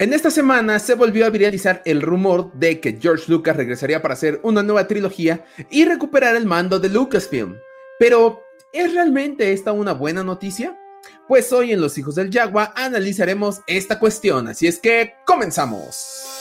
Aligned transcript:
En 0.00 0.12
esta 0.12 0.28
semana 0.28 0.80
se 0.80 0.96
volvió 0.96 1.24
a 1.24 1.30
viralizar 1.30 1.80
el 1.84 2.02
rumor 2.02 2.52
de 2.54 2.80
que 2.80 2.98
George 3.00 3.30
Lucas 3.30 3.56
regresaría 3.56 4.02
para 4.02 4.14
hacer 4.14 4.40
una 4.42 4.60
nueva 4.60 4.88
trilogía 4.88 5.44
y 5.70 5.84
recuperar 5.84 6.34
el 6.34 6.46
mando 6.46 6.80
de 6.80 6.88
Lucasfilm. 6.88 7.56
Pero, 8.00 8.42
¿es 8.72 8.92
realmente 8.92 9.52
esta 9.52 9.70
una 9.70 9.92
buena 9.92 10.24
noticia? 10.24 10.76
Pues 11.28 11.52
hoy 11.52 11.72
en 11.72 11.80
Los 11.80 11.96
Hijos 11.96 12.16
del 12.16 12.32
Jaguar 12.32 12.72
analizaremos 12.74 13.60
esta 13.68 14.00
cuestión, 14.00 14.48
así 14.48 14.66
es 14.66 14.80
que 14.80 15.14
comenzamos. 15.24 16.33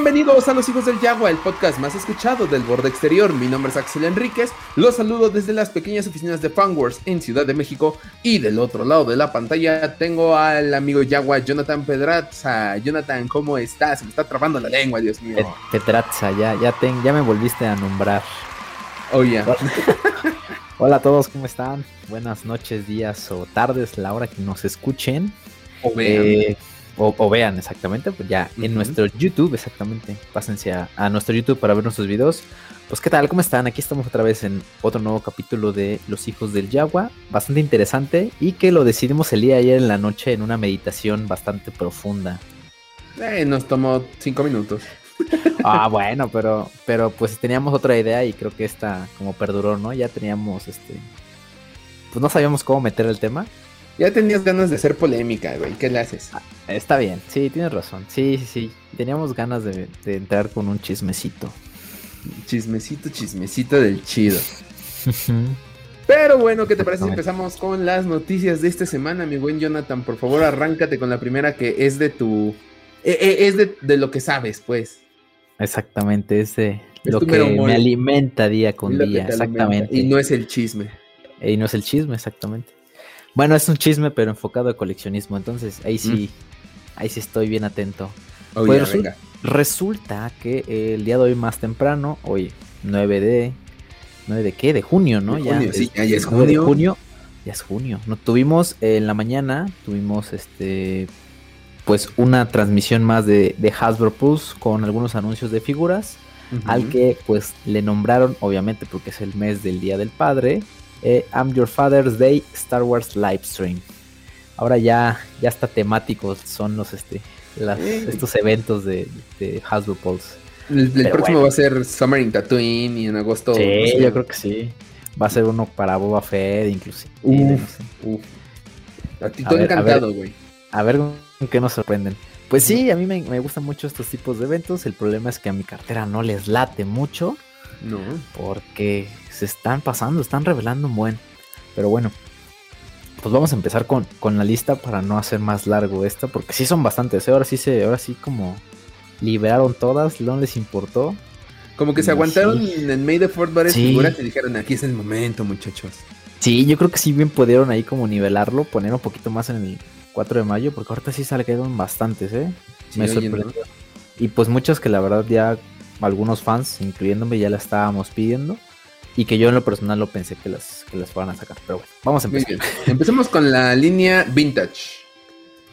Bienvenidos 0.00 0.46
a 0.46 0.54
Los 0.54 0.68
Hijos 0.68 0.86
del 0.86 1.00
Yagua, 1.00 1.28
el 1.28 1.38
podcast 1.38 1.80
más 1.80 1.92
escuchado 1.96 2.46
del 2.46 2.62
borde 2.62 2.88
exterior. 2.88 3.32
Mi 3.34 3.48
nombre 3.48 3.72
es 3.72 3.76
Axel 3.76 4.04
Enríquez. 4.04 4.52
Los 4.76 4.94
saludo 4.94 5.28
desde 5.28 5.52
las 5.52 5.70
pequeñas 5.70 6.06
oficinas 6.06 6.40
de 6.40 6.50
Fanworks 6.50 7.00
en 7.04 7.20
Ciudad 7.20 7.44
de 7.44 7.52
México. 7.52 7.98
Y 8.22 8.38
del 8.38 8.60
otro 8.60 8.84
lado 8.84 9.04
de 9.06 9.16
la 9.16 9.32
pantalla 9.32 9.96
tengo 9.98 10.36
al 10.36 10.72
amigo 10.72 11.02
Yagua, 11.02 11.40
Jonathan 11.40 11.84
Pedraza. 11.84 12.76
Jonathan, 12.76 13.26
¿cómo 13.26 13.58
estás? 13.58 13.98
Se 13.98 14.04
me 14.04 14.10
está 14.10 14.22
trabando 14.22 14.60
la 14.60 14.68
lengua, 14.68 15.00
Dios 15.00 15.20
mío. 15.20 15.52
Pedraza, 15.72 16.30
ya, 16.30 16.54
ya, 16.54 16.72
ya 16.80 17.12
me 17.12 17.20
volviste 17.20 17.66
a 17.66 17.74
nombrar. 17.74 18.22
Oh, 19.12 19.24
ya. 19.24 19.44
Hola 20.78 20.96
a 20.96 21.02
todos, 21.02 21.26
¿cómo 21.26 21.44
están? 21.44 21.84
Buenas 22.08 22.44
noches, 22.44 22.86
días 22.86 23.32
o 23.32 23.48
tardes, 23.52 23.98
la 23.98 24.12
hora 24.12 24.28
que 24.28 24.40
nos 24.42 24.64
escuchen. 24.64 25.32
O 25.82 25.92
vean. 25.92 26.22
Eh, 26.24 26.56
o, 26.98 27.30
vean 27.30 27.58
exactamente, 27.58 28.10
pues 28.10 28.28
ya 28.28 28.50
en 28.60 28.74
nuestro 28.74 29.06
YouTube, 29.06 29.54
exactamente. 29.54 30.16
Pásense 30.32 30.72
a, 30.72 31.08
nuestro 31.10 31.34
YouTube 31.34 31.58
para 31.58 31.74
ver 31.74 31.84
nuestros 31.84 32.06
videos. 32.06 32.42
Pues 32.88 33.00
qué 33.00 33.10
tal, 33.10 33.28
¿cómo 33.28 33.40
están? 33.40 33.66
Aquí 33.66 33.80
estamos 33.80 34.06
otra 34.06 34.22
vez 34.22 34.44
en 34.44 34.62
otro 34.82 35.00
nuevo 35.00 35.20
capítulo 35.20 35.72
de 35.72 36.00
Los 36.08 36.26
Hijos 36.26 36.52
del 36.52 36.70
Yagua, 36.70 37.10
bastante 37.30 37.60
interesante 37.60 38.30
y 38.40 38.52
que 38.52 38.72
lo 38.72 38.84
decidimos 38.84 39.32
el 39.32 39.42
día 39.42 39.54
de 39.54 39.60
ayer 39.60 39.76
en 39.78 39.88
la 39.88 39.98
noche 39.98 40.32
en 40.32 40.42
una 40.42 40.56
meditación 40.56 41.28
bastante 41.28 41.70
profunda. 41.70 42.40
Eh, 43.20 43.44
nos 43.44 43.66
tomó 43.66 44.02
cinco 44.18 44.44
minutos. 44.44 44.82
Ah, 45.64 45.88
bueno, 45.88 46.28
pero, 46.28 46.70
pero 46.86 47.10
pues 47.10 47.36
teníamos 47.38 47.74
otra 47.74 47.98
idea 47.98 48.24
y 48.24 48.32
creo 48.32 48.52
que 48.52 48.64
esta 48.64 49.08
como 49.18 49.32
perduró, 49.32 49.76
¿no? 49.76 49.92
Ya 49.92 50.08
teníamos 50.08 50.68
este, 50.68 50.94
pues 52.12 52.22
no 52.22 52.30
sabíamos 52.30 52.62
cómo 52.62 52.80
meter 52.80 53.06
el 53.06 53.18
tema 53.18 53.44
ya 53.98 54.12
tenías 54.12 54.44
ganas 54.44 54.70
de 54.70 54.76
hacer 54.76 54.94
polémica, 54.94 55.56
güey. 55.56 55.72
¿Qué 55.72 55.90
le 55.90 55.98
haces? 55.98 56.30
Ah, 56.32 56.40
está 56.68 56.98
bien, 56.98 57.20
sí, 57.28 57.50
tienes 57.50 57.72
razón. 57.72 58.06
Sí, 58.08 58.38
sí, 58.38 58.46
sí. 58.46 58.72
Teníamos 58.96 59.34
ganas 59.34 59.64
de, 59.64 59.88
entrar 60.06 60.50
con 60.50 60.68
un 60.68 60.78
chismecito. 60.78 61.52
Chismecito, 62.46 63.08
chismecito 63.08 63.80
del 63.80 64.04
chido. 64.04 64.38
Pero 66.06 66.38
bueno, 66.38 66.66
¿qué 66.66 66.74
te 66.74 66.84
parece 66.84 67.04
si 67.04 67.10
empezamos 67.10 67.56
con 67.56 67.84
las 67.84 68.06
noticias 68.06 68.62
de 68.62 68.68
esta 68.68 68.86
semana, 68.86 69.26
mi 69.26 69.36
buen 69.36 69.60
Jonathan? 69.60 70.02
Por 70.02 70.16
favor, 70.16 70.42
arráncate 70.42 70.98
con 70.98 71.10
la 71.10 71.20
primera 71.20 71.54
que 71.54 71.86
es 71.86 71.98
de 71.98 72.08
tu... 72.08 72.54
Eh, 73.04 73.18
eh, 73.20 73.36
es 73.46 73.56
de, 73.56 73.96
lo 73.96 74.10
que 74.10 74.20
sabes, 74.20 74.62
pues. 74.64 75.00
Exactamente, 75.58 76.40
es 76.40 76.56
de 76.56 76.80
lo 77.04 77.20
que 77.20 77.44
me 77.44 77.74
alimenta 77.74 78.48
día 78.48 78.74
con 78.74 78.96
día, 78.98 79.26
exactamente. 79.26 79.94
Y 79.94 80.06
no 80.06 80.18
es 80.18 80.30
el 80.30 80.46
chisme. 80.46 80.90
Y 81.42 81.56
no 81.56 81.66
es 81.66 81.74
el 81.74 81.82
chisme, 81.82 82.14
exactamente. 82.14 82.77
Bueno, 83.38 83.54
es 83.54 83.68
un 83.68 83.76
chisme, 83.76 84.10
pero 84.10 84.32
enfocado 84.32 84.68
a 84.68 84.76
coleccionismo. 84.76 85.36
Entonces, 85.36 85.80
ahí 85.84 85.96
sí, 85.96 86.28
mm. 86.28 87.00
ahí 87.00 87.08
sí 87.08 87.20
estoy 87.20 87.48
bien 87.48 87.62
atento. 87.62 88.10
Oh, 88.56 88.66
pues 88.66 88.92
resulta 89.44 90.32
que 90.42 90.64
el 90.94 91.04
día 91.04 91.18
de 91.18 91.22
hoy 91.22 91.34
más 91.36 91.58
temprano, 91.58 92.18
hoy 92.24 92.50
9 92.82 93.20
de... 93.20 93.52
¿9 94.26 94.42
de 94.42 94.50
qué? 94.50 94.72
De 94.72 94.82
junio, 94.82 95.20
¿no? 95.20 95.38
ya, 95.38 95.72
sí, 95.72 95.88
ya, 95.94 96.02
es 96.02 96.26
junio. 96.26 96.64
junio. 96.64 96.98
Ya 97.46 97.52
es 97.52 97.62
junio. 97.62 98.00
No, 98.08 98.16
tuvimos 98.16 98.74
en 98.80 99.06
la 99.06 99.14
mañana, 99.14 99.70
tuvimos 99.84 100.32
este 100.32 101.06
pues 101.84 102.08
una 102.16 102.48
transmisión 102.48 103.04
más 103.04 103.24
de, 103.24 103.54
de 103.56 103.72
Hasbro 103.78 104.12
Pulse 104.12 104.54
con 104.58 104.82
algunos 104.82 105.14
anuncios 105.14 105.52
de 105.52 105.60
figuras, 105.60 106.16
al 106.64 106.88
que 106.88 107.16
pues 107.24 107.54
le 107.66 107.82
nombraron, 107.82 108.36
obviamente 108.40 108.84
porque 108.84 109.10
es 109.10 109.20
el 109.20 109.36
mes 109.36 109.62
del 109.62 109.78
Día 109.78 109.96
del 109.96 110.08
Padre, 110.08 110.64
eh, 111.02 111.26
I'm 111.34 111.52
Your 111.54 111.66
Father's 111.66 112.18
Day 112.18 112.42
Star 112.54 112.82
Wars 112.82 113.16
Livestream. 113.16 113.80
Ahora 114.56 114.76
ya, 114.78 115.20
ya 115.40 115.48
está 115.48 115.68
temático, 115.68 116.34
son 116.34 116.76
los 116.76 116.92
este, 116.92 117.20
estos 118.08 118.34
eventos 118.34 118.84
de, 118.84 119.08
de 119.38 119.62
Hasbro 119.68 119.94
Pulse. 119.94 120.34
El, 120.70 121.10
próximo 121.10 121.42
va 121.42 121.48
a 121.48 121.52
ser 121.52 121.84
Summer 121.84 122.20
in 122.20 122.30
Tatooine 122.30 122.98
y 122.98 123.06
en 123.06 123.16
agosto. 123.16 123.54
Sí, 123.54 123.94
yo 123.98 124.12
creo 124.12 124.26
que 124.26 124.34
sí. 124.34 124.70
Va 125.20 125.26
a 125.26 125.30
ser 125.30 125.44
uno 125.44 125.66
para 125.66 125.96
Boba 125.96 126.20
Fett, 126.20 126.70
inclusive. 126.70 127.10
A 129.20 129.30
ti 129.30 129.44
todo 129.44 129.58
encantado, 129.58 130.12
güey. 130.12 130.32
A, 130.70 130.82
ver 130.82 130.98
con 130.98 131.48
qué 131.50 131.60
nos 131.60 131.72
sorprenden. 131.72 132.16
Pues 132.48 132.64
sí, 132.64 132.90
a 132.90 132.96
mí 132.96 133.06
me, 133.06 133.22
me, 133.22 133.40
gustan 133.40 133.64
mucho 133.64 133.86
estos 133.86 134.06
tipos 134.08 134.38
de 134.38 134.44
eventos. 134.44 134.86
El 134.86 134.92
problema 134.92 135.30
es 135.30 135.38
que 135.38 135.48
a 135.48 135.52
mi 135.52 135.64
cartera 135.64 136.06
no 136.06 136.22
les 136.22 136.48
late 136.48 136.84
mucho. 136.84 137.36
No. 137.82 137.98
Porque 138.36 139.08
se 139.38 139.46
están 139.46 139.80
pasando, 139.80 140.20
están 140.20 140.44
revelando 140.44 140.88
un 140.88 140.96
buen. 140.96 141.18
Pero 141.74 141.88
bueno, 141.88 142.10
pues 143.22 143.32
vamos 143.32 143.52
a 143.52 143.56
empezar 143.56 143.86
con, 143.86 144.06
con 144.20 144.38
la 144.38 144.44
lista 144.44 144.76
para 144.76 145.02
no 145.02 145.18
hacer 145.18 145.38
más 145.38 145.66
largo 145.66 146.04
esto, 146.04 146.28
porque 146.28 146.52
sí 146.52 146.66
son 146.66 146.82
bastantes. 146.82 147.26
¿eh? 147.28 147.32
Ahora 147.32 147.44
sí 147.44 147.56
se, 147.56 147.84
ahora 147.84 147.98
sí 147.98 148.14
como 148.14 148.56
liberaron 149.20 149.74
todas, 149.74 150.20
no 150.20 150.36
les 150.38 150.56
importó. 150.56 151.14
Como 151.76 151.94
que 151.94 152.02
se 152.02 152.10
aguantaron 152.10 152.60
en 152.60 153.06
May 153.06 153.18
de 153.18 153.28
Fort 153.28 153.52
varias 153.54 153.74
figuras 153.74 154.18
y 154.18 154.24
dijeron, 154.24 154.56
aquí 154.56 154.74
es 154.74 154.82
el 154.82 154.92
momento, 154.92 155.44
muchachos. 155.44 155.92
Sí, 156.40 156.66
yo 156.66 156.76
creo 156.76 156.90
que 156.90 156.98
sí 156.98 157.12
bien 157.12 157.30
pudieron 157.30 157.70
ahí 157.70 157.82
como 157.82 158.06
nivelarlo, 158.06 158.64
poner 158.64 158.92
un 158.92 159.00
poquito 159.00 159.30
más 159.30 159.50
en 159.50 159.56
el 159.56 159.78
4 160.12 160.40
de 160.40 160.44
mayo, 160.44 160.72
porque 160.72 160.92
ahorita 160.92 161.12
sí 161.12 161.24
salieron 161.24 161.76
bastantes, 161.76 162.32
¿eh? 162.32 162.52
Me 162.96 163.06
sorprendió. 163.06 163.62
Y 164.18 164.28
pues 164.28 164.48
muchos 164.48 164.80
que 164.80 164.88
la 164.88 165.00
verdad 165.00 165.24
ya, 165.28 165.56
algunos 166.00 166.42
fans, 166.42 166.80
incluyéndome, 166.80 167.38
ya 167.38 167.50
la 167.50 167.58
estábamos 167.58 168.10
pidiendo. 168.10 168.56
Y 169.18 169.24
que 169.24 169.36
yo 169.36 169.48
en 169.48 169.56
lo 169.56 169.64
personal 169.64 169.98
lo 169.98 170.06
pensé 170.06 170.36
que 170.36 170.48
las, 170.48 170.86
que 170.88 170.96
las 170.96 171.10
fueran 171.10 171.34
a 171.34 171.34
sacar. 171.34 171.56
Pero 171.66 171.78
bueno, 171.78 171.92
vamos 172.04 172.24
a 172.24 172.28
empezar. 172.28 172.56
Empecemos 172.86 173.26
con 173.28 173.50
la 173.50 173.74
línea 173.74 174.24
Vintage. 174.32 174.92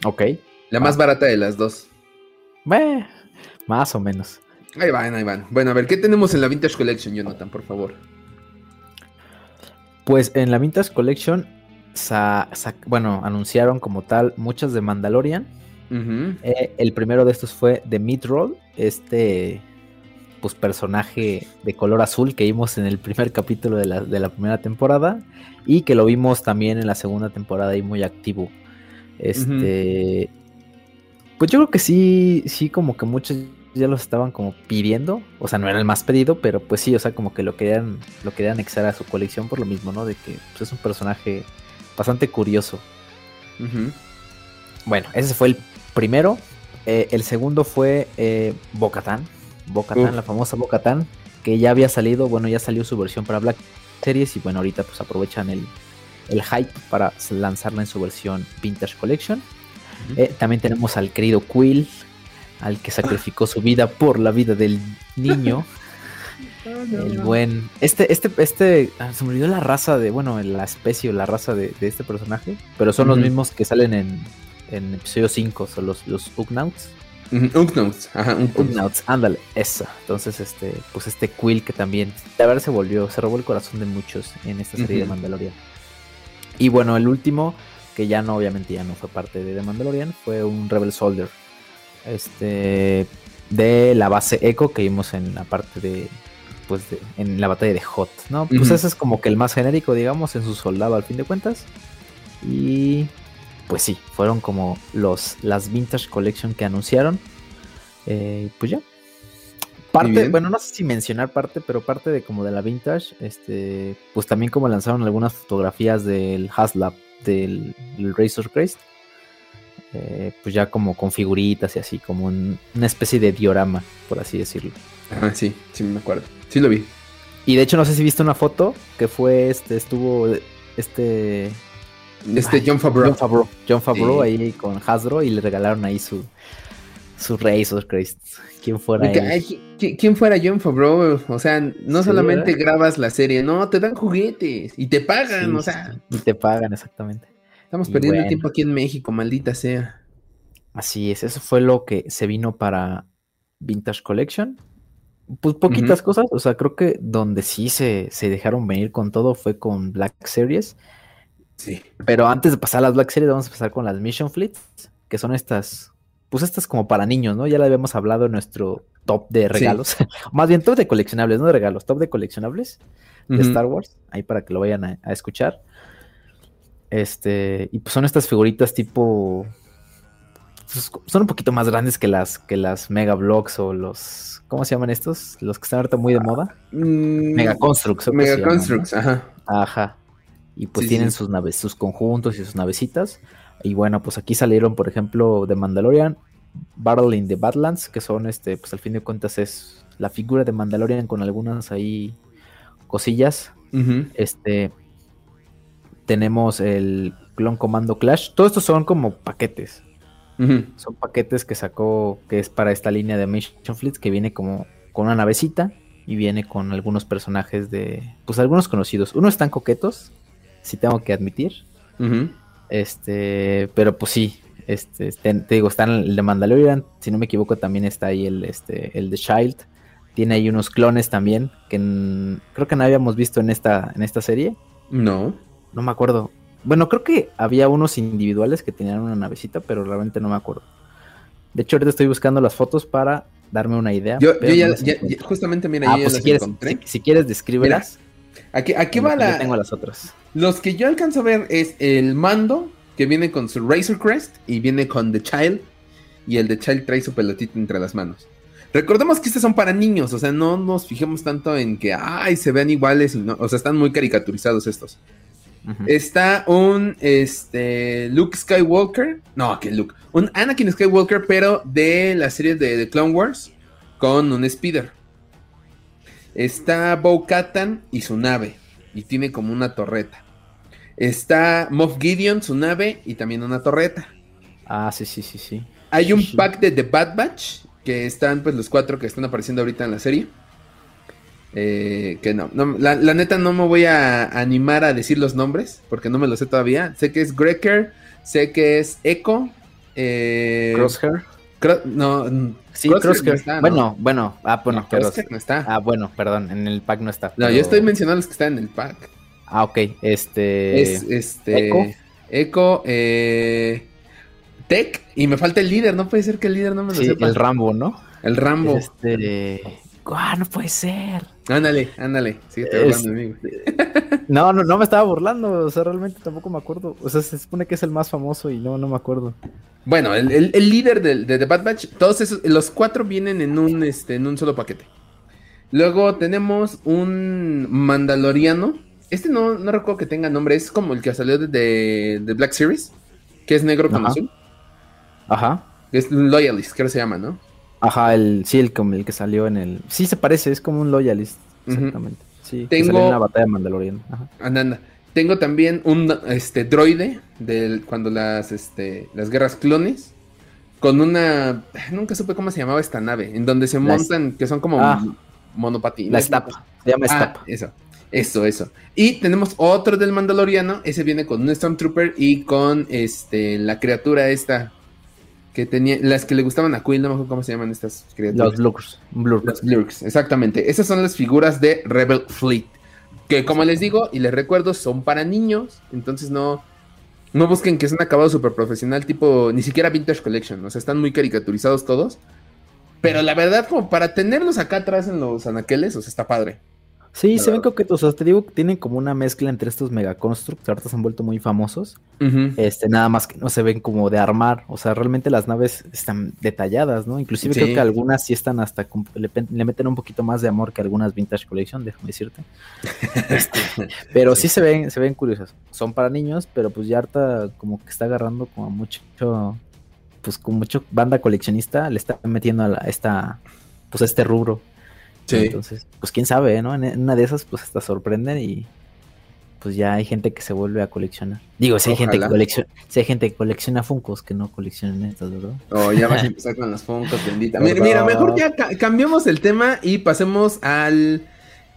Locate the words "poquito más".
181.28-181.67, 409.95-410.41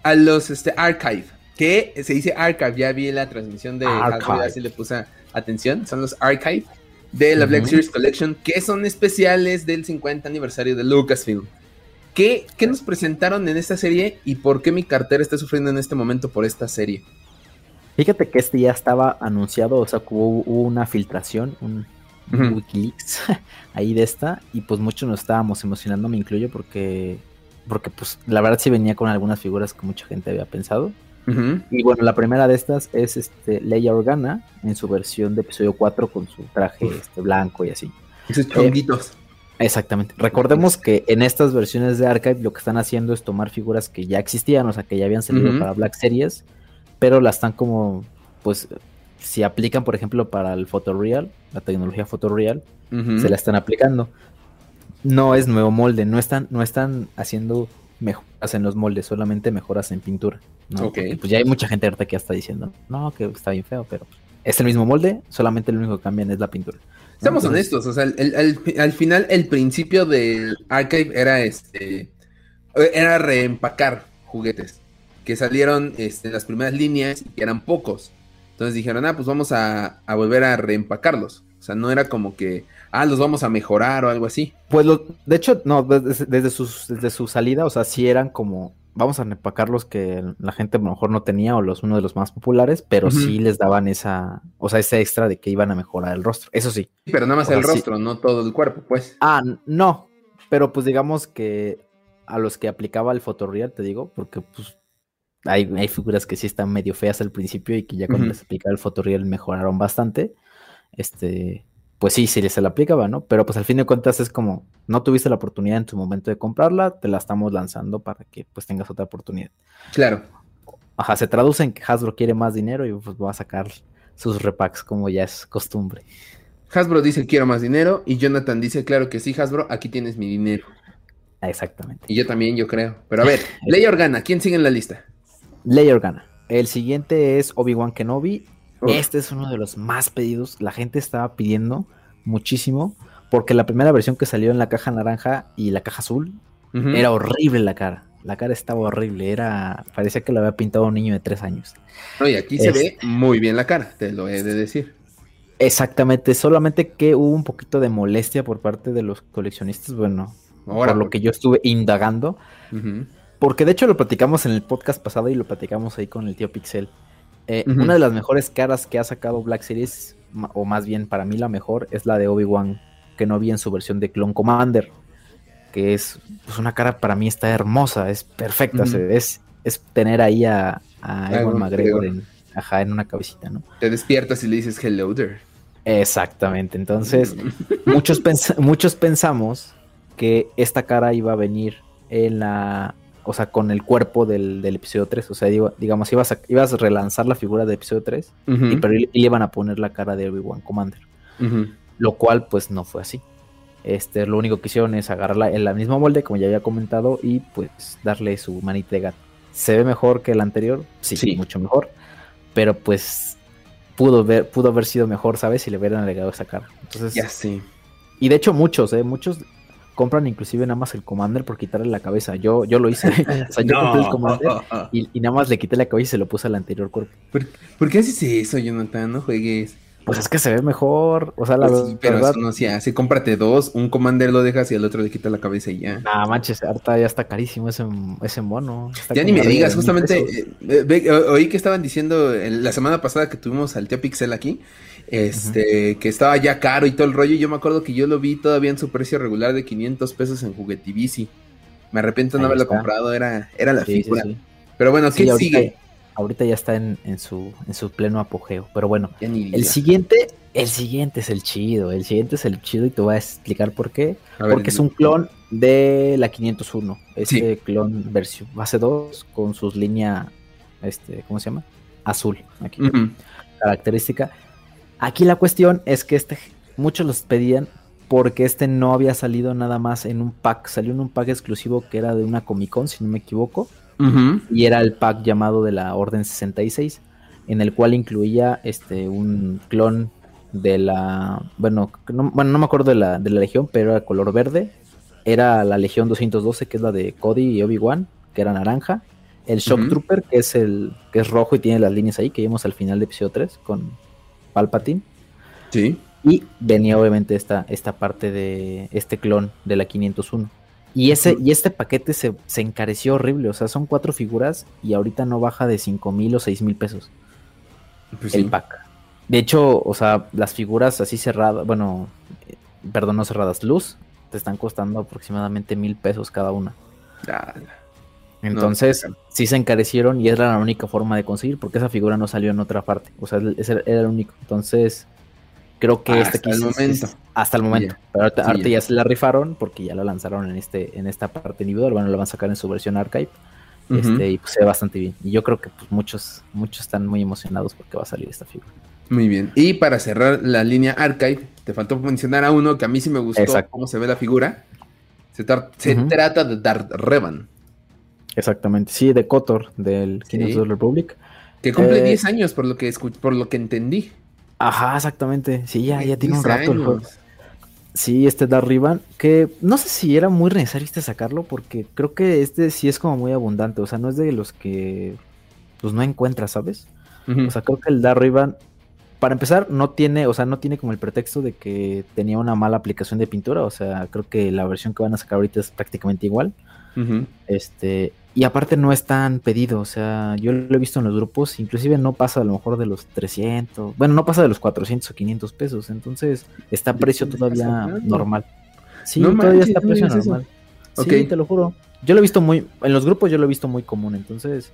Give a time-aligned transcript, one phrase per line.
[0.03, 1.25] a los este archive,
[1.57, 6.03] que se dice archive, ya vi la transmisión de archive, así le puse atención, son
[6.03, 6.65] los archive
[7.13, 11.47] de la Black Series Collection, que son especiales del 50 aniversario de Lucasfilm.
[12.19, 15.95] ¿Qué, nos presentaron en esta serie y por qué mi cartera está sufriendo en este
[15.95, 17.05] momento por esta serie?
[17.95, 21.87] Fíjate que este ya estaba anunciado, o sea, hubo, una filtración, un
[22.33, 23.21] Wikileaks
[23.73, 27.19] ahí de esta, y pues muchos nos estábamos emocionando, me incluyo, porque,
[27.69, 30.91] porque pues la verdad sí venía con algunas figuras que mucha gente había pensado.
[31.71, 35.75] Y bueno, la primera de estas es este Leia Organa en su versión de episodio
[35.75, 37.93] 4 con su traje este, blanco y así.
[38.29, 39.18] Esos chonguitos.
[39.59, 40.15] Exactamente.
[40.17, 44.07] Recordemos que en estas versiones de Archive lo que están haciendo es tomar figuras que
[44.07, 46.45] ya existían, o sea, que ya habían salido para Black Series,
[46.99, 48.05] pero las están como,
[48.43, 48.69] pues,
[49.19, 54.09] si aplican, por ejemplo, para el Photoreal, la tecnología Photoreal, se la están aplicando.
[55.03, 57.69] No es nuevo molde, no están, no están haciendo
[58.01, 60.41] mejoras en los moldes, solamente mejoras en pintura.
[60.69, 60.93] ¿no?
[60.93, 63.87] pues ya hay mucha gente ahorita que ya está diciendo, no, que está bien feo,
[63.89, 64.07] pero
[64.45, 66.79] es el mismo molde, solamente lo único que cambian es la pintura.
[67.21, 72.11] Seamos honestos, o sea, al final el principio del archive era este
[72.75, 74.81] era reempacar juguetes
[75.29, 78.13] que salieron este, las primeras líneas y que eran pocos.
[78.53, 81.45] Entonces dijeron, ah, pues vamos a, volver a reempacarlos.
[81.61, 84.55] O sea, no era como que, ah, los vamos a mejorar o algo así.
[84.71, 84.87] Pues
[85.27, 89.21] de hecho, no, desde, desde, sus, desde su salida, o sea, sí eran como vamos
[89.21, 92.03] a empacar los que la gente a lo mejor no tenía o los uno de
[92.03, 95.71] los más populares, pero sí les daban esa, o sea, ese extra de que iban
[95.71, 96.51] a mejorar el rostro.
[96.53, 96.91] Eso sí.
[97.05, 99.17] Pero nada más el rostro, no todo el cuerpo, pues.
[99.21, 100.09] Ah, no.
[100.51, 101.79] Pero pues digamos que
[102.27, 104.79] a los que aplicaba el fotorreal, te digo, porque pues
[105.45, 108.43] hay, hay, figuras que sí están medio feas al principio y que ya cuando les
[108.43, 110.35] aplicaba el fotorreal mejoraron bastante.
[110.93, 111.68] Este,
[111.99, 113.23] pues sí, sí se la aplicaba, ¿no?
[113.23, 116.31] Pero pues al fin de cuentas es como, no tuviste la oportunidad en tu momento
[116.31, 119.51] de comprarla, te la estamos lanzando para que pues tengas otra oportunidad.
[119.93, 120.23] Claro.
[120.97, 123.69] Ajá, se traduce en que Hasbro quiere más dinero y pues va a sacar
[124.15, 126.05] sus repacks como ya es costumbre.
[126.73, 130.29] Hasbro dice quiero más dinero y Jonathan dice claro que sí, Hasbro, aquí tienes mi
[130.29, 130.67] dinero.
[131.41, 132.05] Exactamente.
[132.09, 132.97] Y yo también, yo creo.
[133.09, 135.05] Pero a ver, Leia Organa, ¿quién sigue en la lista?
[135.65, 136.27] Leia Organa.
[136.49, 138.47] El siguiente es Obi-Wan Kenobi
[138.87, 140.61] este es uno de los más pedidos.
[140.61, 141.87] La gente estaba pidiendo
[142.25, 142.95] muchísimo
[143.31, 146.33] porque la primera versión que salió en la caja naranja y la caja azul
[146.73, 148.05] era horrible la cara.
[148.25, 151.75] La cara estaba horrible, era parecía que lo había pintado un niño de tres años.
[152.21, 154.95] Oye, aquí se ve muy bien la cara, te lo he de decir.
[155.59, 160.35] Exactamente, solamente que hubo un poquito de molestia por parte de los coleccionistas, bueno,
[160.67, 162.37] por lo que yo estuve indagando,
[163.39, 166.37] porque de hecho lo platicamos en el podcast pasado y lo platicamos ahí con el
[166.37, 166.89] tío Pixel.
[167.49, 170.15] Eh, una de las mejores caras que ha sacado Black Series,
[170.53, 172.79] o más bien para mí la mejor, es la de Obi-Wan,
[173.17, 174.91] que no vi en su versión de Clone Commander,
[175.73, 180.45] que es pues, una cara para mí está hermosa, es perfecta, es, es tener ahí
[180.45, 182.27] a, a Ewan McGregor en,
[182.73, 183.63] en una cabecita, ¿no?
[183.81, 185.39] Te despiertas y le dices hello there.
[185.87, 187.35] Exactamente, entonces
[187.87, 188.21] muchos,
[188.59, 189.73] muchos pensamos
[190.17, 191.77] que esta cara iba a venir
[192.11, 192.95] en la
[193.29, 195.31] o sea, con el cuerpo del, episodio 3.
[195.31, 198.77] O sea, digo, digamos, ibas a, ibas a relanzar la figura del episodio 3 y,
[198.77, 201.01] pero y, iban a poner la cara de Obi-Wan Commander.
[201.99, 203.21] Lo cual, pues, no fue así.
[203.85, 207.21] Este, lo único que hicieron es agarrarla en la misma molde, como ya había comentado,
[207.23, 209.19] y pues darle su manita de gato.
[209.53, 210.87] ¿Se ve mejor que el anterior?
[211.03, 211.91] Sí, mucho mejor.
[212.55, 213.37] Pero pues
[213.95, 215.61] pudo, ver, pudo haber sido mejor, ¿sabes?
[215.61, 216.67] Si le hubieran agregado esa cara.
[216.83, 217.61] Entonces, ya sí.
[218.21, 219.03] Y de hecho, muchos, ¿eh?
[219.03, 219.39] Muchos
[219.99, 222.37] compran inclusive nada más el Commander por quitarle la cabeza.
[222.37, 223.09] Yo, yo lo hice.
[223.51, 224.49] o sea, yo compré el Commander
[224.93, 227.11] y, nada más le quité la cabeza y se lo puse al anterior cuerpo.
[227.33, 229.11] ¿Por, qué haces eso, Jonathan?
[229.11, 229.75] No juegues.
[230.05, 231.35] Pues es que se ve mejor.
[231.37, 232.37] O sea, la pues pero verdad.
[232.37, 232.95] no se hace.
[232.95, 235.99] Cómprate dos, un Commander lo dejas y al otro le quita la cabeza y ya.
[235.99, 237.85] Nah, manches, harta ya está carísimo ese,
[238.23, 238.93] ese mono.
[239.13, 240.25] ya ni me digas, justamente.
[240.61, 244.61] Eh, eh, oí que estaban diciendo la semana pasada que tuvimos al tío Pixel aquí
[245.11, 247.35] este, que estaba ya caro y todo el rollo.
[247.37, 250.43] yo me acuerdo que yo lo vi todavía en su precio regular de 500 pesos
[250.43, 251.29] en Juguetivici.
[251.93, 254.23] Me arrepiento de no haberlo comprado, era, era la figura.
[254.77, 255.75] Pero bueno, ¿qué sigue?
[256.15, 258.69] Ahorita ya está en, su, en su pleno apogeo.
[258.75, 261.93] Pero bueno, el siguiente, el siguiente es el chido.
[261.93, 264.17] El siguiente es el chido y te voy a explicar por qué.
[264.39, 266.99] Porque es un clon de la 501.
[267.17, 270.27] Este clon versión base 2 con sus líneas,
[270.83, 271.65] este, ¿cómo se llama?
[272.05, 272.39] Azul.
[272.61, 272.83] Aquí.
[273.61, 274.31] Característica
[274.99, 276.39] Aquí la cuestión es que este,
[276.77, 277.69] muchos los pedían
[278.09, 280.67] porque este no había salido nada más en un pack.
[280.69, 283.69] Salió en un pack exclusivo que era de una Comic Con, si no me equivoco.
[284.51, 287.01] Y era el pack llamado de la Orden 66,
[287.49, 290.13] en el cual incluía este un clon
[290.53, 291.43] de la.
[291.59, 294.71] Bueno, no, bueno, no me acuerdo de la, de la legión, pero era color verde.
[295.25, 299.03] Era la Legión 212, que es la de Cody y Obi-Wan, que era naranja.
[299.47, 302.43] El Shock Trooper, que es el que es rojo y tiene las líneas ahí, que
[302.43, 303.91] vimos al final de episodio 3 con
[304.59, 305.03] Palpatine.
[305.71, 305.99] Sí.
[306.25, 310.51] Y venía obviamente esta, esta parte de este clon de la 501.
[310.95, 313.49] Y, ese, y este paquete se, encareció horrible.
[313.49, 316.75] O sea, son cuatro figuras y ahorita no baja de 5 mil o 6 mil
[316.75, 317.09] pesos.
[318.21, 318.81] Pues el pack.
[319.29, 322.09] De hecho, o sea, las figuras así cerradas, bueno,
[322.49, 322.57] eh,
[322.93, 323.97] perdón, no cerradas, luz,
[324.31, 326.75] te están costando aproximadamente mil pesos cada una.
[328.43, 332.29] Entonces, sí se encarecieron y era la única forma de conseguir, porque esa figura no
[332.29, 333.11] salió en otra parte.
[333.21, 334.35] O sea, ese era el único.
[334.43, 335.07] Entonces,
[335.79, 337.09] creo que este hasta el momento.
[337.35, 337.97] hasta el momento.
[338.13, 338.81] Pero ahorita, ya.
[338.81, 341.93] se la rifaron porque ya la lanzaron en este, en esta parte individual.
[341.93, 343.29] Bueno, la van a sacar en su versión archive.
[343.91, 345.15] Este, y pues se ve bastante bien.
[345.25, 348.45] Y yo creo que pues, muchos, muchos están muy emocionados porque va a salir esta
[348.45, 348.71] figura.
[349.09, 349.51] Muy bien.
[349.55, 353.09] Y para cerrar la línea archive, te faltó mencionar a uno que a mí sí
[353.09, 354.65] me gustó cómo se ve la figura.
[355.33, 357.49] Se, trata de Darth Revan.
[358.37, 361.17] Exactamente, sí, de Kotor, del Kingdoms of the Republic.
[361.63, 364.13] Que cumple 10 eh, años, por lo que por lo que entendí.
[364.59, 365.67] Ajá, exactamente.
[365.67, 367.03] Sí, ya, ya tiene un rato el juego.
[367.95, 372.15] Sí, este Dark Rivan, que no sé si era muy necesario este sacarlo, porque creo
[372.15, 373.81] que este sí es como muy abundante.
[373.81, 375.17] O sea, no es de los que
[375.81, 376.87] pues no encuentras, ¿sabes?
[377.27, 378.57] O sea, creo que el Dark Rivan,
[379.19, 382.55] para empezar, no tiene, o sea, no tiene como el pretexto de que tenía una
[382.55, 383.65] mala aplicación de pintura.
[383.65, 386.55] O sea, creo que la versión que van a sacar ahorita es prácticamente igual.
[387.47, 391.15] Este, y aparte no es tan pedido, o sea, yo lo he visto en los
[391.15, 394.61] grupos, inclusive no pasa a lo mejor de los 300, bueno, no pasa de los
[394.61, 398.45] 400 o 500 pesos, entonces está a precio todavía normal.
[399.05, 400.47] Sí, todavía está a precio normal.
[400.97, 401.73] Sí, te lo juro.
[402.03, 404.71] Yo lo he visto muy, en los grupos yo lo he visto muy común, entonces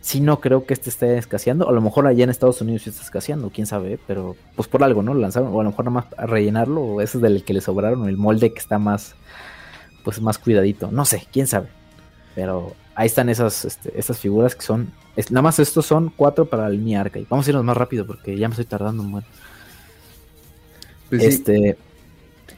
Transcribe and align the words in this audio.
sí 0.00 0.20
no 0.20 0.40
creo 0.40 0.64
que 0.64 0.74
este 0.74 0.90
esté 0.90 1.18
escaseando, 1.18 1.68
a 1.68 1.72
lo 1.72 1.80
mejor 1.80 2.06
allá 2.06 2.24
en 2.24 2.30
Estados 2.30 2.60
Unidos 2.60 2.82
sí 2.82 2.90
está 2.90 3.02
escaseando, 3.02 3.50
quién 3.50 3.66
sabe, 3.66 3.98
pero 4.06 4.36
pues 4.56 4.68
por 4.68 4.82
algo, 4.82 5.02
¿no? 5.02 5.14
Lo 5.14 5.20
lanzaron, 5.20 5.52
o 5.52 5.60
a 5.60 5.64
lo 5.64 5.70
mejor 5.70 5.84
nada 5.84 5.94
más 5.94 6.28
rellenarlo, 6.28 6.82
o 6.82 7.00
ese 7.00 7.18
es 7.18 7.22
del 7.22 7.44
que 7.44 7.54
le 7.54 7.60
sobraron, 7.60 8.08
el 8.08 8.16
molde 8.16 8.52
que 8.52 8.58
está 8.58 8.78
más, 8.78 9.14
pues 10.08 10.22
más 10.22 10.38
cuidadito, 10.38 10.90
no 10.90 11.04
sé, 11.04 11.26
quién 11.30 11.46
sabe. 11.46 11.68
Pero 12.34 12.74
ahí 12.94 13.08
están 13.08 13.28
esas, 13.28 13.66
este, 13.66 13.92
esas 13.94 14.18
figuras 14.18 14.54
que 14.54 14.62
son. 14.62 14.90
nada 15.28 15.42
más 15.42 15.58
estos 15.58 15.84
son 15.84 16.10
cuatro 16.16 16.46
para 16.46 16.62
la 16.62 16.70
línea 16.70 17.02
arcade. 17.02 17.26
Vamos 17.28 17.46
a 17.46 17.50
irnos 17.50 17.62
más 17.62 17.76
rápido 17.76 18.06
porque 18.06 18.34
ya 18.38 18.48
me 18.48 18.52
estoy 18.52 18.64
tardando 18.64 19.02
un 19.02 19.12
buen. 19.12 19.24
Pues 21.10 21.22
este. 21.24 21.76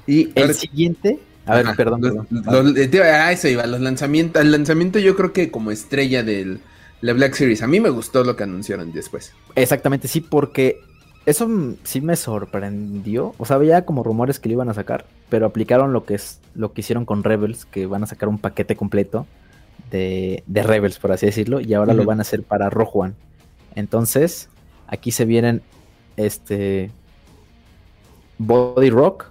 Y 0.06 0.30
el 0.36 0.54
siguiente. 0.54 1.18
A 1.44 1.56
ver, 1.56 1.74
perdón. 1.76 2.28
ah, 2.46 3.32
eso 3.32 3.48
iba. 3.48 3.66
Los 3.66 3.80
lanzamientos. 3.80 4.40
El 4.40 4.52
lanzamiento, 4.52 5.00
yo 5.00 5.16
creo 5.16 5.32
que 5.32 5.50
como 5.50 5.72
estrella 5.72 6.22
de 6.22 6.58
la 7.00 7.12
Black 7.14 7.34
Series. 7.34 7.62
A 7.62 7.66
mí 7.66 7.80
me 7.80 7.90
gustó 7.90 8.22
lo 8.22 8.36
que 8.36 8.44
anunciaron 8.44 8.92
después. 8.92 9.32
Exactamente, 9.56 10.06
sí, 10.06 10.20
porque 10.20 10.82
eso 11.26 11.48
sí 11.84 12.00
me 12.00 12.16
sorprendió. 12.16 13.34
O 13.38 13.44
sea, 13.44 13.56
había 13.56 13.84
como 13.84 14.02
rumores 14.02 14.40
que 14.40 14.48
lo 14.48 14.54
iban 14.54 14.68
a 14.68 14.74
sacar, 14.74 15.06
pero 15.28 15.46
aplicaron 15.46 15.92
lo 15.92 16.04
que 16.04 16.14
es 16.14 16.40
lo 16.54 16.72
que 16.72 16.80
hicieron 16.80 17.04
con 17.04 17.24
Rebels, 17.24 17.64
que 17.64 17.86
van 17.86 18.02
a 18.02 18.06
sacar 18.06 18.28
un 18.28 18.38
paquete 18.38 18.76
completo 18.76 19.26
de, 19.90 20.42
Rebels, 20.46 20.98
por 20.98 21.12
así 21.12 21.26
decirlo, 21.26 21.60
y 21.60 21.74
ahora 21.74 21.94
lo 21.94 22.04
van 22.04 22.18
a 22.18 22.22
hacer 22.22 22.42
para 22.42 22.70
Rogue 22.70 22.90
One. 22.94 23.14
Entonces, 23.74 24.48
aquí 24.86 25.10
se 25.10 25.24
vienen 25.24 25.62
este 26.16 26.90
Body 28.38 28.90
Rock. 28.90 29.26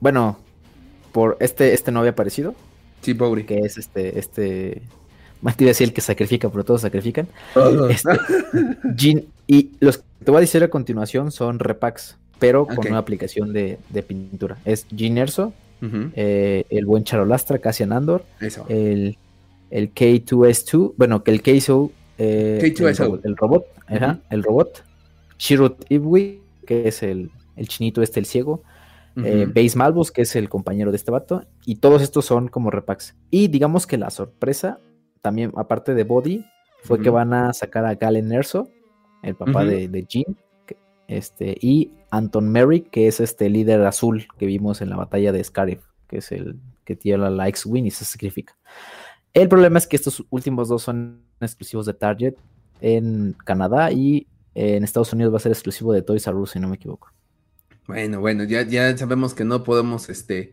Bueno, 0.00 0.38
por 1.12 1.36
este, 1.40 1.74
este 1.74 1.92
no 1.92 2.00
había 2.00 2.12
aparecido. 2.12 2.54
Sí, 3.02 3.14
pobre. 3.14 3.44
Que 3.46 3.58
es 3.58 3.78
este, 3.78 4.18
este. 4.18 4.82
Más 5.42 5.56
te 5.56 5.64
iba 5.64 5.68
a 5.68 5.72
decir 5.72 5.88
el 5.88 5.92
que 5.92 6.00
sacrifica, 6.00 6.48
pero 6.48 6.64
todos 6.64 6.80
sacrifican. 6.80 7.26
Este, 7.90 8.10
y 9.46 9.70
los 9.80 9.98
que 9.98 10.04
te 10.24 10.30
voy 10.30 10.38
a 10.38 10.40
decir 10.40 10.62
a 10.62 10.68
continuación 10.68 11.32
son 11.32 11.58
repacks, 11.58 12.16
pero 12.38 12.66
con 12.66 12.86
una 12.86 12.98
aplicación 12.98 13.52
de, 13.52 13.78
de 13.90 14.02
pintura. 14.02 14.56
Es 14.64 14.86
Jean 14.88 15.18
Erso, 15.18 15.52
eh, 16.14 16.64
el 16.70 16.86
buen 16.86 17.02
Charolastra, 17.02 17.58
Cassian 17.58 17.92
Andor, 17.92 18.24
el, 18.68 19.18
el 19.70 19.92
K2S2, 19.92 20.94
bueno, 20.96 21.24
que 21.24 21.32
el 21.32 21.42
KSO, 21.42 21.90
eh, 22.18 22.60
El, 22.62 23.36
robot, 23.36 23.66
el 24.30 24.42
robot, 24.44 24.84
Shirut 25.38 25.84
Ibwi, 25.90 26.40
que 26.66 26.86
es 26.86 27.02
el, 27.02 27.30
chinito 27.66 28.00
este, 28.00 28.20
el 28.20 28.26
ciego, 28.26 28.62
eh, 29.16 29.46
Base 29.52 29.76
Malbus, 29.76 30.12
que 30.12 30.22
es 30.22 30.36
el 30.36 30.48
compañero 30.48 30.92
de 30.92 30.96
este 30.96 31.10
vato, 31.10 31.44
y 31.66 31.76
todos 31.76 32.00
estos 32.00 32.24
son 32.26 32.46
como 32.46 32.70
repacks. 32.70 33.16
Y 33.30 33.48
digamos 33.48 33.86
que 33.88 33.98
la 33.98 34.10
sorpresa, 34.10 34.78
también 35.22 35.52
aparte 35.56 35.94
de 35.94 36.04
Body, 36.04 36.44
fue 36.82 37.00
que 37.00 37.10
van 37.10 37.32
a 37.32 37.52
sacar 37.52 37.86
a 37.86 37.94
Galen 37.94 38.32
Erso, 38.32 38.68
el 39.22 39.36
papá 39.36 39.64
de, 39.64 39.88
de 39.88 40.04
Jean, 40.04 40.36
este, 41.06 41.56
y 41.60 41.92
Anton 42.10 42.48
Merrick, 42.50 42.90
que 42.90 43.06
es 43.06 43.20
este 43.20 43.48
líder 43.48 43.84
azul 43.84 44.26
que 44.36 44.46
vimos 44.46 44.82
en 44.82 44.90
la 44.90 44.96
batalla 44.96 45.30
de 45.30 45.44
Scarif, 45.44 45.80
que 46.08 46.18
es 46.18 46.32
el 46.32 46.58
que 46.84 46.96
tiene 46.96 47.30
la 47.30 47.48
X-Wing 47.48 47.86
y 47.86 47.90
se 47.92 48.04
sacrifica. 48.04 48.56
El 49.32 49.48
problema 49.48 49.78
es 49.78 49.86
que 49.86 49.96
estos 49.96 50.24
últimos 50.30 50.68
dos 50.68 50.82
son 50.82 51.22
exclusivos 51.40 51.86
de 51.86 51.94
Target 51.94 52.34
en 52.80 53.36
Canadá 53.44 53.92
y 53.92 54.26
en 54.54 54.82
Estados 54.82 55.12
Unidos 55.12 55.32
va 55.32 55.36
a 55.36 55.40
ser 55.40 55.52
exclusivo 55.52 55.92
de 55.92 56.02
Toys 56.02 56.26
R 56.26 56.36
Us, 56.36 56.50
si 56.50 56.60
no 56.60 56.68
me 56.68 56.74
equivoco. 56.76 57.12
Bueno, 57.86 58.20
bueno, 58.20 58.44
ya, 58.44 58.62
ya 58.62 58.96
sabemos 58.96 59.34
que 59.34 59.44
no 59.44 59.62
podemos 59.64 60.08
este, 60.08 60.52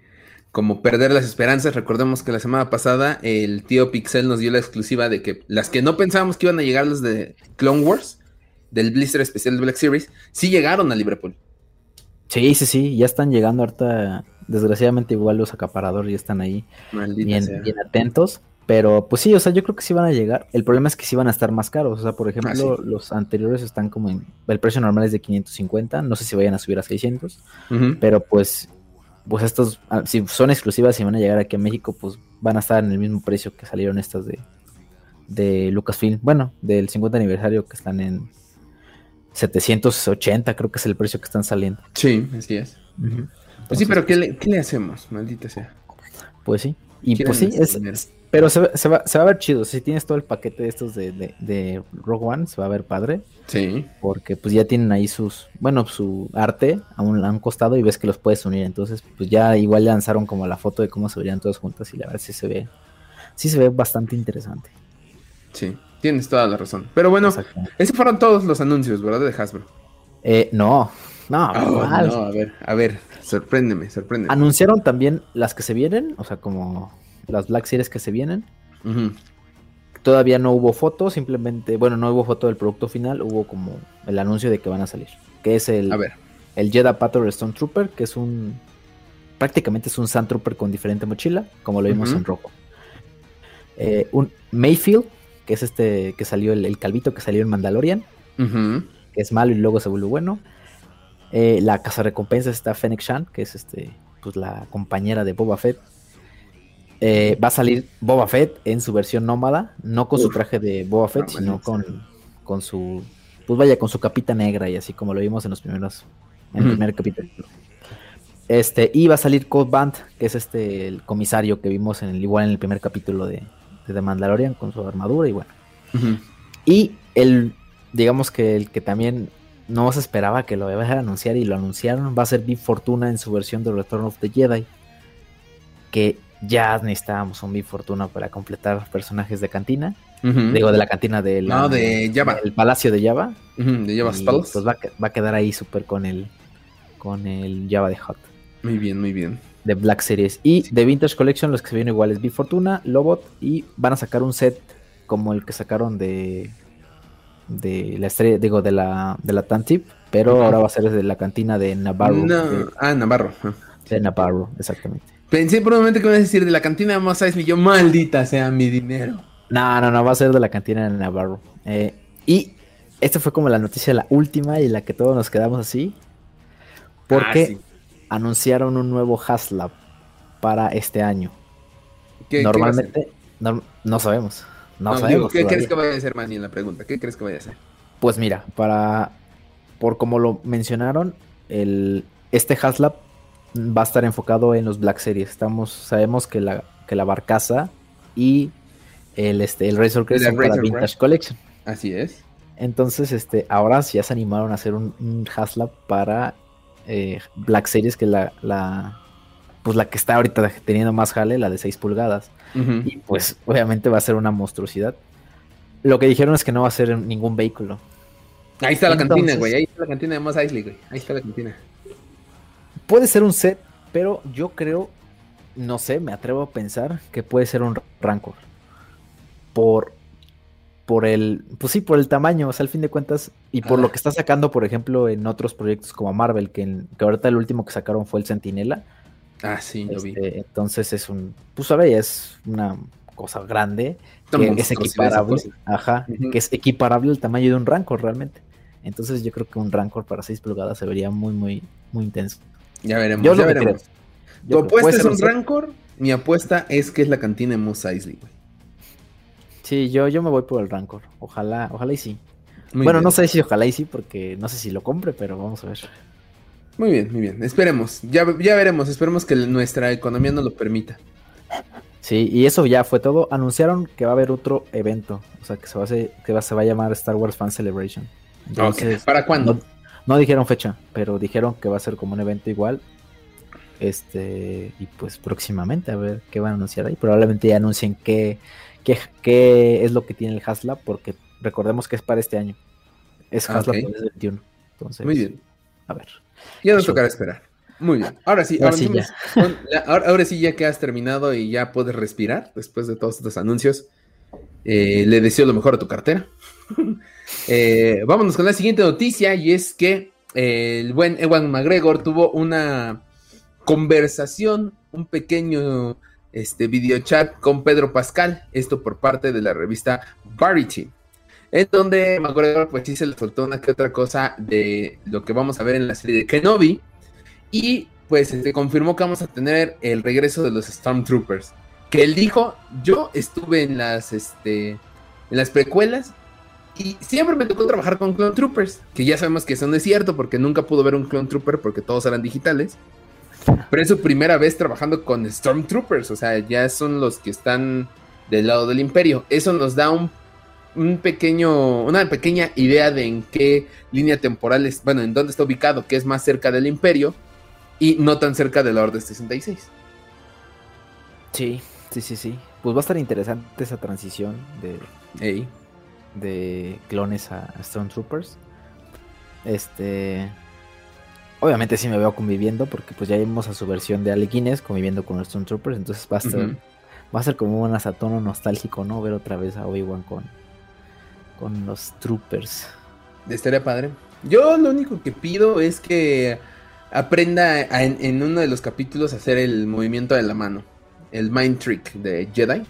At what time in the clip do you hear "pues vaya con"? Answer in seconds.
113.47-113.87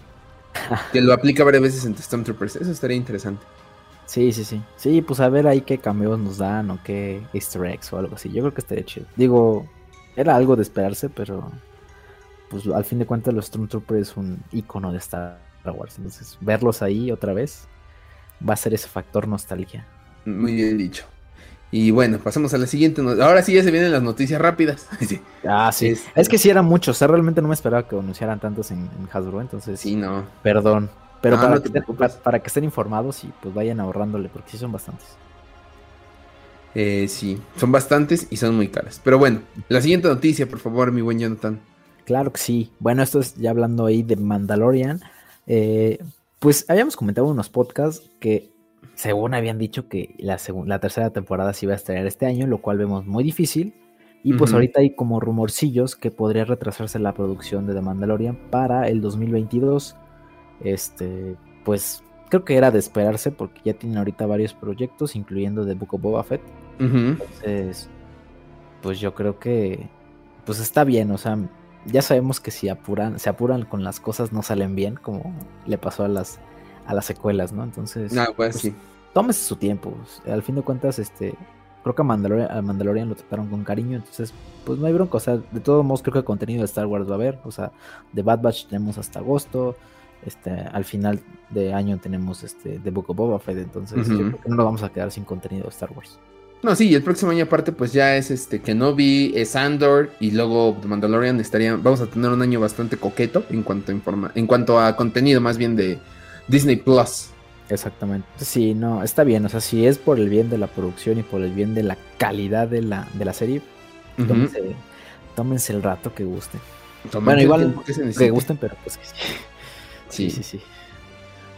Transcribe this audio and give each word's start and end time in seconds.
que 0.92 1.00
lo 1.00 1.12
aplica 1.12 1.44
varias 1.44 1.62
veces 1.62 1.84
en 1.84 1.96
Stormtroopers. 1.96 2.56
Eso 2.56 2.70
estaría 2.70 2.96
interesante. 2.96 3.44
Sí, 4.06 4.32
sí, 4.32 4.44
sí. 4.44 4.60
Sí, 4.76 5.02
pues 5.02 5.20
a 5.20 5.28
ver 5.28 5.46
ahí 5.46 5.60
qué 5.60 5.78
cameos 5.78 6.18
nos 6.18 6.38
dan 6.38 6.70
o 6.70 6.80
qué 6.82 7.22
easter 7.32 7.64
eggs 7.66 7.92
o 7.92 7.98
algo 7.98 8.16
así. 8.16 8.28
Yo 8.30 8.42
creo 8.42 8.54
que 8.54 8.60
estaría 8.60 8.84
chido. 8.84 9.06
Digo, 9.16 9.68
era 10.16 10.34
algo 10.34 10.56
de 10.56 10.62
esperarse, 10.62 11.08
pero 11.08 11.52
pues 12.48 12.66
al 12.66 12.84
fin 12.84 12.98
de 12.98 13.06
cuentas 13.06 13.32
los 13.32 13.46
Stormtroopers 13.46 14.10
es 14.10 14.16
un 14.16 14.42
icono 14.50 14.90
de 14.90 14.98
Star 14.98 15.38
Wars. 15.64 15.98
Entonces, 15.98 16.36
verlos 16.40 16.82
ahí 16.82 17.12
otra 17.12 17.32
vez 17.32 17.68
va 18.46 18.54
a 18.54 18.56
ser 18.56 18.74
ese 18.74 18.88
factor 18.88 19.28
nostalgia. 19.28 19.86
Muy 20.24 20.54
bien 20.54 20.76
dicho. 20.76 21.04
Y 21.72 21.92
bueno, 21.92 22.18
pasamos 22.18 22.52
a 22.52 22.58
la 22.58 22.66
siguiente. 22.66 23.00
Ahora 23.00 23.42
sí 23.42 23.54
ya 23.54 23.62
se 23.62 23.70
vienen 23.70 23.92
las 23.92 24.02
noticias 24.02 24.40
rápidas. 24.40 24.88
Ah, 25.48 25.72
sí. 25.72 25.94
Es, 26.14 26.28
que 26.28 26.36
sí 26.36 26.50
eran 26.50 26.66
muchos. 26.66 26.96
O 26.96 26.98
sea, 26.98 27.08
realmente 27.08 27.40
no 27.40 27.48
me 27.48 27.54
esperaba 27.54 27.88
que 27.88 27.96
anunciaran 27.96 28.38
tantos 28.40 28.70
en, 28.70 28.90
Hasbro. 29.10 29.40
Entonces, 29.40 29.80
sí, 29.80 29.96
no. 29.96 30.24
Perdón. 30.42 30.90
Pero 31.22 31.36
para, 31.36 31.62
que, 31.62 31.70
para, 32.22 32.38
que, 32.40 32.46
estén 32.46 32.64
informados 32.64 33.24
y 33.24 33.32
pues 33.42 33.54
vayan 33.54 33.80
ahorrándole, 33.80 34.28
porque 34.28 34.50
sí 34.50 34.58
son 34.58 34.72
bastantes. 34.72 35.06
Eh, 36.74 37.06
sí, 37.08 37.40
son 37.56 37.72
bastantes 37.72 38.26
y 38.30 38.36
son 38.36 38.54
muy 38.54 38.68
caras. 38.68 39.00
Pero 39.02 39.18
bueno, 39.18 39.40
la 39.68 39.80
siguiente 39.80 40.08
noticia, 40.08 40.48
por 40.48 40.58
favor, 40.58 40.92
mi 40.92 41.00
buen 41.00 41.18
Jonathan. 41.18 41.60
Claro 42.04 42.32
que 42.32 42.40
sí. 42.40 42.72
Bueno, 42.78 43.02
esto 43.02 43.20
es 43.20 43.34
ya 43.36 43.50
hablando 43.50 43.86
ahí 43.86 44.02
de 44.02 44.16
Mandalorian. 44.16 45.00
Eh, 45.46 45.98
pues 46.38 46.64
habíamos 46.68 46.96
comentado 46.96 47.26
en 47.26 47.32
unos 47.32 47.48
podcasts 47.48 48.10
que 48.20 48.50
según 49.00 49.32
habían 49.32 49.56
dicho 49.56 49.88
que 49.88 50.14
la, 50.18 50.38
la 50.66 50.78
tercera 50.78 51.08
temporada 51.08 51.54
se 51.54 51.64
iba 51.64 51.72
a 51.72 51.76
estrenar 51.76 52.06
este 52.06 52.26
año, 52.26 52.46
lo 52.46 52.58
cual 52.58 52.76
vemos 52.76 53.06
muy 53.06 53.24
difícil. 53.24 53.72
Y 54.22 54.34
pues 54.34 54.52
ahorita 54.52 54.80
hay 54.80 54.94
como 54.94 55.20
rumorcillos 55.20 55.96
que 55.96 56.10
podría 56.10 56.44
retrasarse 56.44 56.98
la 56.98 57.14
producción 57.14 57.66
de 57.66 57.72
The 57.72 57.80
Mandalorian 57.80 58.36
para 58.50 58.88
el 58.88 59.00
2022. 59.00 59.96
Este, 60.62 61.36
pues 61.64 62.04
creo 62.28 62.44
que 62.44 62.58
era 62.58 62.70
de 62.70 62.78
esperarse 62.78 63.30
porque 63.30 63.62
ya 63.64 63.72
tienen 63.72 63.96
ahorita 63.96 64.26
varios 64.26 64.52
proyectos, 64.52 65.16
incluyendo 65.16 65.64
The 65.64 65.72
Book 65.72 65.94
of 65.94 66.02
Boba 66.02 66.22
Fett. 66.22 66.42
Entonces, 66.78 67.88
pues 68.82 69.00
yo 69.00 69.14
creo 69.14 69.38
que 69.38 69.88
pues 70.44 70.60
está 70.60 70.84
bien, 70.84 71.10
o 71.10 71.16
sea, 71.16 71.38
ya 71.86 72.02
sabemos 72.02 72.38
que 72.38 72.50
si 72.50 72.68
apuran, 72.68 73.18
se 73.18 73.30
apuran 73.30 73.64
con 73.64 73.82
las 73.82 73.98
cosas 73.98 74.30
no 74.30 74.42
salen 74.42 74.74
bien, 74.74 74.96
como 74.96 75.34
le 75.64 75.78
pasó 75.78 76.04
a 76.04 76.08
las 76.08 76.38
a 76.86 76.94
las 76.94 77.06
secuelas, 77.06 77.52
¿no? 77.52 77.64
Entonces, 77.64 78.12
no, 78.12 78.24
pues, 78.36 78.52
pues, 78.52 78.60
sí. 78.60 78.74
Tómese 79.12 79.44
su 79.44 79.56
tiempo. 79.56 79.94
Al 80.26 80.42
fin 80.42 80.54
de 80.54 80.62
cuentas, 80.62 80.98
este, 80.98 81.34
creo 81.82 81.94
que 81.94 82.02
a 82.02 82.04
Mandalorian, 82.04 83.08
lo 83.08 83.14
trataron 83.14 83.48
con 83.48 83.64
cariño, 83.64 83.96
entonces, 83.96 84.32
pues 84.64 84.78
no 84.78 84.86
hay 84.86 84.92
bronca. 84.92 85.16
O 85.16 85.20
sea, 85.20 85.36
de 85.36 85.60
todos 85.60 85.84
modos, 85.84 86.02
creo 86.02 86.12
que 86.12 86.18
el 86.20 86.24
contenido 86.24 86.60
de 86.60 86.66
Star 86.66 86.86
Wars 86.86 87.06
va 87.08 87.12
a 87.12 87.14
haber. 87.14 87.38
O 87.44 87.50
sea, 87.50 87.72
de 88.12 88.22
Bad 88.22 88.40
Batch 88.40 88.66
tenemos 88.66 88.98
hasta 88.98 89.18
agosto. 89.18 89.76
Este, 90.24 90.50
al 90.50 90.84
final 90.84 91.20
de 91.48 91.72
año 91.72 91.98
tenemos 91.98 92.42
este 92.42 92.78
The 92.78 92.90
Book 92.90 93.06
of 93.08 93.16
Boba 93.16 93.38
Fett, 93.38 93.56
entonces 93.56 94.06
yo 94.06 94.18
creo 94.18 94.40
que 94.42 94.50
no 94.50 94.56
nos 94.56 94.66
vamos 94.66 94.82
a 94.82 94.90
quedar 94.90 95.10
sin 95.10 95.24
contenido 95.24 95.64
de 95.64 95.70
Star 95.70 95.90
Wars. 95.96 96.18
No, 96.62 96.76
sí, 96.76 96.94
el 96.94 97.02
próximo 97.02 97.30
año 97.30 97.44
aparte 97.44 97.72
pues 97.72 97.94
ya 97.94 98.14
es 98.16 98.30
este 98.30 98.60
Kenobi, 98.60 99.32
es 99.34 99.56
Andor 99.56 100.10
y 100.20 100.32
luego 100.32 100.76
The 100.78 100.88
Mandalorian 100.88 101.40
estaría, 101.40 101.74
vamos 101.74 102.02
a 102.02 102.06
tener 102.06 102.30
un 102.30 102.42
año 102.42 102.60
bastante 102.60 102.98
coqueto 102.98 103.44
en 103.48 103.62
cuanto 103.62 103.92
a 103.92 103.94
informa, 103.94 104.30
en 104.34 104.46
cuanto 104.46 104.78
a 104.78 104.94
contenido 104.94 105.40
más 105.40 105.56
bien 105.56 105.74
de, 105.74 105.98
Disney 106.50 106.76
Plus. 106.76 107.30
Exactamente. 107.70 108.26
Sí, 108.38 108.74
no, 108.74 109.02
está 109.02 109.24
bien. 109.24 109.44
O 109.46 109.48
sea, 109.48 109.60
si 109.60 109.86
es 109.86 109.98
por 109.98 110.18
el 110.18 110.28
bien 110.28 110.50
de 110.50 110.58
la 110.58 110.66
producción 110.66 111.18
y 111.18 111.22
por 111.22 111.40
el 111.42 111.52
bien 111.52 111.74
de 111.74 111.82
la 111.82 111.96
calidad 112.18 112.68
de 112.68 112.82
la, 112.82 113.08
de 113.14 113.24
la 113.24 113.32
serie, 113.32 113.62
tómense, 115.36 115.72
el 115.72 115.82
rato 115.82 116.12
que 116.14 116.24
gusten. 116.24 116.60
bueno, 117.22 117.40
igual 117.40 117.74
que, 118.16 118.30
gusten, 118.30 118.56
pero 118.56 118.74
pues 118.82 118.98
que 118.98 119.04
sí. 119.04 119.14
sí. 120.08 120.30
Sí, 120.30 120.42
sí, 120.42 120.60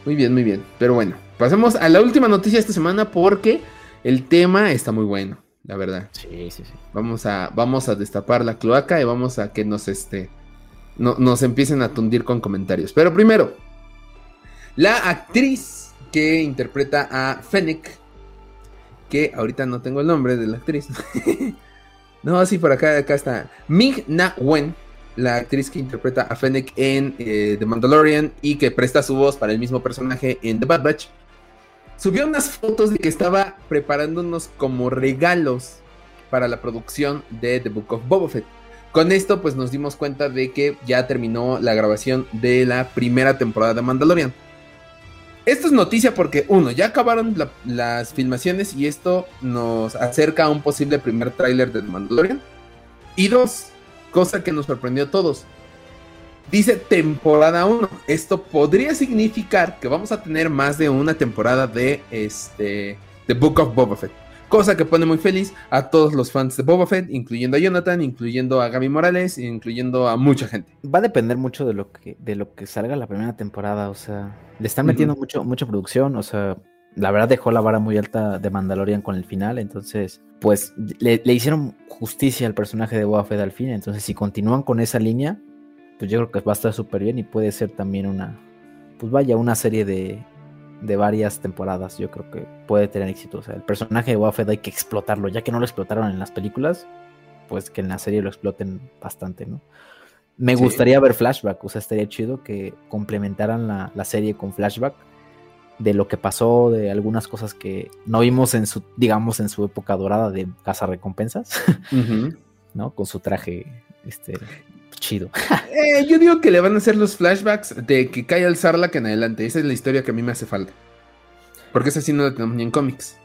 Muy 0.04 0.14
bien, 0.14 0.32
muy 0.32 0.44
bien. 0.44 0.62
Pero 0.78 0.94
bueno, 0.94 1.16
pasemos 1.38 1.74
a 1.74 1.88
la 1.88 2.00
última 2.00 2.28
noticia 2.28 2.58
de 2.58 2.60
esta 2.60 2.72
semana 2.72 3.10
porque 3.10 3.62
el 4.04 4.24
tema 4.24 4.70
está 4.72 4.92
muy 4.92 5.04
bueno, 5.04 5.38
la 5.64 5.76
verdad. 5.76 6.08
Sí, 6.12 6.50
sí, 6.50 6.62
sí. 6.64 6.72
Vamos 6.92 7.24
a, 7.26 7.50
vamos 7.54 7.88
a 7.88 7.94
destapar 7.94 8.44
la 8.44 8.58
cloaca 8.58 9.00
y 9.00 9.04
vamos 9.04 9.38
a 9.38 9.52
que 9.52 9.64
nos 9.64 9.88
este. 9.88 10.30
No, 10.98 11.16
nos 11.18 11.42
empiecen 11.42 11.80
a 11.80 11.88
tundir 11.88 12.22
con 12.22 12.40
comentarios. 12.40 12.92
Pero 12.92 13.14
primero, 13.14 13.56
la 14.76 15.08
actriz 15.08 15.81
que 16.12 16.42
interpreta 16.42 17.08
a 17.10 17.42
Fennec, 17.42 17.90
que 19.08 19.32
ahorita 19.34 19.66
no 19.66 19.80
tengo 19.80 20.00
el 20.00 20.06
nombre 20.06 20.36
de 20.36 20.46
la 20.46 20.58
actriz. 20.58 20.86
no, 22.22 22.44
sí, 22.46 22.58
por 22.58 22.72
acá, 22.72 22.96
acá 22.98 23.14
está. 23.14 23.50
Ming 23.66 24.04
Na 24.06 24.34
Wen, 24.38 24.74
la 25.16 25.36
actriz 25.36 25.70
que 25.70 25.78
interpreta 25.78 26.22
a 26.22 26.36
Fennec 26.36 26.72
en 26.76 27.14
eh, 27.18 27.56
The 27.58 27.66
Mandalorian 27.66 28.32
y 28.42 28.56
que 28.56 28.70
presta 28.70 29.02
su 29.02 29.16
voz 29.16 29.36
para 29.36 29.52
el 29.52 29.58
mismo 29.58 29.82
personaje 29.82 30.38
en 30.42 30.60
The 30.60 30.66
Bad 30.66 30.82
Batch, 30.82 31.06
subió 31.96 32.26
unas 32.26 32.50
fotos 32.50 32.90
de 32.90 32.98
que 32.98 33.08
estaba 33.08 33.56
preparándonos 33.68 34.50
como 34.56 34.90
regalos 34.90 35.76
para 36.30 36.48
la 36.48 36.60
producción 36.60 37.22
de 37.30 37.60
The 37.60 37.68
Book 37.68 37.92
of 37.92 38.08
Boba 38.08 38.28
Fett. 38.28 38.44
Con 38.92 39.10
esto, 39.10 39.40
pues 39.40 39.56
nos 39.56 39.70
dimos 39.70 39.96
cuenta 39.96 40.28
de 40.28 40.52
que 40.52 40.76
ya 40.86 41.06
terminó 41.06 41.58
la 41.58 41.72
grabación 41.72 42.26
de 42.32 42.66
la 42.66 42.88
primera 42.88 43.38
temporada 43.38 43.72
de 43.72 43.80
Mandalorian. 43.80 44.34
Esto 45.44 45.66
es 45.66 45.72
noticia 45.72 46.14
porque, 46.14 46.44
uno, 46.48 46.70
ya 46.70 46.86
acabaron 46.86 47.34
las 47.64 48.14
filmaciones 48.14 48.74
y 48.74 48.86
esto 48.86 49.26
nos 49.40 49.96
acerca 49.96 50.44
a 50.44 50.48
un 50.48 50.62
posible 50.62 51.00
primer 51.00 51.32
tráiler 51.32 51.72
de 51.72 51.82
Mandalorian. 51.82 52.40
Y 53.16 53.28
dos, 53.28 53.66
cosa 54.12 54.44
que 54.44 54.52
nos 54.52 54.66
sorprendió 54.66 55.04
a 55.04 55.10
todos. 55.10 55.44
Dice 56.50 56.76
temporada 56.76 57.64
1. 57.66 57.88
Esto 58.06 58.42
podría 58.42 58.94
significar 58.94 59.80
que 59.80 59.88
vamos 59.88 60.12
a 60.12 60.22
tener 60.22 60.48
más 60.48 60.78
de 60.78 60.88
una 60.88 61.14
temporada 61.14 61.66
de 61.66 62.02
este 62.10 62.98
The 63.26 63.34
Book 63.34 63.58
of 63.58 63.74
Boba 63.74 63.96
Fett. 63.96 64.12
Cosa 64.52 64.76
que 64.76 64.84
pone 64.84 65.06
muy 65.06 65.16
feliz 65.16 65.54
a 65.70 65.88
todos 65.88 66.12
los 66.12 66.30
fans 66.30 66.58
de 66.58 66.62
Boba 66.62 66.86
Fett, 66.86 67.08
incluyendo 67.08 67.56
a 67.56 67.60
Jonathan, 67.60 68.02
incluyendo 68.02 68.60
a 68.60 68.68
Gaby 68.68 68.90
Morales, 68.90 69.38
incluyendo 69.38 70.08
a 70.08 70.18
mucha 70.18 70.46
gente. 70.46 70.76
Va 70.84 70.98
a 70.98 71.02
depender 71.02 71.38
mucho 71.38 71.64
de 71.64 71.72
lo 71.72 71.90
que, 71.90 72.18
de 72.20 72.36
lo 72.36 72.54
que 72.54 72.66
salga 72.66 72.94
la 72.94 73.06
primera 73.06 73.34
temporada. 73.34 73.88
O 73.88 73.94
sea, 73.94 74.36
le 74.58 74.66
están 74.66 74.84
metiendo 74.84 75.16
mucho, 75.16 75.42
mucha 75.42 75.64
producción. 75.64 76.16
O 76.16 76.22
sea, 76.22 76.58
la 76.96 77.10
verdad 77.10 77.30
dejó 77.30 77.50
la 77.50 77.62
vara 77.62 77.78
muy 77.78 77.96
alta 77.96 78.38
de 78.38 78.50
Mandalorian 78.50 79.00
con 79.00 79.16
el 79.16 79.24
final, 79.24 79.58
entonces 79.58 80.20
pues 80.38 80.74
le, 80.98 81.22
hicieron 81.24 81.74
justicia 81.88 82.46
al 82.46 82.52
personaje 82.52 82.98
de 82.98 83.04
Boba 83.04 83.24
Fett 83.24 83.40
al 83.40 83.52
fin, 83.52 83.70
entonces 83.70 84.02
si 84.02 84.12
continúan 84.12 84.62
con 84.64 84.80
esa 84.80 84.98
línea, 84.98 85.38
pues 85.98 86.10
yo 86.10 86.18
creo 86.18 86.30
que 86.30 86.40
va 86.40 86.52
a 86.52 86.54
estar 86.54 86.74
súper 86.74 87.04
bien 87.04 87.18
y 87.18 87.22
puede 87.22 87.52
ser 87.52 87.70
también 87.70 88.06
una, 88.06 88.38
pues 88.98 89.10
vaya, 89.10 89.38
una 89.38 89.54
serie 89.54 89.86
de, 89.86 90.22
de 90.82 90.96
varias 90.96 91.40
temporadas, 91.40 91.98
yo 91.98 92.10
creo 92.10 92.30
que 92.30 92.46
puede 92.66 92.88
tener 92.88 93.08
éxito, 93.08 93.38
o 93.38 93.42
sea, 93.42 93.54
el 93.54 93.62
personaje 93.62 94.16
de 94.16 94.32
Fett 94.32 94.48
hay 94.48 94.58
que 94.58 94.70
explotarlo, 94.70 95.28
ya 95.28 95.42
que 95.42 95.52
no 95.52 95.58
lo 95.58 95.64
explotaron 95.64 96.10
en 96.10 96.18
las 96.18 96.30
películas, 96.30 96.86
pues 97.48 97.70
que 97.70 97.80
en 97.80 97.88
la 97.88 97.98
serie 97.98 98.22
lo 98.22 98.28
exploten 98.28 98.80
bastante, 99.00 99.46
¿no? 99.46 99.60
Me 100.38 100.54
gustaría 100.54 100.98
ver 100.98 101.14
flashback, 101.14 101.62
o 101.62 101.68
sea, 101.68 101.78
estaría 101.78 102.08
chido 102.08 102.42
que 102.42 102.74
complementaran 102.88 103.68
la, 103.68 103.92
la 103.94 104.04
serie 104.04 104.34
con 104.34 104.52
flashback 104.52 104.94
de 105.78 105.94
lo 105.94 106.08
que 106.08 106.16
pasó, 106.16 106.70
de 106.70 106.90
algunas 106.90 107.28
cosas 107.28 107.54
que 107.54 107.90
no 108.06 108.20
vimos 108.20 108.54
en 108.54 108.66
su, 108.66 108.82
digamos, 108.96 109.40
en 109.40 109.48
su 109.48 109.64
época 109.64 109.96
dorada 109.96 110.30
de 110.30 110.48
Casa 110.64 110.86
Recompensas, 110.86 111.62
¿no? 112.74 112.94
Con 112.94 113.06
su 113.06 113.20
traje, 113.20 113.66
este, 114.06 114.38
chido. 114.98 115.30
Eh, 115.72 116.06
yo 116.06 116.18
digo 116.18 116.40
que 116.42 116.50
le 116.50 116.60
van 116.60 116.74
a 116.74 116.78
hacer 116.78 116.96
los 116.96 117.16
flashbacks 117.16 117.86
de 117.86 118.10
que 118.10 118.26
cae 118.26 118.44
el 118.44 118.56
Sarlacc 118.56 118.94
en 118.94 119.06
adelante. 119.06 119.46
Esa 119.46 119.58
es 119.58 119.64
la 119.64 119.72
historia 119.72 120.04
que 120.04 120.10
a 120.10 120.14
mí 120.14 120.22
me 120.22 120.32
hace 120.32 120.44
falta. 120.44 120.70
Porque 121.72 121.88
esa 121.88 122.02
sí 122.02 122.12
no 122.12 122.24
la 122.24 122.34
tenemos 122.34 122.54
ni 122.54 122.62
en 122.62 122.70
cómics. 122.70 123.16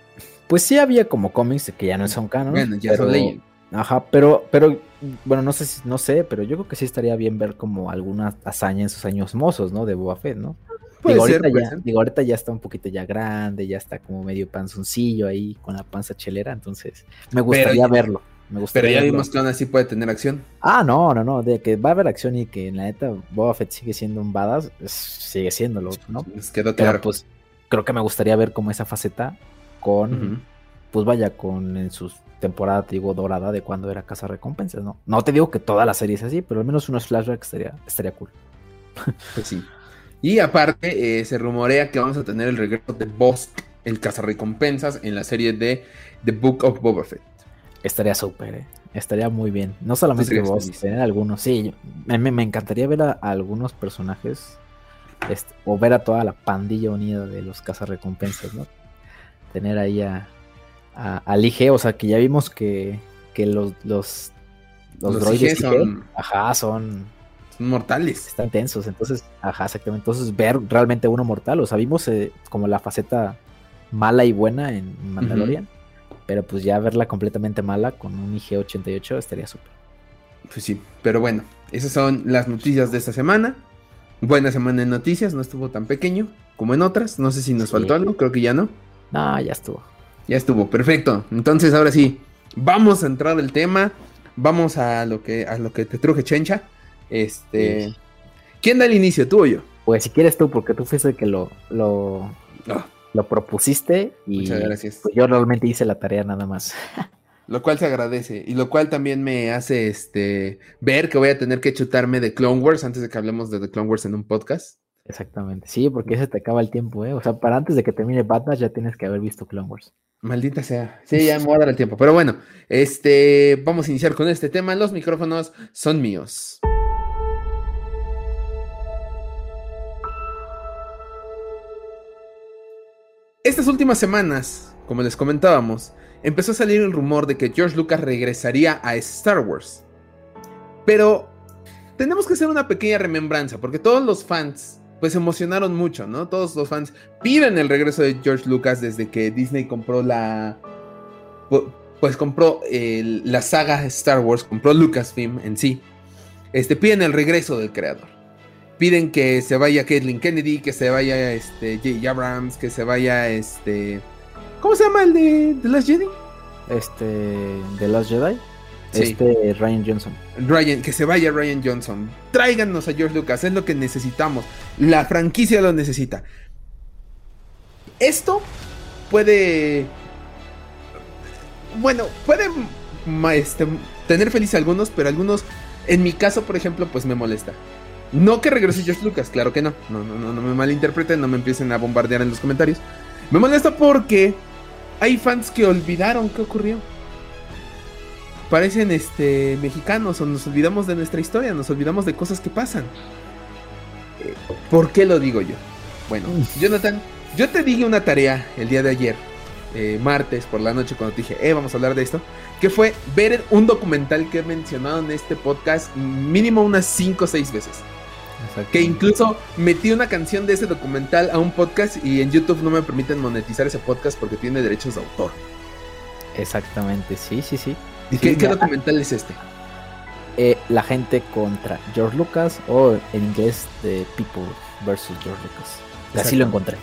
Pues 0.48 0.64
sí 0.64 0.78
había 0.78 1.10
como 1.10 1.34
cómics 1.34 1.74
que 1.78 1.88
ya 1.88 1.98
no 1.98 2.08
son 2.08 2.30
canon. 2.30 2.54
Bueno, 2.54 2.78
ya 2.78 2.96
son 2.96 3.12
leyes. 3.12 3.40
Ajá, 3.72 4.06
pero, 4.10 4.46
pero, 4.50 4.80
bueno, 5.26 5.44
no 5.44 5.52
sé 5.52 5.66
si, 5.66 5.82
no 5.84 5.98
sé, 5.98 6.24
pero 6.24 6.44
yo 6.44 6.56
creo 6.56 6.70
que 6.70 6.78
sí 6.78 6.86
estaría 6.86 7.18
bien 7.18 7.38
ver 7.38 7.56
como 7.56 7.92
alguna 7.92 8.34
hazaña 8.46 8.84
en 8.84 8.90
sus 8.90 9.04
años 9.04 9.36
mozos, 9.36 9.74
¿no? 9.74 9.86
De 9.86 9.94
Boba 9.94 10.16
Fett, 10.16 10.38
¿no? 10.38 10.56
digo, 11.04 11.22
ahorita 11.22 11.50
ya, 11.50 11.76
digo, 11.84 12.00
ahorita 12.00 12.22
ya 12.22 12.36
está 12.36 12.52
un 12.52 12.60
poquito 12.60 12.90
ya 12.90 13.06
grande, 13.06 13.68
ya 13.68 13.78
está 13.78 14.00
como 14.00 14.24
medio 14.24 14.48
panzoncillo 14.48 15.28
ahí 15.28 15.56
con 15.62 15.76
la 15.76 15.84
panza 15.84 16.16
chelera, 16.16 16.52
entonces 16.52 17.06
me 17.32 17.42
gustaría 17.42 17.88
verlo. 17.88 18.22
Me 18.50 18.60
gustaría 18.60 18.92
pero 18.92 19.06
ya 19.06 19.12
vimos 19.12 19.30
que 19.30 19.38
aún 19.38 19.48
así 19.48 19.66
puede 19.66 19.86
tener 19.86 20.10
acción. 20.10 20.42
Ah, 20.62 20.84
no, 20.86 21.14
no, 21.14 21.24
no, 21.24 21.44
de 21.44 21.62
que 21.62 21.76
va 21.76 21.90
a 21.90 21.94
haber 21.94 22.08
acción 22.08 22.38
y 22.38 22.46
que 22.46 22.70
en 22.70 22.78
la 22.78 22.84
neta 22.84 23.14
Boba 23.32 23.54
Fett 23.54 23.72
sigue 23.72 23.94
siendo 23.94 24.22
un 24.22 24.32
badass, 24.32 24.72
sigue 24.86 25.52
siéndolo, 25.52 25.92
¿no? 26.08 26.26
Quedó 26.54 26.76
claro. 26.76 27.02
pues 27.02 27.26
creo 27.68 27.84
que 27.84 27.94
me 27.94 28.02
gustaría 28.02 28.36
ver 28.36 28.54
como 28.54 28.72
esa 28.72 28.86
faceta 28.86 29.38
con, 29.80 30.42
pues 30.92 31.06
vaya, 31.06 31.32
con 31.36 31.76
en 31.78 31.92
sus 31.92 32.16
temporada, 32.40 32.84
te 32.84 32.96
digo, 32.96 33.14
dorada 33.14 33.52
de 33.52 33.62
cuando 33.62 33.90
era 33.90 34.04
Casa 34.04 34.28
Recompensas, 34.28 34.84
¿no? 34.84 34.98
No 35.06 35.24
te 35.24 35.32
digo 35.32 35.50
que 35.50 35.60
toda 35.60 35.86
la 35.86 35.94
serie 35.94 36.16
es 36.16 36.24
así, 36.24 36.42
pero 36.42 36.62
al 36.62 36.66
menos 36.66 36.90
unos 36.90 37.08
flashbacks 37.08 37.48
estaría, 37.48 37.74
estaría 37.86 38.12
cool. 38.12 38.30
Pues 39.36 39.48
sí. 39.48 39.64
Y 40.22 40.40
aparte, 40.40 41.20
eh, 41.20 41.26
se 41.26 41.38
rumorea 41.38 41.92
que 41.92 42.00
vamos 42.00 42.18
a 42.18 42.24
tener 42.24 42.48
el 42.48 42.58
regreso 42.58 42.94
de 42.94 43.06
Bosk, 43.06 43.52
el 43.86 44.00
cazarrecompensas, 44.00 45.00
en 45.04 45.14
la 45.14 45.24
serie 45.24 45.54
de 45.54 45.86
The 46.26 46.32
Book 46.32 46.64
of 46.64 46.82
Boba 46.82 47.04
Fett. 47.04 47.22
Estaría 47.84 48.16
súper, 48.16 48.56
¿eh? 48.56 48.66
Estaría 48.94 49.30
muy 49.30 49.52
bien. 49.52 49.76
No 49.82 49.96
solamente 49.96 50.40
Bosk, 50.42 50.74
tener 50.80 51.02
algunos. 51.02 51.42
Sí, 51.42 51.74
me, 52.06 52.18
me, 52.18 52.44
encantaría 52.44 52.88
ver 52.88 53.02
a, 53.04 53.12
algunos 53.12 53.74
personajes 53.74 54.58
este, 55.30 55.54
o 55.66 55.78
ver 55.78 55.94
a 55.94 56.00
toda 56.00 56.24
la 56.24 56.34
pandilla 56.34 56.92
unida 56.92 57.26
de 57.26 57.42
los 57.42 57.62
cazarrecompensas, 57.62 58.54
¿no? 58.54 58.66
Tener 59.54 59.78
ahí 59.78 60.02
a, 60.02 60.28
a, 60.96 61.38
Lige, 61.38 61.70
o 61.70 61.78
sea, 61.78 61.94
que 61.94 62.08
ya 62.08 62.18
vimos 62.18 62.50
que, 62.50 63.00
que 63.34 63.46
los, 63.46 63.74
los, 63.84 64.32
los, 65.00 65.20
droides 65.20 65.60
son... 65.60 66.06
ajá, 66.16 66.54
son 66.56 67.06
mortales. 67.60 68.28
Están 68.28 68.50
tensos, 68.50 68.88
entonces, 68.88 69.24
ajá, 69.42 69.66
exactamente. 69.66 70.10
Entonces, 70.10 70.36
ver 70.36 70.60
realmente 70.68 71.08
uno 71.08 71.24
mortal, 71.24 71.60
o 71.60 71.66
sea, 71.68 71.78
vimos 71.78 72.08
eh, 72.08 72.32
como 72.50 72.68
la 72.68 72.80
faceta 72.80 73.38
mala 73.92 74.26
y 74.26 74.32
buena 74.32 74.74
en 74.74 74.96
Mandalorian, 75.14 75.68
pero 76.28 76.44
pues 76.44 76.64
ya 76.64 76.78
verla 76.78 77.08
completamente 77.08 77.64
mala 77.64 77.94
con 77.94 78.20
un 78.20 78.36
IG-88 78.36 79.18
estaría 79.18 79.48
súper. 79.48 79.72
Pues 80.54 80.64
sí, 80.64 80.80
pero 81.02 81.20
bueno, 81.20 81.44
esas 81.72 81.92
son 81.92 82.24
las 82.26 82.48
noticias 82.48 82.92
de 82.92 83.00
esta 83.00 83.14
semana. 83.14 83.56
Buena 84.22 84.52
semana 84.52 84.82
de 84.82 84.88
noticias, 84.88 85.34
no 85.34 85.42
estuvo 85.42 85.70
tan 85.70 85.86
pequeño 85.86 86.28
como 86.56 86.74
en 86.74 86.82
otras. 86.82 87.18
No 87.18 87.32
sé 87.32 87.42
si 87.42 87.54
nos 87.54 87.72
faltó 87.72 87.96
algo, 87.96 88.18
creo 88.18 88.32
que 88.32 88.42
ya 88.42 88.54
no. 88.54 88.70
No, 89.12 89.40
ya 89.42 89.54
estuvo. 89.54 89.82
Ya 90.28 90.38
estuvo, 90.38 90.70
perfecto. 90.70 91.24
Entonces, 91.32 91.74
ahora 91.74 91.92
sí, 91.92 92.20
vamos 92.56 93.04
a 93.04 93.08
entrar 93.08 93.40
al 93.40 93.52
tema. 93.52 93.94
Vamos 94.36 94.78
a 94.78 95.06
lo 95.06 95.24
que, 95.24 95.46
a 95.46 95.58
lo 95.58 95.72
que 95.72 95.86
te 95.86 95.98
truje 95.98 96.24
Chencha. 96.24 96.64
Este. 97.10 97.96
¿Quién 98.62 98.80
da 98.80 98.86
el 98.86 98.94
inicio, 98.94 99.28
tú 99.28 99.44
o 99.44 99.46
yo? 99.46 99.62
Pues 99.86 100.04
si 100.04 100.10
quieres 100.10 100.38
tú, 100.38 100.50
porque 100.50 100.74
tú 100.74 100.84
fuiste 100.84 101.10
el 101.10 101.16
que 101.16 101.26
lo, 101.26 101.50
lo, 101.70 102.30
ah. 102.70 102.86
Lo 103.14 103.28
propusiste 103.28 104.14
y 104.26 104.42
Muchas 104.42 104.60
gracias. 104.60 105.00
Pues 105.04 105.16
yo 105.16 105.28
realmente 105.28 105.68
hice 105.68 105.86
la 105.86 105.96
tarea 105.96 106.24
nada 106.24 106.46
más. 106.46 106.74
Lo 107.48 107.62
cual 107.62 107.78
se 107.78 107.86
agradece 107.86 108.44
y 108.46 108.56
lo 108.56 108.70
cual 108.70 108.90
también 108.90 109.24
me 109.24 109.52
hace 109.52 109.88
este 109.88 110.60
ver 110.82 111.08
que 111.08 111.18
voy 111.18 111.30
a 111.30 111.38
tener 111.38 111.62
que 111.62 111.74
chutarme 111.74 112.20
de 112.20 112.34
Clone 112.34 112.62
Wars 112.62 112.84
antes 112.84 113.02
de 113.02 113.08
que 113.08 113.18
hablemos 113.18 113.50
de 113.50 113.62
The 113.62 113.72
Clone 113.72 113.90
Wars 113.90 114.06
en 114.06 114.16
un 114.16 114.26
podcast. 114.26 114.82
Exactamente, 115.06 115.70
sí, 115.70 115.90
porque 115.90 116.16
ese 116.16 116.28
te 116.28 116.40
acaba 116.40 116.60
el 116.60 116.70
tiempo, 116.70 117.06
¿eh? 117.06 117.14
O 117.14 117.22
sea, 117.22 117.40
para 117.40 117.56
antes 117.56 117.78
de 117.78 117.84
que 117.84 117.94
termine 117.94 118.24
Batman 118.24 118.58
ya 118.58 118.68
tienes 118.68 118.98
que 118.98 119.06
haber 119.06 119.22
visto 119.22 119.46
Clone 119.46 119.70
Wars. 119.70 119.94
Maldita 120.22 120.62
sea. 120.62 121.00
Sí, 121.06 121.26
ya 121.26 121.40
me 121.40 121.46
voy 121.46 121.56
a 121.56 121.60
dar 121.60 121.70
el 121.70 121.78
tiempo. 121.78 121.96
Pero 121.96 122.12
bueno, 122.12 122.38
este, 122.68 123.62
vamos 123.64 123.88
a 123.88 123.92
iniciar 123.92 124.16
con 124.16 124.28
este 124.28 124.50
tema. 124.50 124.76
Los 124.76 124.92
micrófonos 124.92 125.54
son 125.72 126.02
míos. 126.02 126.60
Estas 133.48 133.70
últimas 133.70 133.98
semanas, 133.98 134.76
como 134.90 135.02
les 135.04 135.16
comentábamos, 135.16 135.94
empezó 136.22 136.52
a 136.52 136.56
salir 136.56 136.82
el 136.82 136.92
rumor 136.92 137.28
de 137.28 137.38
que 137.38 137.54
George 137.56 137.78
Lucas 137.78 138.02
regresaría 138.02 138.82
a 138.84 138.98
Star 138.98 139.40
Wars. 139.40 139.86
Pero 140.86 141.30
tenemos 141.96 142.28
que 142.28 142.34
hacer 142.34 142.50
una 142.50 142.68
pequeña 142.68 142.98
remembranza, 142.98 143.58
porque 143.58 143.80
todos 143.80 144.04
los 144.04 144.26
fans 144.26 144.82
pues 145.00 145.14
se 145.14 145.20
emocionaron 145.20 145.78
mucho, 145.78 146.06
¿no? 146.08 146.28
Todos 146.28 146.58
los 146.58 146.68
fans 146.68 146.92
piden 147.24 147.58
el 147.58 147.70
regreso 147.70 148.02
de 148.02 148.18
George 148.22 148.50
Lucas 148.50 148.82
desde 148.82 149.08
que 149.10 149.32
Disney 149.32 149.64
compró 149.66 150.04
la... 150.04 150.58
Pues 152.02 152.18
compró 152.18 152.60
la 152.70 153.42
saga 153.42 153.86
Star 153.86 154.20
Wars, 154.20 154.44
compró 154.44 154.74
Lucasfilm 154.74 155.40
en 155.40 155.56
sí. 155.56 155.82
Este, 156.52 156.76
piden 156.76 157.02
el 157.02 157.14
regreso 157.14 157.58
del 157.58 157.72
creador 157.72 158.17
piden 158.78 159.12
que 159.12 159.42
se 159.42 159.58
vaya 159.58 159.84
Kathleen 159.84 160.20
Kennedy, 160.20 160.60
que 160.60 160.74
se 160.74 160.90
vaya 160.90 161.34
este 161.34 161.78
J. 161.78 162.10
Abrams, 162.10 162.58
que 162.58 162.70
se 162.70 162.84
vaya 162.84 163.30
este. 163.30 164.02
¿Cómo 164.62 164.76
se 164.76 164.86
llama 164.86 165.04
el 165.04 165.14
de 165.14 165.56
The 165.62 165.70
Last 165.70 165.88
Jedi? 165.88 166.06
Este. 166.70 167.62
The 167.80 167.88
Last 167.88 168.10
Jedi. 168.10 168.38
Este 168.94 169.54
Ryan 169.60 169.86
Johnson. 169.86 170.14
Ryan, 170.48 170.82
que 170.82 170.94
se 170.94 171.06
vaya 171.06 171.32
Ryan 171.32 171.62
Johnson. 171.64 172.10
Tráiganos 172.32 172.88
a 172.88 172.94
George 172.94 173.16
Lucas, 173.16 173.44
es 173.44 173.54
lo 173.54 173.66
que 173.66 173.76
necesitamos. 173.76 174.46
La 174.78 175.06
franquicia 175.06 175.62
lo 175.62 175.74
necesita. 175.74 176.24
Esto 178.00 178.42
puede. 179.10 179.86
Bueno, 181.80 182.06
puede 182.26 182.50
este, 183.36 183.68
tener 184.08 184.32
feliz 184.32 184.54
a 184.54 184.58
algunos, 184.58 184.90
pero 184.90 185.10
algunos, 185.10 185.44
en 185.86 186.02
mi 186.02 186.14
caso, 186.14 186.44
por 186.44 186.56
ejemplo, 186.56 186.88
pues 186.88 187.06
me 187.06 187.16
molesta. 187.16 187.54
No 188.12 188.40
que 188.42 188.50
regrese 188.50 188.84
George 188.84 189.04
Lucas, 189.04 189.30
claro 189.30 189.52
que 189.52 189.62
no. 189.62 189.74
No, 189.90 190.04
no, 190.04 190.16
no, 190.16 190.34
no 190.34 190.42
me 190.42 190.54
malinterpreten, 190.54 191.20
no 191.20 191.28
me 191.28 191.38
empiecen 191.38 191.72
a 191.72 191.78
bombardear 191.78 192.22
en 192.22 192.30
los 192.30 192.40
comentarios. 192.40 192.80
Me 193.32 193.40
molesta 193.40 193.76
porque 193.76 194.34
hay 195.00 195.18
fans 195.18 195.52
que 195.52 195.66
olvidaron 195.66 196.30
qué 196.30 196.42
ocurrió. 196.42 196.78
Parecen 198.50 198.92
este 198.92 199.58
mexicanos 199.62 200.22
o 200.22 200.26
nos 200.26 200.48
olvidamos 200.48 200.88
de 200.88 200.96
nuestra 200.96 201.20
historia, 201.20 201.54
nos 201.54 201.70
olvidamos 201.70 202.06
de 202.06 202.16
cosas 202.16 202.40
que 202.40 202.50
pasan. 202.50 202.86
Eh, 204.22 204.34
¿Por 204.72 204.92
qué 204.92 205.06
lo 205.06 205.20
digo 205.20 205.42
yo? 205.42 205.56
Bueno. 206.08 206.28
Jonathan, 206.60 207.02
yo 207.36 207.50
te 207.50 207.62
dije 207.64 207.84
una 207.84 208.06
tarea 208.06 208.48
el 208.56 208.70
día 208.70 208.82
de 208.82 208.90
ayer, 208.90 209.16
eh, 209.76 210.00
martes 210.02 210.46
por 210.46 210.62
la 210.62 210.74
noche, 210.74 210.96
cuando 210.96 211.14
te 211.14 211.24
dije, 211.24 211.38
eh, 211.42 211.54
vamos 211.54 211.74
a 211.74 211.78
hablar 211.78 211.94
de 211.94 212.04
esto, 212.04 212.22
que 212.62 212.70
fue 212.70 212.94
ver 213.18 213.44
un 213.52 213.68
documental 213.68 214.30
que 214.30 214.40
he 214.40 214.44
mencionado 214.44 215.00
en 215.00 215.12
este 215.12 215.36
podcast 215.36 215.94
mínimo 215.98 216.64
unas 216.64 216.86
5 216.86 217.26
o 217.26 217.28
6 217.28 217.52
veces. 217.52 217.82
Que 218.72 218.82
incluso 218.82 219.38
metí 219.58 219.92
una 219.92 220.08
canción 220.08 220.46
de 220.46 220.54
ese 220.54 220.66
documental 220.66 221.30
a 221.32 221.38
un 221.38 221.52
podcast 221.52 222.04
y 222.04 222.22
en 222.22 222.32
YouTube 222.32 222.62
no 222.64 222.70
me 222.70 222.82
permiten 222.82 223.20
monetizar 223.20 223.68
ese 223.68 223.80
podcast 223.80 224.18
porque 224.20 224.38
tiene 224.38 224.62
derechos 224.62 224.96
de 224.96 225.02
autor. 225.02 225.32
Exactamente, 226.36 227.18
sí, 227.18 227.42
sí, 227.42 227.58
sí. 227.58 227.76
¿Y 228.12 228.18
qué, 228.18 228.36
documental 228.48 229.00
es 229.00 229.12
este? 229.12 229.34
Eh, 230.38 230.58
la 230.70 230.84
gente 230.84 231.24
contra 231.34 231.80
George 231.94 232.16
Lucas 232.16 232.60
o 232.68 232.96
en 233.14 233.24
inglés 233.24 233.66
The 233.82 234.06
People 234.16 234.44
versus 234.86 235.18
George 235.24 235.42
Lucas. 235.44 235.80
Así 236.16 236.36
lo 236.36 236.46
encontré. 236.46 236.78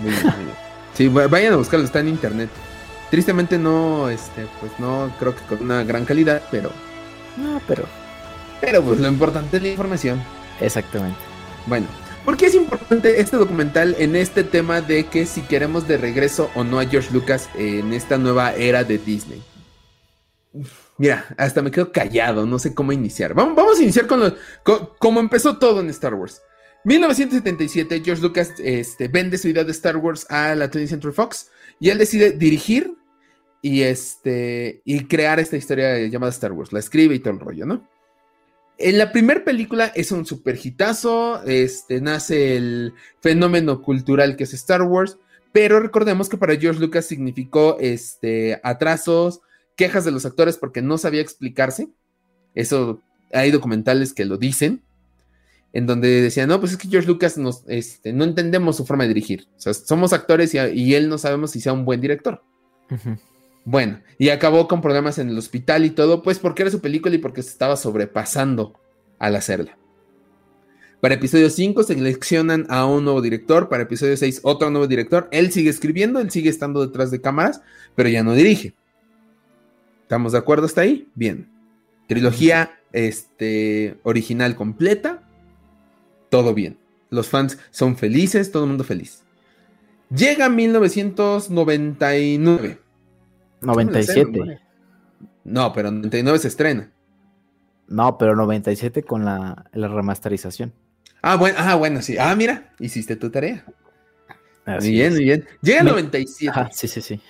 Muy 0.00 0.10
bien, 0.10 0.22
muy 0.22 0.44
bien. 0.44 0.56
Sí, 0.94 1.08
vayan 1.08 1.54
a 1.54 1.56
buscarlo, 1.56 1.84
está 1.84 2.00
en 2.00 2.08
internet. 2.08 2.48
Tristemente 3.10 3.58
no, 3.58 4.08
este, 4.08 4.46
pues 4.60 4.72
no 4.78 5.12
creo 5.18 5.34
que 5.34 5.42
con 5.42 5.62
una 5.62 5.82
gran 5.82 6.04
calidad, 6.04 6.42
pero. 6.50 6.70
No, 7.36 7.60
pero. 7.66 7.84
Pero 8.60 8.82
pues 8.82 9.00
lo 9.00 9.08
importante 9.08 9.56
es 9.56 9.62
la 9.62 9.68
información. 9.70 10.22
Exactamente. 10.60 11.18
Bueno, 11.66 11.86
¿Por 12.24 12.38
qué 12.38 12.46
es 12.46 12.54
importante 12.54 13.20
este 13.20 13.36
documental 13.36 13.94
en 13.98 14.16
este 14.16 14.44
tema 14.44 14.80
de 14.80 15.04
que 15.04 15.26
si 15.26 15.42
queremos 15.42 15.86
de 15.86 15.98
regreso 15.98 16.50
o 16.54 16.64
no 16.64 16.80
a 16.80 16.86
George 16.86 17.12
Lucas 17.12 17.50
en 17.54 17.92
esta 17.92 18.16
nueva 18.16 18.54
era 18.54 18.82
de 18.82 18.96
Disney? 18.96 19.42
Mira, 20.96 21.26
hasta 21.36 21.60
me 21.60 21.70
quedo 21.70 21.92
callado, 21.92 22.46
no 22.46 22.58
sé 22.58 22.74
cómo 22.74 22.92
iniciar. 22.92 23.34
Vamos, 23.34 23.54
vamos 23.54 23.78
a 23.78 23.82
iniciar 23.82 24.06
con, 24.06 24.20
lo, 24.20 25.20
empezó 25.20 25.58
todo 25.58 25.80
en 25.80 25.90
Star 25.90 26.14
Wars. 26.14 26.40
1977, 26.84 28.00
George 28.02 28.22
Lucas 28.22 28.54
este, 28.58 29.08
vende 29.08 29.36
su 29.36 29.48
idea 29.48 29.64
de 29.64 29.72
Star 29.72 29.98
Wars 29.98 30.26
a 30.30 30.54
la 30.54 30.70
20th 30.70 30.88
Century 30.88 31.12
Fox 31.12 31.50
y 31.78 31.90
él 31.90 31.98
decide 31.98 32.30
dirigir 32.30 32.94
y, 33.60 33.82
este, 33.82 34.80
y 34.86 35.04
crear 35.04 35.40
esta 35.40 35.58
historia 35.58 35.98
llamada 36.06 36.30
Star 36.30 36.52
Wars. 36.52 36.72
La 36.72 36.78
escribe 36.78 37.14
y 37.14 37.18
todo 37.18 37.34
el 37.34 37.40
rollo, 37.40 37.66
¿no? 37.66 37.86
En 38.78 38.98
la 38.98 39.12
primera 39.12 39.44
película 39.44 39.86
es 39.94 40.10
un 40.10 40.26
super 40.26 40.58
hitazo, 40.62 41.42
este, 41.44 42.00
nace 42.00 42.56
el 42.56 42.94
fenómeno 43.20 43.82
cultural 43.82 44.36
que 44.36 44.44
es 44.44 44.54
Star 44.54 44.82
Wars, 44.82 45.16
pero 45.52 45.78
recordemos 45.78 46.28
que 46.28 46.36
para 46.36 46.56
George 46.56 46.80
Lucas 46.80 47.06
significó 47.06 47.76
este, 47.78 48.60
atrasos, 48.64 49.40
quejas 49.76 50.04
de 50.04 50.10
los 50.10 50.26
actores 50.26 50.56
porque 50.56 50.82
no 50.82 50.98
sabía 50.98 51.20
explicarse. 51.20 51.88
Eso 52.54 53.00
hay 53.32 53.52
documentales 53.52 54.12
que 54.12 54.24
lo 54.24 54.38
dicen, 54.38 54.82
en 55.72 55.86
donde 55.86 56.22
decían, 56.22 56.48
no, 56.48 56.58
pues 56.58 56.72
es 56.72 56.78
que 56.78 56.88
George 56.88 57.08
Lucas 57.08 57.38
este, 57.68 58.12
no 58.12 58.24
entendemos 58.24 58.76
su 58.76 58.86
forma 58.86 59.04
de 59.04 59.08
dirigir. 59.08 59.46
O 59.56 59.60
sea, 59.60 59.74
somos 59.74 60.12
actores 60.12 60.54
y, 60.54 60.94
él 60.94 61.08
no 61.08 61.18
sabemos 61.18 61.52
si 61.52 61.60
sea 61.60 61.72
un 61.72 61.84
buen 61.84 62.00
director. 62.00 62.42
Bueno, 63.64 64.00
y 64.18 64.28
acabó 64.28 64.68
con 64.68 64.82
problemas 64.82 65.18
en 65.18 65.30
el 65.30 65.38
hospital 65.38 65.84
y 65.84 65.90
todo, 65.90 66.22
pues 66.22 66.38
porque 66.38 66.62
era 66.62 66.70
su 66.70 66.80
película 66.80 67.14
y 67.14 67.18
porque 67.18 67.42
se 67.42 67.50
estaba 67.50 67.76
sobrepasando 67.76 68.74
al 69.18 69.36
hacerla. 69.36 69.78
Para 71.00 71.14
episodio 71.14 71.50
5 71.50 71.82
seleccionan 71.82 72.66
a 72.68 72.86
un 72.86 73.04
nuevo 73.04 73.20
director, 73.20 73.68
para 73.68 73.82
episodio 73.82 74.16
6 74.16 74.40
otro 74.42 74.70
nuevo 74.70 74.86
director. 74.86 75.28
Él 75.32 75.52
sigue 75.52 75.70
escribiendo, 75.70 76.20
él 76.20 76.30
sigue 76.30 76.48
estando 76.48 76.86
detrás 76.86 77.10
de 77.10 77.20
cámaras, 77.20 77.60
pero 77.94 78.08
ya 78.08 78.22
no 78.22 78.32
dirige. 78.34 78.74
¿Estamos 80.02 80.32
de 80.32 80.38
acuerdo 80.38 80.64
hasta 80.66 80.82
ahí? 80.82 81.08
Bien. 81.14 81.48
Trilogía 82.06 82.78
este, 82.92 83.98
original 84.02 84.56
completa, 84.56 85.22
todo 86.30 86.54
bien. 86.54 86.78
Los 87.10 87.28
fans 87.28 87.58
son 87.70 87.96
felices, 87.96 88.50
todo 88.50 88.64
el 88.64 88.70
mundo 88.70 88.84
feliz. 88.84 89.22
Llega 90.08 90.48
1999. 90.48 92.83
97. 93.64 94.60
No, 95.44 95.72
pero 95.72 95.90
99 95.90 96.38
se 96.38 96.48
estrena. 96.48 96.90
No, 97.88 98.16
pero 98.18 98.34
97 98.34 99.02
con 99.02 99.24
la, 99.24 99.66
remasterización. 99.72 100.72
Ah 101.22 101.36
bueno, 101.36 101.56
ah, 101.60 101.74
bueno, 101.74 102.02
sí. 102.02 102.16
Ah, 102.18 102.34
mira, 102.34 102.72
hiciste 102.78 103.16
tu 103.16 103.30
tarea. 103.30 103.64
muy 104.66 104.90
bien, 104.90 105.12
muy 105.12 105.24
bien. 105.24 105.46
Llega 105.62 105.82
97. 105.82 106.68
sí, 106.72 106.88
sí, 106.88 107.00
sí. 107.00 107.20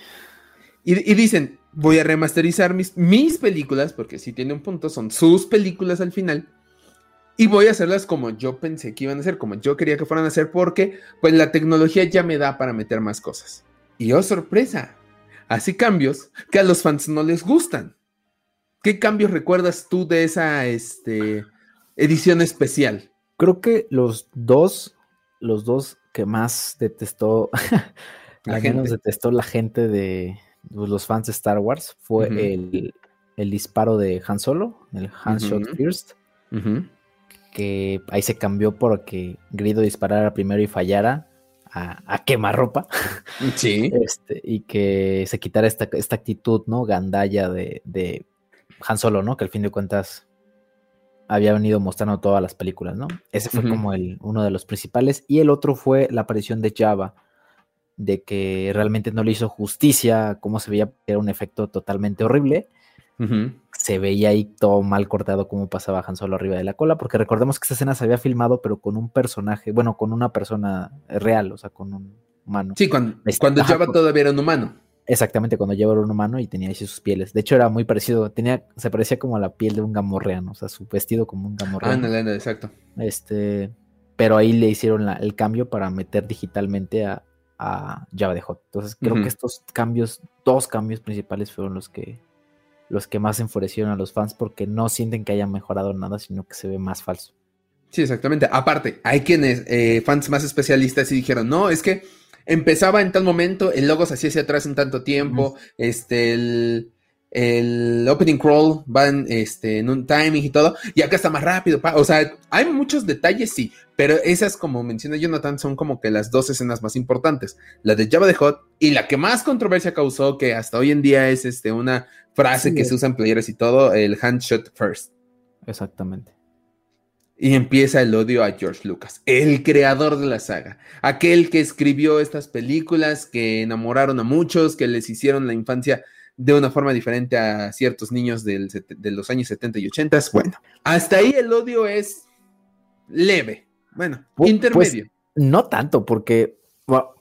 Y, 0.83 1.15
dicen, 1.15 1.57
voy 1.71 1.97
a 1.97 2.03
remasterizar 2.03 2.75
mis, 2.75 2.95
mis 2.95 3.39
películas, 3.39 3.91
porque 3.91 4.19
si 4.19 4.33
tiene 4.33 4.53
un 4.53 4.61
punto, 4.61 4.87
son 4.87 5.09
sus 5.09 5.47
películas 5.47 5.99
al 5.99 6.11
final. 6.11 6.47
Y 7.37 7.47
voy 7.47 7.67
a 7.67 7.71
hacerlas 7.71 8.05
como 8.05 8.29
yo 8.29 8.59
pensé 8.59 8.93
que 8.93 9.05
iban 9.05 9.19
a 9.19 9.23
ser, 9.23 9.37
como 9.37 9.55
yo 9.55 9.75
quería 9.75 9.97
que 9.97 10.05
fueran 10.05 10.25
a 10.25 10.29
ser, 10.29 10.51
porque 10.51 10.99
pues 11.21 11.33
la 11.33 11.51
tecnología 11.51 12.03
ya 12.03 12.21
me 12.21 12.37
da 12.37 12.57
para 12.57 12.71
meter 12.71 13.01
más 13.01 13.19
cosas. 13.19 13.65
Y 13.97 14.11
oh 14.13 14.21
sorpresa, 14.21 14.95
Así 15.47 15.75
cambios 15.75 16.31
que 16.51 16.59
a 16.59 16.63
los 16.63 16.81
fans 16.81 17.07
no 17.07 17.23
les 17.23 17.43
gustan. 17.43 17.95
¿Qué 18.81 18.99
cambios 18.99 19.31
recuerdas 19.31 19.87
tú 19.89 20.07
de 20.07 20.23
esa 20.23 20.65
este, 20.65 21.45
edición 21.95 22.41
especial? 22.41 23.11
Creo 23.37 23.61
que 23.61 23.87
los 23.89 24.29
dos, 24.33 24.95
los 25.39 25.65
dos 25.65 25.97
que 26.13 26.25
más 26.25 26.77
detestó, 26.79 27.49
la 28.45 28.59
menos 28.59 28.89
detestó 28.89 29.31
la 29.31 29.43
gente 29.43 29.87
de 29.87 30.37
pues, 30.73 30.89
los 30.89 31.05
fans 31.05 31.27
de 31.27 31.31
Star 31.31 31.59
Wars 31.59 31.97
fue 31.99 32.27
el, 32.27 33.49
disparo 33.49 33.97
de 33.97 34.21
Han 34.27 34.39
Solo, 34.39 34.87
el 34.93 35.11
Han 35.23 35.37
Shot 35.37 35.75
First, 35.75 36.11
que 37.51 38.01
ahí 38.09 38.21
se 38.21 38.37
cambió 38.37 38.73
porque 38.77 39.37
Grido 39.51 39.81
disparara 39.81 40.33
primero 40.33 40.61
y 40.61 40.67
fallara 40.67 41.27
a, 41.75 42.23
quemar 42.25 42.55
ropa. 42.55 42.87
Sí. 43.55 43.91
Este, 44.05 44.41
y 44.43 44.61
que 44.61 45.25
se 45.27 45.39
quitara 45.39 45.67
esta, 45.67 45.85
actitud, 45.85 46.63
¿no? 46.67 46.85
Gandaya 46.85 47.49
de, 47.49 47.81
de, 47.85 48.25
Han 48.87 48.97
Solo, 48.97 49.21
¿no? 49.21 49.37
Que 49.37 49.43
al 49.43 49.49
fin 49.49 49.61
de 49.61 49.69
cuentas 49.69 50.27
había 51.27 51.53
venido 51.53 51.79
mostrando 51.79 52.19
todas 52.19 52.41
las 52.41 52.53
películas, 52.53 52.95
¿no? 52.95 53.07
Ese 53.31 53.49
fue 53.49 53.67
como 53.67 53.93
el, 53.93 54.17
uno 54.21 54.43
de 54.43 54.51
los 54.51 54.65
principales. 54.65 55.25
Y 55.27 55.39
el 55.39 55.49
otro 55.49 55.75
fue 55.75 56.07
la 56.11 56.21
aparición 56.21 56.61
de 56.61 56.73
Java, 56.75 57.15
de 57.97 58.21
que 58.21 58.71
realmente 58.73 59.11
no 59.11 59.23
le 59.23 59.31
hizo 59.31 59.49
justicia, 59.49 60.37
cómo 60.39 60.59
se 60.59 60.69
veía, 60.69 60.91
era 61.07 61.17
un 61.17 61.29
efecto 61.29 61.67
totalmente 61.67 62.23
horrible 62.23 62.69
se 63.85 63.99
veía 63.99 64.29
ahí 64.29 64.45
todo 64.45 64.81
mal 64.81 65.07
cortado 65.07 65.47
como 65.47 65.69
pasaba 65.69 66.03
Han 66.07 66.15
Solo 66.15 66.37
arriba 66.37 66.57
de 66.57 66.63
la 66.63 66.73
cola, 66.73 66.97
porque 66.97 67.19
recordemos 67.19 67.59
que 67.59 67.65
esta 67.65 67.75
escena 67.75 67.93
se 67.93 68.03
había 68.03 68.17
filmado, 68.17 68.59
pero 68.59 68.77
con 68.77 68.97
un 68.97 69.09
personaje, 69.09 69.71
bueno, 69.71 69.95
con 69.95 70.11
una 70.11 70.33
persona 70.33 70.91
real, 71.07 71.51
o 71.51 71.57
sea, 71.59 71.69
con 71.69 71.93
un 71.93 72.17
humano. 72.47 72.73
Sí, 72.75 72.89
cuando, 72.89 73.17
cuando 73.39 73.63
Java 73.63 73.85
todavía 73.85 74.21
era 74.21 74.31
un 74.31 74.39
humano. 74.39 74.73
Exactamente, 75.05 75.55
cuando 75.55 75.75
Java 75.77 75.93
era 75.93 76.01
un 76.01 76.09
humano 76.09 76.39
y 76.39 76.47
tenía 76.47 76.71
así 76.71 76.87
sus 76.87 76.99
pieles. 76.99 77.31
De 77.31 77.41
hecho, 77.41 77.53
era 77.53 77.69
muy 77.69 77.83
parecido, 77.83 78.31
tenía, 78.31 78.65
se 78.75 78.89
parecía 78.89 79.19
como 79.19 79.37
a 79.37 79.39
la 79.39 79.53
piel 79.53 79.75
de 79.75 79.83
un 79.83 79.93
gamorreano, 79.93 80.53
o 80.53 80.55
sea, 80.55 80.67
su 80.67 80.87
vestido 80.87 81.27
como 81.27 81.47
un 81.47 81.55
gamorreano. 81.55 82.07
Ah, 82.07 82.33
exacto. 82.33 82.71
Este, 82.97 83.69
pero 84.15 84.35
ahí 84.35 84.51
le 84.53 84.67
hicieron 84.67 85.07
el 85.09 85.35
cambio 85.35 85.69
para 85.69 85.91
meter 85.91 86.25
digitalmente 86.25 87.05
a, 87.05 87.21
a 87.59 88.07
Java 88.17 88.33
de 88.33 88.41
Hot. 88.41 88.63
Entonces, 88.65 88.95
creo 88.99 89.13
que 89.13 89.27
estos 89.27 89.63
cambios, 89.73 90.23
dos 90.43 90.67
cambios 90.67 91.01
principales 91.01 91.51
fueron 91.51 91.75
los 91.75 91.87
que 91.87 92.19
los 92.89 93.07
que 93.07 93.19
más 93.19 93.39
enfurecieron 93.39 93.91
a 93.91 93.95
los 93.95 94.13
fans 94.13 94.33
porque 94.33 94.67
no 94.67 94.89
sienten 94.89 95.25
que 95.25 95.33
haya 95.33 95.47
mejorado 95.47 95.93
nada, 95.93 96.19
sino 96.19 96.43
que 96.43 96.53
se 96.53 96.67
ve 96.67 96.77
más 96.77 97.03
falso. 97.03 97.33
Sí, 97.89 98.01
exactamente. 98.01 98.47
Aparte, 98.51 98.99
hay 99.03 99.21
quienes, 99.21 99.63
eh, 99.67 100.01
fans 100.05 100.29
más 100.29 100.43
especialistas, 100.43 101.11
y 101.11 101.15
dijeron, 101.15 101.47
no, 101.47 101.69
es 101.69 101.81
que 101.81 102.03
empezaba 102.45 103.01
en 103.01 103.11
tal 103.11 103.23
momento, 103.23 103.71
el 103.71 103.87
logo 103.87 104.05
se 104.05 104.15
hacía 104.15 104.29
hacia 104.29 104.41
atrás 104.41 104.65
en 104.65 104.75
tanto 104.75 105.03
tiempo, 105.03 105.55
este, 105.77 106.33
el, 106.33 106.91
el 107.35 108.07
opening 108.07 108.37
crawl 108.37 108.85
va 108.89 109.07
en, 109.07 109.25
este, 109.27 109.79
en 109.79 109.89
un 109.89 110.07
timing 110.07 110.45
y 110.45 110.49
todo, 110.49 110.77
y 110.93 111.01
acá 111.01 111.17
está 111.17 111.29
más 111.29 111.43
rápido. 111.43 111.81
o 111.95 112.03
sea, 112.05 112.33
hay 112.49 112.65
muchos 112.65 113.05
detalles, 113.05 113.51
sí, 113.51 113.73
pero 113.97 114.15
esas, 114.23 114.55
como 114.55 114.83
menciona 114.83 115.17
Jonathan, 115.17 115.59
son 115.59 115.75
como 115.75 115.99
que 115.99 116.11
las 116.11 116.31
dos 116.31 116.49
escenas 116.49 116.81
más 116.81 116.95
importantes. 116.95 117.57
La 117.83 117.95
de 117.95 118.07
Java 118.09 118.25
de 118.25 118.35
Hot 118.35 118.61
y 118.79 118.91
la 118.91 119.09
que 119.09 119.17
más 119.17 119.43
controversia 119.43 119.93
causó, 119.93 120.37
que 120.37 120.53
hasta 120.53 120.77
hoy 120.77 120.91
en 120.91 121.01
día 121.01 121.29
es 121.29 121.43
este, 121.43 121.73
una 121.73 122.07
frase 122.33 122.73
que 122.73 122.85
se 122.85 122.93
usa 122.93 123.07
en 123.07 123.15
playeras 123.15 123.49
y 123.49 123.53
todo, 123.53 123.93
el 123.93 124.17
handshot 124.21 124.71
first. 124.73 125.11
Exactamente. 125.67 126.33
Y 127.37 127.53
empieza 127.55 128.01
el 128.01 128.15
odio 128.15 128.45
a 128.45 128.53
George 128.53 128.87
Lucas, 128.87 129.21
el 129.25 129.61
creador 129.61 130.17
de 130.17 130.25
la 130.25 130.39
saga, 130.39 130.77
aquel 131.01 131.49
que 131.49 131.59
escribió 131.59 132.21
estas 132.21 132.47
películas 132.47 133.25
que 133.25 133.61
enamoraron 133.61 134.21
a 134.21 134.23
muchos, 134.23 134.77
que 134.77 134.87
les 134.87 135.09
hicieron 135.09 135.47
la 135.47 135.53
infancia 135.53 136.05
de 136.37 136.53
una 136.53 136.69
forma 136.69 136.93
diferente 136.93 137.37
a 137.37 137.71
ciertos 137.71 138.11
niños 138.11 138.43
de 138.43 139.11
los 139.11 139.29
años 139.29 139.47
70 139.47 139.79
y 139.79 139.87
80. 139.87 140.19
Bueno, 140.33 140.53
hasta 140.83 141.17
ahí 141.17 141.31
el 141.31 141.51
odio 141.51 141.87
es 141.87 142.27
leve, 143.07 143.67
bueno, 143.95 144.25
pues, 144.35 144.49
intermedio. 144.49 145.07
no 145.35 145.65
tanto, 145.65 146.05
porque 146.05 146.57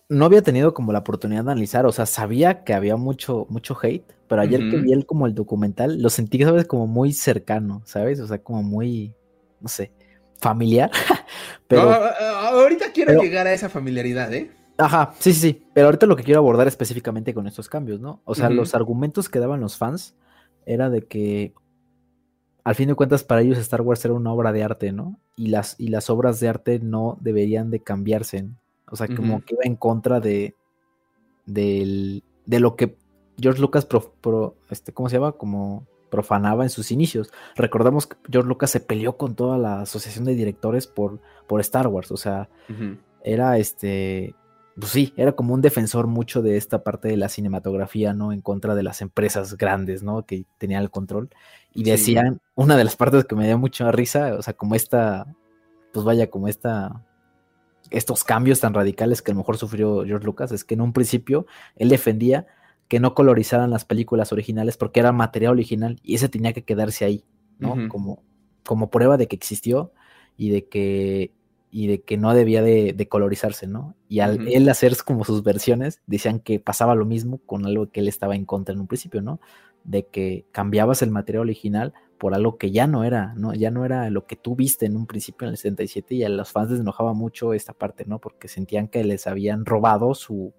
no 0.09 0.27
había 0.27 0.43
tenido 0.43 0.75
como 0.75 0.93
la 0.93 1.01
oportunidad 1.01 1.45
de 1.45 1.53
analizar, 1.53 1.87
o 1.87 1.93
sea, 1.93 2.07
sabía 2.07 2.62
que 2.65 2.75
había 2.75 2.97
mucho, 2.97 3.47
mucho 3.49 3.77
hate, 3.81 4.05
pero 4.29 4.43
ayer 4.43 4.61
que 4.71 4.77
vi 4.77 4.93
el 4.93 5.07
como 5.07 5.27
el 5.27 5.35
documental, 5.35 6.01
lo 6.01 6.11
sentí, 6.11 6.43
¿sabes? 6.43 6.67
Como 6.67 6.87
muy 6.87 7.12
cercano, 7.12 7.83
¿sabes? 7.85 8.21
O 8.21 8.27
sea, 8.27 8.39
como 8.39 8.62
muy, 8.62 9.15
no 9.61 9.69
sé, 9.69 9.93
familiar. 10.41 10.91
pero, 11.69 11.91
ahorita 11.91 12.93
quiero 12.93 13.21
llegar 13.23 13.47
a 13.47 13.53
esa 13.53 13.69
familiaridad, 13.69 14.33
¿eh? 14.35 14.51
Ajá, 14.77 15.14
sí, 15.18 15.33
sí, 15.33 15.41
sí. 15.41 15.66
Pero 15.72 15.87
ahorita 15.87 16.07
lo 16.07 16.16
que 16.16 16.25
quiero 16.25 16.41
abordar 16.41 16.66
específicamente 16.66 17.35
con 17.35 17.47
estos 17.47 17.68
cambios, 17.68 18.01
¿no? 18.01 18.20
O 18.25 18.35
sea, 18.35 18.51
los 18.51 18.75
argumentos 18.75 19.29
que 19.29 19.39
daban 19.39 19.61
los 19.61 19.77
fans 19.77 20.14
era 20.66 20.91
de 20.91 21.07
que 21.07 21.55
al 22.64 22.75
fin 22.75 22.89
de 22.89 22.95
cuentas 22.95 23.22
para 23.25 23.43
ellos 23.43 23.59
Star 23.59 23.83
Wars 23.83 24.05
era 24.05 24.14
una 24.14 24.33
obra 24.33 24.53
de 24.53 24.64
arte, 24.64 24.93
¿no? 24.93 25.18
Y 25.37 25.49
las, 25.49 25.79
y 25.79 25.89
las 25.89 26.11
obras 26.11 26.41
de 26.41 26.49
arte 26.49 26.81
no 26.81 27.18
deberían 27.20 27.70
de 27.70 27.81
cambiarse. 27.81 28.49
O 28.91 28.97
sea, 28.97 29.07
como 29.09 29.45
que 29.45 29.55
iba 29.55 29.64
en 29.64 29.77
contra 29.77 30.20
de, 30.20 30.55
de 31.47 32.22
lo 32.47 32.77
que 32.77 32.97
George 33.39 33.61
Lucas, 33.61 33.87
pro, 33.87 34.57
este, 34.70 34.93
¿cómo 34.93 35.09
se 35.09 35.16
llama? 35.16 35.33
Como 35.33 35.87
profanaba 36.11 36.62
en 36.62 36.70
sus 36.70 36.93
inicios. 36.93 37.33
Recordamos 37.57 38.07
que 38.07 38.16
George 38.31 38.49
Lucas 38.49 38.70
se 38.70 38.81
peleó 38.81 39.16
con 39.16 39.35
toda 39.35 39.59
la 39.59 39.81
asociación 39.83 40.25
de 40.25 40.35
directores 40.35 40.87
por, 40.87 41.18
por 41.47 41.61
Star 41.61 41.89
Wars. 41.89 42.12
O 42.12 42.16
sea, 42.16 42.49
era 43.25 43.59
este 43.59 44.35
pues 44.77 44.91
sí, 44.91 45.14
era 45.16 45.33
como 45.33 45.55
un 45.55 45.61
defensor 45.61 46.09
mucho 46.09 46.43
de 46.43 46.57
esta 46.57 46.83
parte 46.83 47.09
de 47.09 47.16
la 47.16 47.29
cinematografía, 47.29 48.12
¿no? 48.12 48.33
En 48.33 48.41
contra 48.41 48.75
de 48.75 48.83
las 48.83 49.03
empresas 49.03 49.57
grandes, 49.57 50.03
¿no? 50.03 50.27
Que 50.27 50.47
tenían 50.59 50.83
el 50.83 50.91
control. 50.91 51.31
Y 51.72 51.85
decían, 51.85 52.41
una 52.55 52.77
de 52.77 52.85
las 52.85 52.97
partes 52.97 53.25
que 53.25 53.37
me 53.37 53.47
dio 53.47 53.59
mucha 53.59 53.91
risa, 53.93 54.35
o 54.35 54.43
sea, 54.43 54.55
como 54.55 54.75
esta, 54.75 55.27
pues 55.93 56.05
vaya, 56.05 56.29
como 56.29 56.49
esta, 56.49 57.05
estos 57.91 58.25
cambios 58.25 58.61
tan 58.61 58.75
radicales 58.75 59.22
que 59.22 59.31
a 59.31 59.35
lo 59.35 59.39
mejor 59.39 59.59
sufrió 59.59 60.05
George 60.05 60.27
Lucas, 60.27 60.51
es 60.51 60.64
que 60.64 60.75
en 60.75 60.81
un 60.81 60.93
principio 60.93 61.47
él 61.77 61.89
defendía 61.89 62.47
que 62.89 63.01
no 63.01 63.14
colorizaran 63.14 63.70
las 63.70 63.85
películas 63.85 64.33
originales 64.33 64.77
porque 64.77 65.01
era 65.01 65.12
material 65.12 65.53
original 65.53 65.99
y 66.03 66.16
ese 66.16 66.29
tenía 66.29 66.53
que 66.53 66.64
quedarse 66.64 67.05
ahí, 67.05 67.25
¿no? 67.59 67.89
como, 67.89 68.22
como 68.64 68.91
prueba 68.91 69.16
de 69.16 69.29
que 69.29 69.37
existió 69.37 69.93
y 70.37 70.51
de 70.51 70.68
que 70.68 71.33
y 71.77 71.89
de 71.89 72.03
que 72.03 72.16
no 72.16 72.33
debía 72.35 72.62
de, 72.62 73.09
colorizarse, 73.09 73.66
¿no? 73.66 73.97
Y 74.09 74.20
al 74.20 74.47
él 74.47 74.68
hacer 74.68 74.97
como 75.05 75.25
sus 75.25 75.43
versiones, 75.43 76.03
decían 76.07 76.39
que 76.39 76.61
pasaba 76.61 76.95
lo 76.95 77.05
mismo 77.05 77.39
con 77.39 77.66
algo 77.66 77.91
que 77.91 77.99
él 77.99 78.07
estaba 78.07 78.37
en 78.37 78.45
contra 78.45 78.72
en 78.72 78.81
un 78.81 78.87
principio, 78.87 79.22
¿no? 79.22 79.41
De 79.83 80.07
que 80.07 80.47
cambiabas 80.53 81.03
el 81.03 81.11
material 81.11 81.41
original 81.41 81.93
por 82.16 82.33
algo 82.33 82.59
que 82.59 82.70
ya 82.70 82.87
no 82.87 83.03
era, 83.03 83.35
¿no? 83.35 83.55
Ya 83.55 83.72
no 83.72 83.85
era 83.85 84.09
lo 84.11 84.25
que 84.25 84.37
tú 84.37 84.55
viste 84.55 84.87
en 84.87 84.97
un 84.97 85.09
principio 85.09 85.49
en 85.49 85.51
el 85.51 85.57
77 85.57 86.14
y 86.14 86.22
a 86.22 86.29
los 86.29 86.53
fans 86.53 86.70
les 86.70 86.79
enojaba 86.79 87.12
mucho 87.12 87.53
esta 87.55 87.72
parte, 87.72 88.05
¿no? 88.07 88.20
Porque 88.20 88.47
sentían 88.47 88.87
que 88.87 89.03
les 89.03 89.27
habían 89.27 89.66
robado 89.66 90.14
su, 90.14 90.55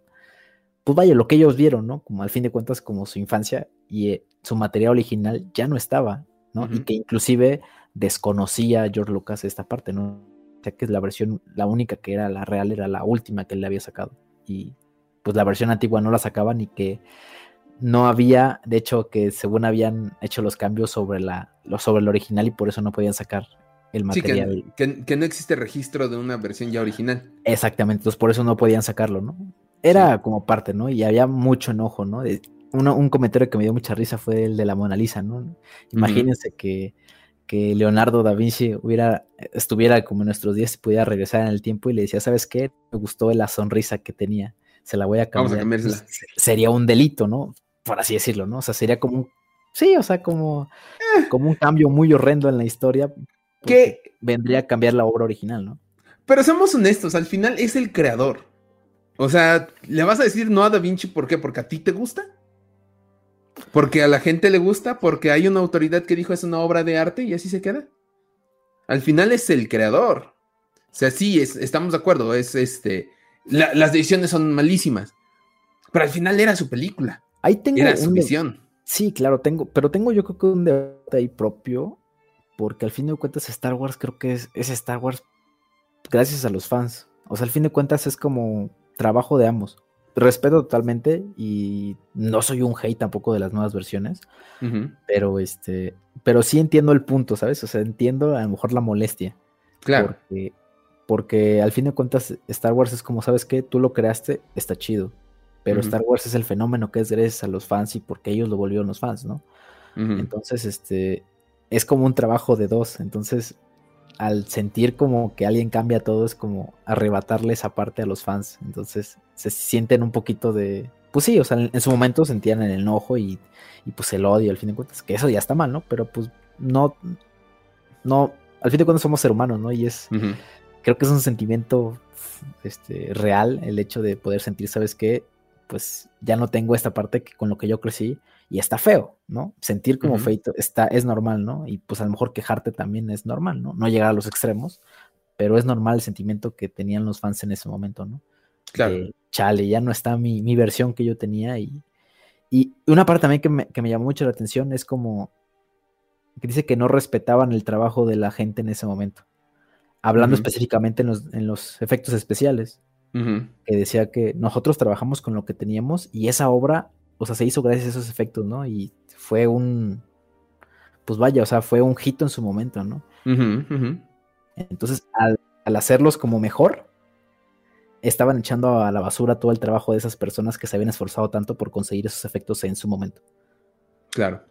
pues 0.83 0.97
vaya, 0.97 1.15
lo 1.15 1.29
que 1.29 1.35
ellos 1.35 1.55
vieron, 1.55 1.87
¿no? 1.87 2.03
Como 2.03 2.23
al 2.23 2.29
fin 2.29 2.43
de 2.43 2.51
cuentas 2.51 2.81
como 2.81 3.05
su 3.05 3.19
infancia 3.19 3.69
y 3.87 4.09
eh, 4.09 4.25
su 4.43 4.57
material 4.57 4.91
original 4.91 5.49
ya 5.53 5.69
no 5.69 5.77
estaba, 5.77 6.25
¿no? 6.51 6.67
Y 6.69 6.81
que 6.81 6.91
inclusive 6.91 7.61
desconocía 7.93 8.91
George 8.93 9.13
Lucas 9.13 9.45
esta 9.45 9.65
parte, 9.65 9.93
¿no? 9.93 10.34
Que 10.71 10.85
es 10.85 10.91
la 10.91 10.99
versión, 10.99 11.41
la 11.55 11.65
única 11.65 11.95
que 11.95 12.13
era 12.13 12.29
la 12.29 12.45
real, 12.45 12.71
era 12.71 12.87
la 12.87 13.03
última 13.03 13.45
que 13.45 13.55
él 13.55 13.61
le 13.61 13.67
había 13.67 13.79
sacado. 13.79 14.11
Y 14.45 14.73
pues 15.23 15.35
la 15.35 15.43
versión 15.43 15.71
antigua 15.71 16.01
no 16.01 16.11
la 16.11 16.19
sacaban 16.19 16.61
y 16.61 16.67
que 16.67 16.99
no 17.79 18.07
había, 18.07 18.61
de 18.65 18.77
hecho, 18.77 19.09
que 19.09 19.31
según 19.31 19.65
habían 19.65 20.17
hecho 20.21 20.41
los 20.41 20.55
cambios 20.55 20.91
sobre, 20.91 21.19
la, 21.19 21.53
sobre 21.79 22.01
el 22.01 22.07
original 22.07 22.47
y 22.47 22.51
por 22.51 22.69
eso 22.69 22.81
no 22.81 22.91
podían 22.91 23.13
sacar 23.13 23.47
el 23.91 24.05
material. 24.05 24.63
que, 24.75 25.15
no 25.15 25.25
existe 25.25 25.55
registro 25.55 26.07
de 26.07 26.17
una 26.17 26.37
versión 26.37 26.71
ya 26.71 26.81
original. 26.81 27.31
Exactamente, 27.43 28.01
entonces 28.01 28.17
por 28.17 28.31
eso 28.31 28.43
no 28.43 28.57
podían 28.57 28.83
sacarlo, 28.83 29.21
¿no? 29.21 29.35
Era 29.81 30.21
como 30.21 30.45
parte, 30.45 30.73
¿no? 30.73 30.89
Y 30.89 31.03
había 31.03 31.27
mucho 31.27 31.71
enojo, 31.71 32.05
¿no? 32.05 32.23
un 32.73 33.09
comentario 33.09 33.49
que 33.49 33.57
me 33.57 33.63
dio 33.63 33.73
mucha 33.73 33.95
risa 33.95 34.17
fue 34.17 34.43
el 34.43 34.57
de 34.57 34.65
la 34.65 34.75
Mona 34.75 34.97
Lisa, 34.97 35.21
¿no? 35.21 35.55
Imagínense 35.91 36.51
que 36.51 36.93
que 37.47 37.75
Leonardo 37.75 38.23
da 38.23 38.33
Vinci 38.33 38.75
hubiera, 38.81 39.25
estuviera 39.53 40.03
como 40.03 40.23
en 40.23 40.27
nuestros 40.27 40.55
días 40.55 40.75
y 40.75 40.77
pudiera 40.77 41.05
regresar 41.05 41.41
en 41.41 41.47
el 41.47 41.61
tiempo 41.61 41.89
y 41.89 41.93
le 41.93 42.03
decía, 42.03 42.19
¿sabes 42.19 42.47
qué? 42.47 42.71
Me 42.91 42.99
gustó 42.99 43.31
la 43.31 43.47
sonrisa 43.47 43.99
que 43.99 44.13
tenía, 44.13 44.55
se 44.83 44.97
la 44.97 45.05
voy 45.05 45.19
a 45.19 45.29
cambiar. 45.29 45.59
Vamos 45.65 45.85
a 45.85 45.89
pues, 45.89 46.05
sería 46.35 46.69
un 46.69 46.85
delito, 46.85 47.27
¿no? 47.27 47.53
Por 47.83 47.99
así 47.99 48.15
decirlo, 48.15 48.47
¿no? 48.47 48.57
O 48.57 48.61
sea, 48.61 48.73
sería 48.73 48.99
como 48.99 49.17
un, 49.17 49.29
sí, 49.73 49.95
o 49.95 50.03
sea, 50.03 50.23
como, 50.23 50.69
eh. 51.17 51.27
como 51.29 51.49
un 51.49 51.55
cambio 51.55 51.89
muy 51.89 52.11
horrendo 52.13 52.49
en 52.49 52.57
la 52.57 52.65
historia 52.65 53.13
que 53.63 53.99
vendría 54.21 54.59
a 54.59 54.67
cambiar 54.67 54.93
la 54.93 55.05
obra 55.05 55.25
original, 55.25 55.65
¿no? 55.65 55.79
Pero 56.25 56.43
somos 56.43 56.73
honestos, 56.73 57.13
al 57.13 57.25
final 57.25 57.55
es 57.59 57.75
el 57.75 57.91
creador. 57.91 58.45
O 59.17 59.29
sea, 59.29 59.67
¿le 59.87 60.03
vas 60.03 60.19
a 60.19 60.23
decir 60.23 60.49
no 60.49 60.63
a 60.63 60.69
Da 60.69 60.79
Vinci 60.79 61.07
por 61.07 61.27
qué? 61.27 61.37
¿Porque 61.37 61.59
a 61.59 61.67
ti 61.67 61.79
te 61.79 61.91
gusta? 61.91 62.25
Porque 63.71 64.03
a 64.03 64.07
la 64.07 64.19
gente 64.19 64.49
le 64.49 64.57
gusta, 64.57 64.99
porque 64.99 65.31
hay 65.31 65.47
una 65.47 65.59
autoridad 65.59 66.03
que 66.03 66.15
dijo 66.15 66.33
es 66.33 66.43
una 66.43 66.59
obra 66.59 66.83
de 66.83 66.97
arte 66.97 67.23
y 67.23 67.33
así 67.33 67.49
se 67.49 67.61
queda. 67.61 67.87
Al 68.87 69.01
final 69.01 69.31
es 69.31 69.49
el 69.49 69.69
creador. 69.69 70.33
O 70.91 70.97
sea, 70.97 71.11
sí, 71.11 71.41
estamos 71.41 71.91
de 71.91 71.97
acuerdo, 71.97 72.33
es 72.33 72.55
este. 72.55 73.09
las 73.45 73.91
decisiones 73.91 74.29
son 74.29 74.53
malísimas. 74.53 75.13
Pero 75.91 76.05
al 76.05 76.11
final 76.11 76.39
era 76.39 76.55
su 76.55 76.69
película. 76.69 77.23
Ahí 77.41 77.57
tengo 77.57 77.79
era 77.79 77.95
su 77.95 78.11
visión. 78.11 78.61
Sí, 78.83 79.11
claro, 79.11 79.39
tengo, 79.39 79.65
pero 79.65 79.89
tengo 79.89 80.11
yo 80.11 80.23
creo 80.23 80.37
que 80.37 80.45
un 80.45 80.65
debate 80.65 81.17
ahí 81.17 81.27
propio, 81.27 81.97
porque 82.57 82.85
al 82.85 82.91
fin 82.91 83.07
de 83.07 83.15
cuentas 83.15 83.49
Star 83.49 83.73
Wars 83.73 83.97
creo 83.97 84.17
que 84.17 84.33
es, 84.33 84.49
es 84.53 84.69
Star 84.69 84.97
Wars 84.97 85.23
gracias 86.11 86.45
a 86.45 86.49
los 86.49 86.67
fans. 86.67 87.07
O 87.27 87.35
sea, 87.35 87.45
al 87.45 87.49
fin 87.49 87.63
de 87.63 87.69
cuentas 87.69 88.05
es 88.07 88.17
como 88.17 88.69
trabajo 88.97 89.37
de 89.37 89.47
ambos 89.47 89.77
respeto 90.15 90.63
totalmente 90.63 91.23
y 91.35 91.97
no 92.13 92.41
soy 92.41 92.61
un 92.61 92.73
hate 92.81 92.97
tampoco 92.97 93.33
de 93.33 93.39
las 93.39 93.51
nuevas 93.51 93.73
versiones, 93.73 94.21
pero 95.07 95.39
este, 95.39 95.93
pero 96.23 96.41
sí 96.41 96.59
entiendo 96.59 96.91
el 96.91 97.03
punto, 97.03 97.35
¿sabes? 97.35 97.63
O 97.63 97.67
sea, 97.67 97.81
entiendo 97.81 98.35
a 98.35 98.41
lo 98.41 98.49
mejor 98.49 98.71
la 98.71 98.81
molestia. 98.81 99.35
Claro. 99.81 100.15
Porque, 101.07 101.61
al 101.61 101.71
fin 101.71 101.85
de 101.85 101.91
cuentas 101.91 102.35
Star 102.47 102.73
Wars 102.73 102.93
es 102.93 103.03
como, 103.03 103.21
¿sabes 103.21 103.45
qué? 103.45 103.61
Tú 103.61 103.79
lo 103.79 103.93
creaste, 103.93 104.41
está 104.55 104.75
chido, 104.75 105.11
pero 105.63 105.81
Star 105.81 106.01
Wars 106.01 106.25
es 106.25 106.33
el 106.33 106.43
fenómeno 106.43 106.91
que 106.91 106.99
es 106.99 107.11
gracias 107.11 107.43
a 107.43 107.47
los 107.47 107.65
fans 107.65 107.95
y 107.95 107.99
porque 107.99 108.31
ellos 108.31 108.49
lo 108.49 108.57
volvieron 108.57 108.87
los 108.87 108.99
fans, 108.99 109.25
¿no? 109.25 109.41
Entonces, 109.95 110.65
este, 110.65 111.23
es 111.69 111.85
como 111.85 112.05
un 112.05 112.15
trabajo 112.15 112.55
de 112.55 112.67
dos, 112.67 112.99
entonces 112.99 113.55
al 114.17 114.45
sentir 114.47 114.95
como 114.95 115.35
que 115.35 115.45
alguien 115.45 115.69
cambia 115.69 115.99
todo, 115.99 116.25
es 116.25 116.35
como 116.35 116.73
arrebatarle 116.85 117.53
esa 117.53 117.75
parte 117.75 118.01
a 118.01 118.05
los 118.05 118.23
fans. 118.23 118.59
Entonces 118.63 119.17
se 119.35 119.49
sienten 119.49 120.03
un 120.03 120.11
poquito 120.11 120.53
de. 120.53 120.89
Pues 121.11 121.25
sí, 121.25 121.39
o 121.39 121.43
sea, 121.43 121.57
en, 121.57 121.81
su 121.81 121.91
momento 121.91 122.25
sentían 122.25 122.61
el 122.61 122.71
enojo 122.71 123.17
y, 123.17 123.39
pues 123.95 124.11
el 124.13 124.25
odio, 124.25 124.51
al 124.51 124.57
fin 124.57 124.69
de 124.69 124.75
cuentas, 124.75 125.03
que 125.03 125.13
eso 125.13 125.29
ya 125.29 125.39
está 125.39 125.55
mal, 125.55 125.71
¿no? 125.71 125.81
Pero 125.81 126.05
pues 126.05 126.29
no. 126.57 126.95
No. 128.03 128.33
Al 128.61 128.71
fin 128.71 128.79
de 128.79 128.85
cuentas 128.85 129.01
somos 129.01 129.21
seres 129.21 129.33
humanos, 129.33 129.59
¿no? 129.59 129.71
Y 129.71 129.85
es. 129.85 130.09
Creo 130.81 130.97
que 130.97 131.05
es 131.05 131.11
un 131.11 131.21
sentimiento 131.21 131.99
este, 132.63 133.11
real 133.13 133.59
el 133.63 133.79
hecho 133.79 134.01
de 134.01 134.17
poder 134.17 134.41
sentir, 134.41 134.67
¿sabes 134.67 134.95
qué? 134.95 135.23
Pues 135.67 136.09
ya 136.21 136.35
no 136.35 136.47
tengo 136.47 136.75
esta 136.75 136.93
parte 136.93 137.23
que 137.23 137.33
con 137.33 137.49
lo 137.49 137.57
que 137.57 137.67
yo 137.67 137.79
crecí 137.79 138.19
y 138.49 138.59
está 138.59 138.77
feo, 138.77 139.15
¿no? 139.27 139.53
Sentir 139.61 139.97
como 139.97 140.19
feito 140.19 140.53
está, 140.55 140.85
es 140.85 141.05
normal, 141.05 141.43
¿no? 141.43 141.63
Y 141.67 141.79
pues 141.79 142.01
a 142.01 142.05
lo 142.05 142.11
mejor 142.11 142.33
quejarte 142.33 142.71
también 142.71 143.09
es 143.09 143.25
normal, 143.25 143.63
¿no? 143.63 143.73
No 143.73 143.87
llegar 143.87 144.09
a 144.09 144.13
los 144.13 144.27
extremos, 144.27 144.81
pero 145.37 145.57
es 145.57 145.65
normal 145.65 145.95
el 145.95 146.01
sentimiento 146.01 146.55
que 146.55 146.69
tenían 146.69 147.05
los 147.05 147.19
fans 147.19 147.41
en 147.43 147.51
ese 147.51 147.67
momento, 147.67 148.05
¿no? 148.05 148.21
Claro. 148.75 149.09
chale, 149.31 149.67
ya 149.67 149.81
no 149.81 149.91
está 149.91 150.17
mi, 150.17 150.55
versión 150.55 150.93
que 150.93 151.03
yo 151.03 151.17
tenía 151.17 151.57
y, 151.59 151.81
y 152.49 152.73
una 152.87 153.05
parte 153.05 153.21
también 153.21 153.41
que 153.41 153.49
me, 153.49 153.67
que 153.67 153.81
me 153.81 153.89
llamó 153.89 154.05
mucho 154.05 154.25
la 154.25 154.31
atención 154.31 154.71
es 154.73 154.85
como 154.85 155.31
que 156.41 156.47
dice 156.47 156.65
que 156.65 156.75
no 156.75 156.87
respetaban 156.87 157.51
el 157.53 157.63
trabajo 157.63 158.05
de 158.05 158.17
la 158.17 158.29
gente 158.31 158.61
en 158.61 158.69
ese 158.69 158.85
momento. 158.85 159.25
Hablando 160.01 160.35
específicamente 160.35 161.01
en 161.01 161.07
los, 161.07 161.33
en 161.33 161.47
los, 161.47 161.81
efectos 161.81 162.13
especiales, 162.13 162.81
que 163.13 163.77
decía 163.77 164.11
que 164.11 164.33
nosotros 164.33 164.77
trabajamos 164.77 165.21
con 165.21 165.33
lo 165.33 165.45
que 165.45 165.53
teníamos 165.53 166.09
y 166.11 166.27
esa 166.27 166.49
obra 166.49 166.91
o 167.17 167.25
sea, 167.25 167.35
se 167.35 167.45
hizo 167.45 167.61
gracias 167.61 167.87
a 167.87 167.89
esos 167.89 168.09
efectos, 168.09 168.45
¿no? 168.45 168.65
Y 168.65 168.91
fue 169.15 169.47
un, 169.47 170.01
pues 171.05 171.17
vaya, 171.17 171.43
o 171.43 171.45
sea, 171.45 171.61
fue 171.61 171.81
un 171.81 171.95
hito 172.03 172.25
en 172.25 172.29
su 172.29 172.41
momento, 172.41 172.83
¿no? 172.83 173.01
Entonces, 174.55 175.07
al, 175.13 175.39
hacerlos 175.75 176.17
como 176.17 176.39
mejor, 176.39 176.87
estaban 178.01 178.39
echando 178.39 178.79
a 178.79 178.91
la 178.91 179.01
basura 179.01 179.39
todo 179.39 179.51
el 179.51 179.59
trabajo 179.59 179.91
de 179.91 179.97
esas 179.97 180.15
personas 180.15 180.57
que 180.57 180.67
se 180.67 180.75
habían 180.75 180.89
esforzado 180.89 181.29
tanto 181.29 181.57
por 181.57 181.71
conseguir 181.71 182.05
esos 182.05 182.25
efectos 182.25 182.63
en 182.63 182.75
su 182.75 182.87
momento. 182.87 183.21
Claro. 184.11 184.43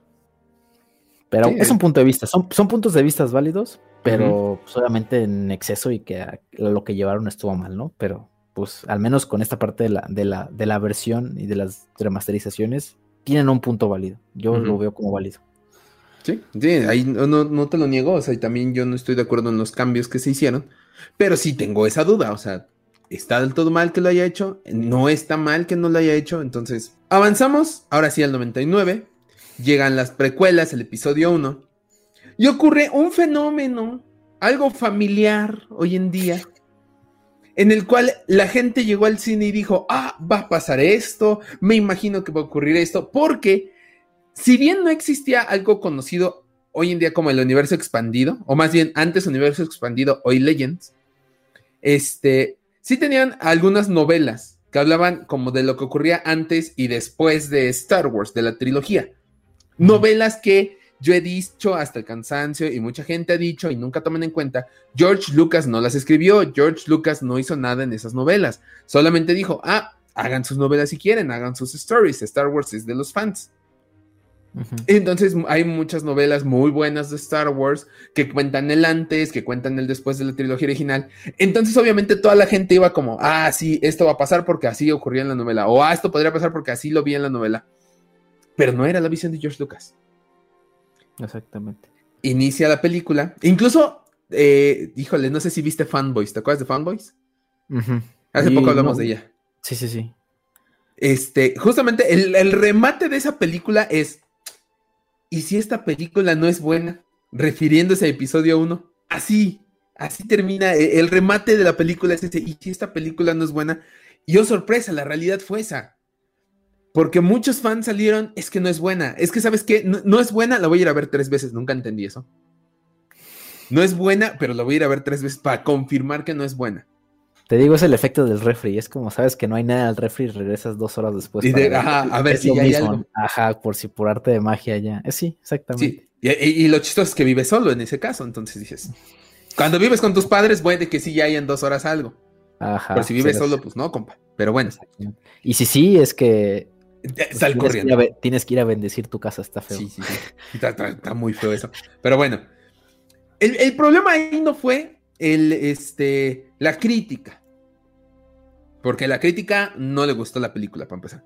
Pero 1.31 1.49
es 1.49 1.71
un 1.71 1.79
punto 1.79 2.01
de 2.01 2.05
vista, 2.05 2.27
son, 2.27 2.47
son 2.51 2.69
puntos 2.69 2.93
de 2.93 3.03
vista 3.03 3.25
válidos, 3.27 3.81
pero 4.03 4.61
solamente 4.67 5.23
en 5.23 5.51
exceso 5.51 5.91
y 5.91 6.01
que 6.01 6.41
lo 6.53 6.85
que 6.85 6.95
llevaron 6.95 7.27
estuvo 7.27 7.55
mal, 7.57 7.77
¿no? 7.77 7.93
Pero 7.99 8.29
pues 8.53 8.85
al 8.87 9.01
menos 9.01 9.27
con 9.27 9.43
esta 9.43 9.59
parte 9.59 9.85
de 9.85 9.91
la, 9.91 10.07
de 10.09 10.25
la, 10.25 10.49
de 10.53 10.67
la 10.67 10.79
versión 10.79 11.35
y 11.37 11.47
de 11.47 11.57
las 11.57 11.89
remasterizaciones, 11.99 12.97
tienen 13.25 13.49
un 13.49 13.61
punto 13.61 13.89
válido. 13.89 14.19
Yo 14.35 14.57
lo 14.59 14.79
veo 14.79 14.95
como 14.95 15.11
válido. 15.11 15.41
Sí, 16.23 16.41
sí 16.59 16.69
ahí 16.69 17.05
no, 17.05 17.69
te 17.69 17.79
lo 17.79 17.87
niego, 17.87 18.13
o 18.13 18.23
sea, 18.23 18.39
también 18.39 18.75
yo 18.75 18.87
no 18.87 18.95
estoy 18.97 19.15
de 19.15 19.23
acuerdo 19.23 19.51
en 19.51 19.59
los 19.59 19.73
cambios 19.73 20.09
que 20.09 20.19
se 20.19 20.31
hicieron, 20.31 20.67
pero 21.17 21.37
sí 21.37 21.55
tengo 21.55 21.87
esa 21.87 22.05
duda, 22.05 22.33
o 22.33 22.39
sea, 22.39 22.67
¿está 23.11 23.41
del 23.41 23.55
todo 23.55 23.71
mal 23.71 23.93
que 23.93 24.01
lo 24.01 24.09
haya 24.09 24.25
hecho? 24.25 24.63
¿No 24.67 25.09
está 25.09 25.37
mal 25.37 25.67
que 25.67 25.77
no 25.77 25.89
lo 25.89 25.99
haya 25.99 26.15
hecho? 26.15 26.41
Entonces, 26.43 26.97
avanzamos, 27.09 27.87
ahora 27.91 28.11
sí 28.11 28.23
al 28.23 28.33
99, 28.33 29.07
llegan 29.63 29.97
las 29.97 30.11
precuelas, 30.11 30.73
el 30.73 30.83
episodio 30.83 31.31
1, 31.31 31.63
y 32.37 32.47
ocurre 32.47 32.91
un 32.93 33.13
fenómeno, 33.13 34.05
algo 34.41 34.71
familiar 34.71 35.63
hoy 35.71 35.97
en 35.97 36.11
día, 36.11 36.43
en 37.57 37.71
el 37.71 37.87
cual 37.87 38.13
la 38.27 38.49
gente 38.49 38.85
llegó 38.85 39.07
al 39.07 39.19
cine 39.19 39.47
y 39.47 39.53
dijo, 39.53 39.87
ah, 39.89 40.19
va 40.21 40.41
a 40.41 40.49
pasar 40.49 40.81
esto, 40.81 41.41
me 41.61 41.77
imagino 41.77 42.25
que 42.25 42.33
va 42.33 42.41
a 42.41 42.45
ocurrir 42.45 42.77
esto, 42.77 43.11
porque 43.11 43.73
si 44.33 44.57
bien 44.57 44.83
no 44.83 44.91
existía 44.91 45.41
algo 45.43 45.81
conocido 45.81 46.45
hoy 46.73 46.91
en 46.91 46.99
día 46.99 47.15
como 47.15 47.31
el 47.31 47.39
universo 47.39 47.77
expandido, 47.77 48.39
o 48.47 48.57
más 48.57 48.73
bien 48.73 48.91
antes 48.97 49.29
universo 49.29 49.63
expandido, 49.63 50.21
hoy 50.25 50.41
Legends, 50.41 50.93
este, 51.81 52.59
sí 52.85 52.99
tenían 52.99 53.39
algunas 53.41 53.89
novelas 53.89 54.59
que 54.71 54.79
hablaban 54.79 55.25
como 55.25 55.53
de 55.53 55.63
lo 55.63 55.77
que 55.77 55.85
ocurría 55.85 56.23
antes 56.27 56.75
y 56.77 56.89
después 56.89 57.49
de 57.49 57.71
Star 57.71 58.09
Wars, 58.09 58.35
de 58.35 58.43
la 58.43 58.59
trilogía. 58.59 59.09
Novelas 59.79 60.39
que 60.43 60.79
yo 61.01 61.15
he 61.15 61.23
dicho 61.23 61.75
hasta 61.75 62.01
el 62.01 62.05
cansancio 62.05 62.71
y 62.71 62.81
mucha 62.81 63.03
gente 63.03 63.33
ha 63.33 63.39
dicho 63.39 63.71
y 63.71 63.77
nunca 63.77 64.03
toman 64.03 64.23
en 64.23 64.31
cuenta, 64.31 64.67
George 64.95 65.33
Lucas 65.33 65.67
no 65.67 65.81
las 65.81 65.95
escribió, 65.95 66.53
George 66.55 66.85
Lucas 66.87 67.23
no 67.23 67.39
hizo 67.39 67.57
nada 67.57 67.85
en 67.85 67.93
esas 67.95 68.13
novelas, 68.13 68.61
solamente 68.85 69.33
dijo, 69.33 69.63
ah, 69.65 69.97
hagan 70.15 70.45
sus 70.45 70.59
novelas 70.59 70.91
si 70.91 70.99
quieren, 70.99 71.31
hagan 71.31 71.57
sus 71.57 71.75
stories, 71.75 72.21
Star 72.21 72.49
Wars 72.49 72.75
es 72.75 72.85
de 72.85 72.95
los 72.95 73.15
fans. 73.15 73.51
Entonces 74.87 75.35
hay 75.49 75.65
muchas 75.65 76.05
novelas 76.05 76.45
muy 76.45 76.71
buenas 76.71 77.11
de 77.11 77.17
Star 77.17 77.49
Wars 77.49 77.89
que 78.15 78.29
cuentan 78.29 78.71
el 78.71 78.85
antes, 78.85 79.33
que 79.33 79.43
cuentan 79.43 79.79
el 79.79 79.87
después 79.87 80.19
de 80.19 80.25
la 80.25 80.35
trilogía 80.35 80.67
original. 80.67 81.09
Entonces 81.39 81.77
obviamente 81.77 82.17
toda 82.17 82.37
la 82.37 82.47
gente 82.47 82.77
iba 82.77 82.93
como, 82.93 83.19
ah, 83.21 83.51
sí, 83.53 83.81
esto 83.83 84.07
va 84.07 84.13
a 84.13 84.17
pasar 84.17 84.45
porque 84.45 84.69
así 84.69 84.91
ocurría 84.93 85.23
en 85.23 85.29
la 85.29 85.35
novela, 85.35 85.67
o 85.67 85.83
ah, 85.83 85.93
esto 85.93 86.11
podría 86.11 86.33
pasar 86.33 86.53
porque 86.53 86.71
así 86.71 86.91
lo 86.91 87.03
vi 87.03 87.15
en 87.15 87.23
la 87.23 87.31
novela. 87.31 87.67
Pero 88.57 88.73
no 88.73 88.87
era 88.87 89.01
la 89.01 89.09
visión 89.09 89.33
de 89.33 89.39
George 89.39 89.59
Lucas. 89.59 89.95
Exactamente. 91.19 91.89
Inicia 92.23 92.69
la 92.69 92.81
película. 92.81 93.35
Incluso, 93.43 94.05
eh, 94.31 94.93
híjole, 94.97 95.31
no 95.31 95.41
sé 95.41 95.51
si 95.51 95.63
viste 95.63 95.85
Fanboys. 95.85 96.33
¿Te 96.33 96.41
acuerdas 96.41 96.61
de 96.61 96.67
Fanboys? 96.67 97.15
Hace 98.33 98.51
poco 98.51 98.71
hablamos 98.71 98.97
de 98.97 99.07
ella. 99.07 99.33
Sí, 99.63 99.75
sí, 99.75 99.89
sí. 99.89 100.15
Este, 100.97 101.55
justamente 101.59 102.13
el, 102.13 102.53
remate 102.53 103.09
de 103.09 103.17
esa 103.17 103.39
película 103.39 103.83
es. 103.83 104.21
¿Y 105.35 105.43
si 105.43 105.57
esta 105.57 105.85
película 105.85 106.37
no 106.37 106.47
es 106.47 106.61
buena? 106.61 107.05
Refiriéndose 107.33 108.05
a 108.05 108.09
episodio 108.09 108.57
1. 108.61 108.89
Así, 109.09 109.61
así 109.97 110.29
termina. 110.29 110.75
E, 110.75 111.01
el, 111.01 111.09
remate 111.09 111.57
de 111.57 111.65
la 111.65 111.77
película 111.77 112.15
es 112.15 112.23
ese. 112.23 112.39
¿Y 112.39 112.57
si 112.61 112.71
esta 112.71 112.93
película 112.93 113.35
no 113.35 113.43
es 113.43 113.51
buena? 113.51 113.81
Y 114.27 114.37
oh, 114.37 114.45
sorpresa, 114.45 114.93
la 114.93 115.03
realidad 115.03 115.41
fue 115.41 115.59
esa. 115.59 115.97
Porque 116.93 117.21
muchos 117.21 117.57
fans 117.57 117.87
salieron, 117.87 118.33
es 118.37 118.49
que 118.49 118.61
no 118.61 118.69
es 118.69 118.79
buena. 118.79 119.11
Es 119.19 119.33
que, 119.33 119.41
¿sabes 119.41 119.65
qué? 119.65 119.83
No, 119.83 120.21
es 120.21 120.31
buena, 120.31 120.61
la 120.61 120.69
voy 120.69 120.79
a 120.79 120.83
ir 120.83 120.89
a 120.89 120.93
ver 120.93 121.09
tres 121.09 121.29
veces. 121.29 121.53
Nunca 121.53 121.73
entendí 121.73 122.05
eso. 122.05 122.25
No 123.71 123.83
es 123.83 123.97
buena, 123.97 124.37
pero 124.39 124.55
la 124.55 124.63
voy 124.63 124.75
a 124.75 124.77
ir 124.77 124.85
a 124.85 124.89
ver 124.89 125.03
tres 125.03 125.21
veces 125.21 125.39
para 125.41 125.65
confirmar 125.65 126.23
que 126.23 126.35
no 126.35 126.45
es 126.45 126.57
buena. 126.57 126.87
Te 127.49 127.59
digo, 127.59 127.75
es 127.75 127.83
el 127.83 127.93
efecto 127.93 128.25
del 128.25 128.41
refri. 128.41 128.79
Es 128.79 128.89
como 128.89 129.11
sabes 129.11 129.37
que 129.37 129.47
no 129.47 129.57
hay 129.57 129.65
nada 129.65 129.89
al 129.89 129.97
refri 129.97 130.27
y 130.27 130.29
regresas 130.29 130.79
dos 130.79 130.97
horas 130.99 131.15
después. 131.15 131.45
ajá, 131.73 132.01
a 132.03 132.23
ver 132.23 132.39
si 132.39 132.55
ya 132.55 132.63
hay 132.63 132.75
algo. 132.75 133.05
Ajá, 133.15 133.61
por 133.61 133.77
si 133.77 133.89
por 133.89 134.09
arte 134.09 134.31
de 134.31 134.41
magia 134.41 134.79
ya. 134.79 135.03
Eh, 135.05 135.13
sí, 135.13 135.39
exactamente. 135.41 136.09
Sí. 136.21 136.29
Y, 136.31 136.69
lo 136.69 136.79
chistoso 136.79 137.11
es 137.11 137.15
que 137.15 137.25
vives 137.25 137.49
solo 137.49 137.71
en 137.71 137.83
ese 137.83 137.99
caso. 137.99 138.25
Entonces 138.25 138.61
dices, 138.61 138.91
cuando 139.57 139.79
vives 139.79 140.01
con 140.01 140.15
tus 140.15 140.27
padres, 140.27 140.63
puede 140.63 140.89
que 140.89 141.01
sí 141.01 141.13
ya 141.13 141.25
hay 141.25 141.37
en 141.37 141.47
dos 141.47 141.63
horas 141.63 141.85
algo. 141.85 142.15
Ajá. 142.61 142.95
Pero 142.95 143.07
si 143.07 143.13
vives 143.13 143.37
solo, 143.37 143.61
pues 143.61 143.77
no, 143.77 143.93
compa. 143.93 144.19
Pero 144.37 144.53
bueno. 144.53 144.71
Y 145.43 145.55
si 145.55 145.67
sí, 145.67 145.99
es 145.99 146.15
que 146.15 146.69
Sal 147.33 147.53
tienes 147.53 147.57
corriendo. 147.57 147.99
Que 147.99 148.15
tienes 148.21 148.47
que 148.47 148.55
ir 148.55 148.61
a 148.61 148.65
bendecir 148.65 149.09
tu 149.09 149.21
casa, 149.21 149.43
está 149.43 149.61
feo. 149.61 149.79
Sí, 149.79 149.89
sí, 149.89 150.03
sí. 150.03 150.15
Está, 150.63 151.15
muy 151.15 151.35
feo 151.35 151.53
eso. 151.53 151.71
Pero 152.01 152.17
bueno, 152.17 152.41
el, 153.41 153.77
problema 153.77 154.13
ahí 154.13 154.41
no 154.43 154.55
fue 154.55 155.01
el, 155.19 155.53
este, 155.53 156.51
la 156.65 156.79
crítica. 156.79 157.43
Porque 158.83 159.07
la 159.07 159.21
crítica 159.21 159.73
no 159.77 160.05
le 160.07 160.13
gustó 160.13 160.41
la 160.41 160.53
película, 160.53 160.87
para 160.87 160.97
empezar. 160.97 161.25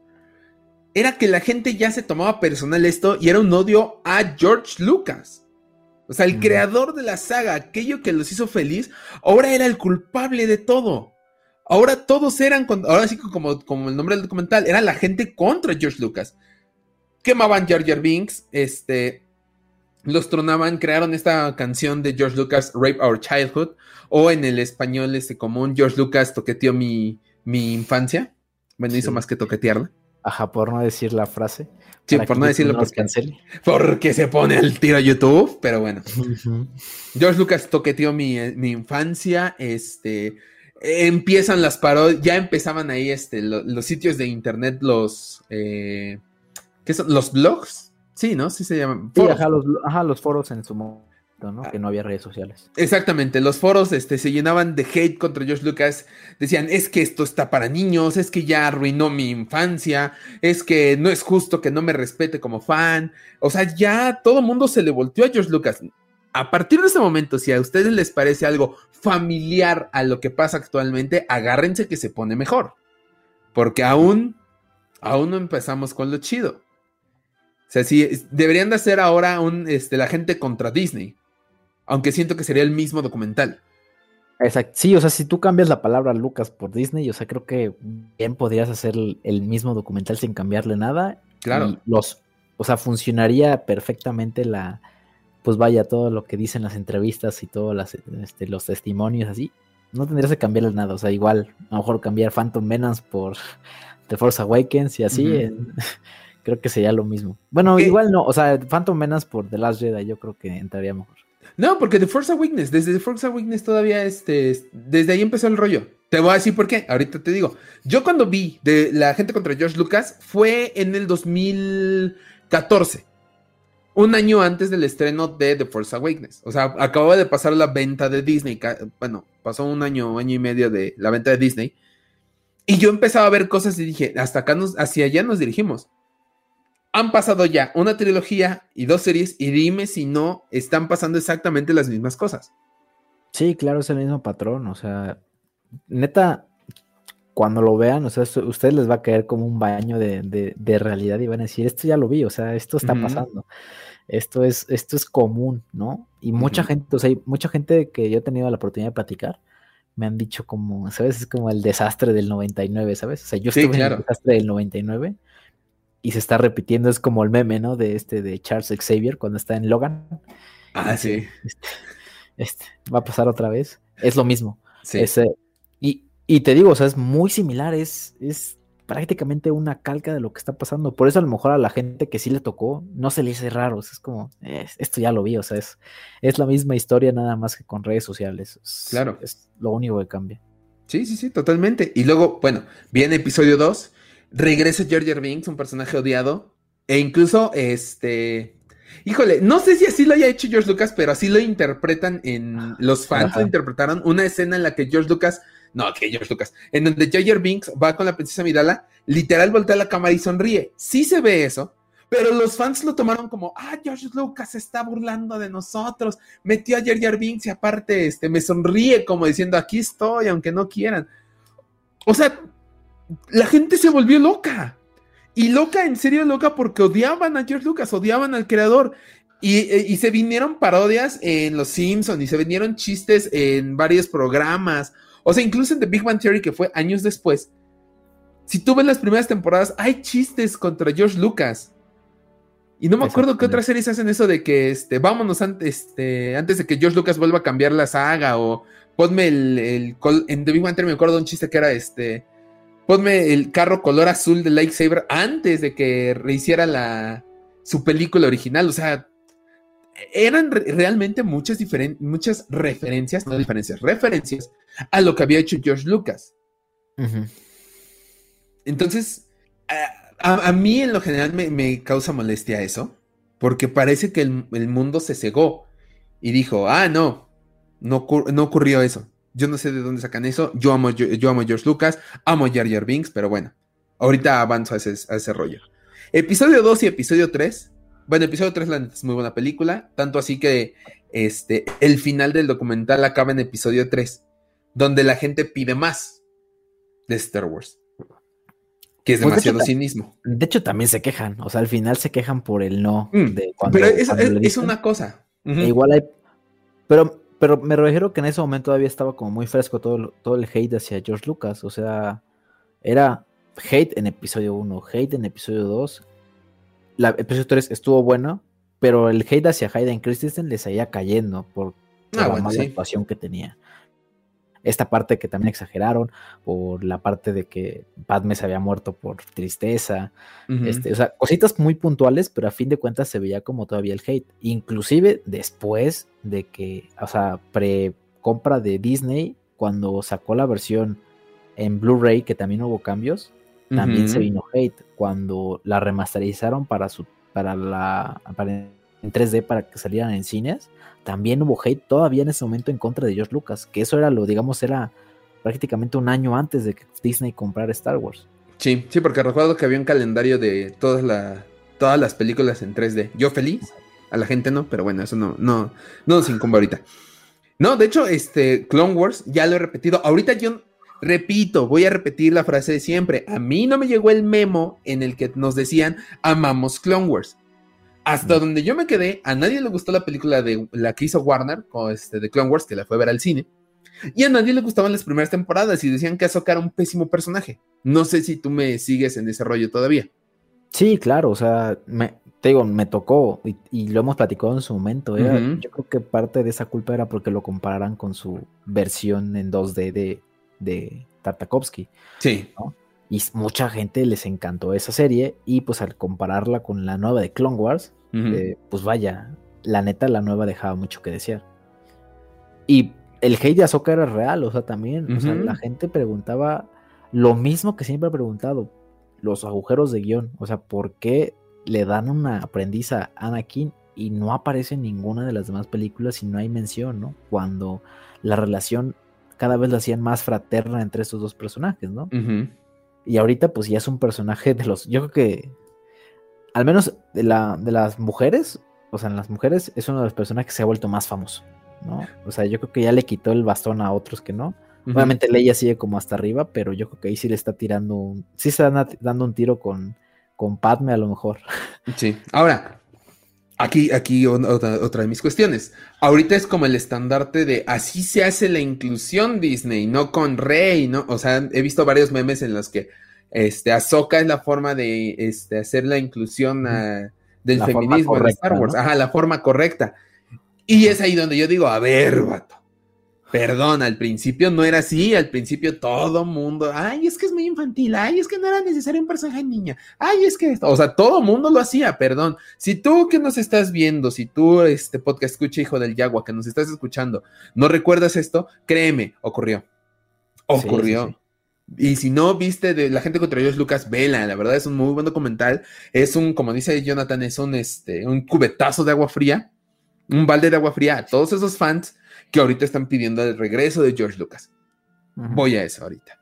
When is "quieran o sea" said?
220.68-222.40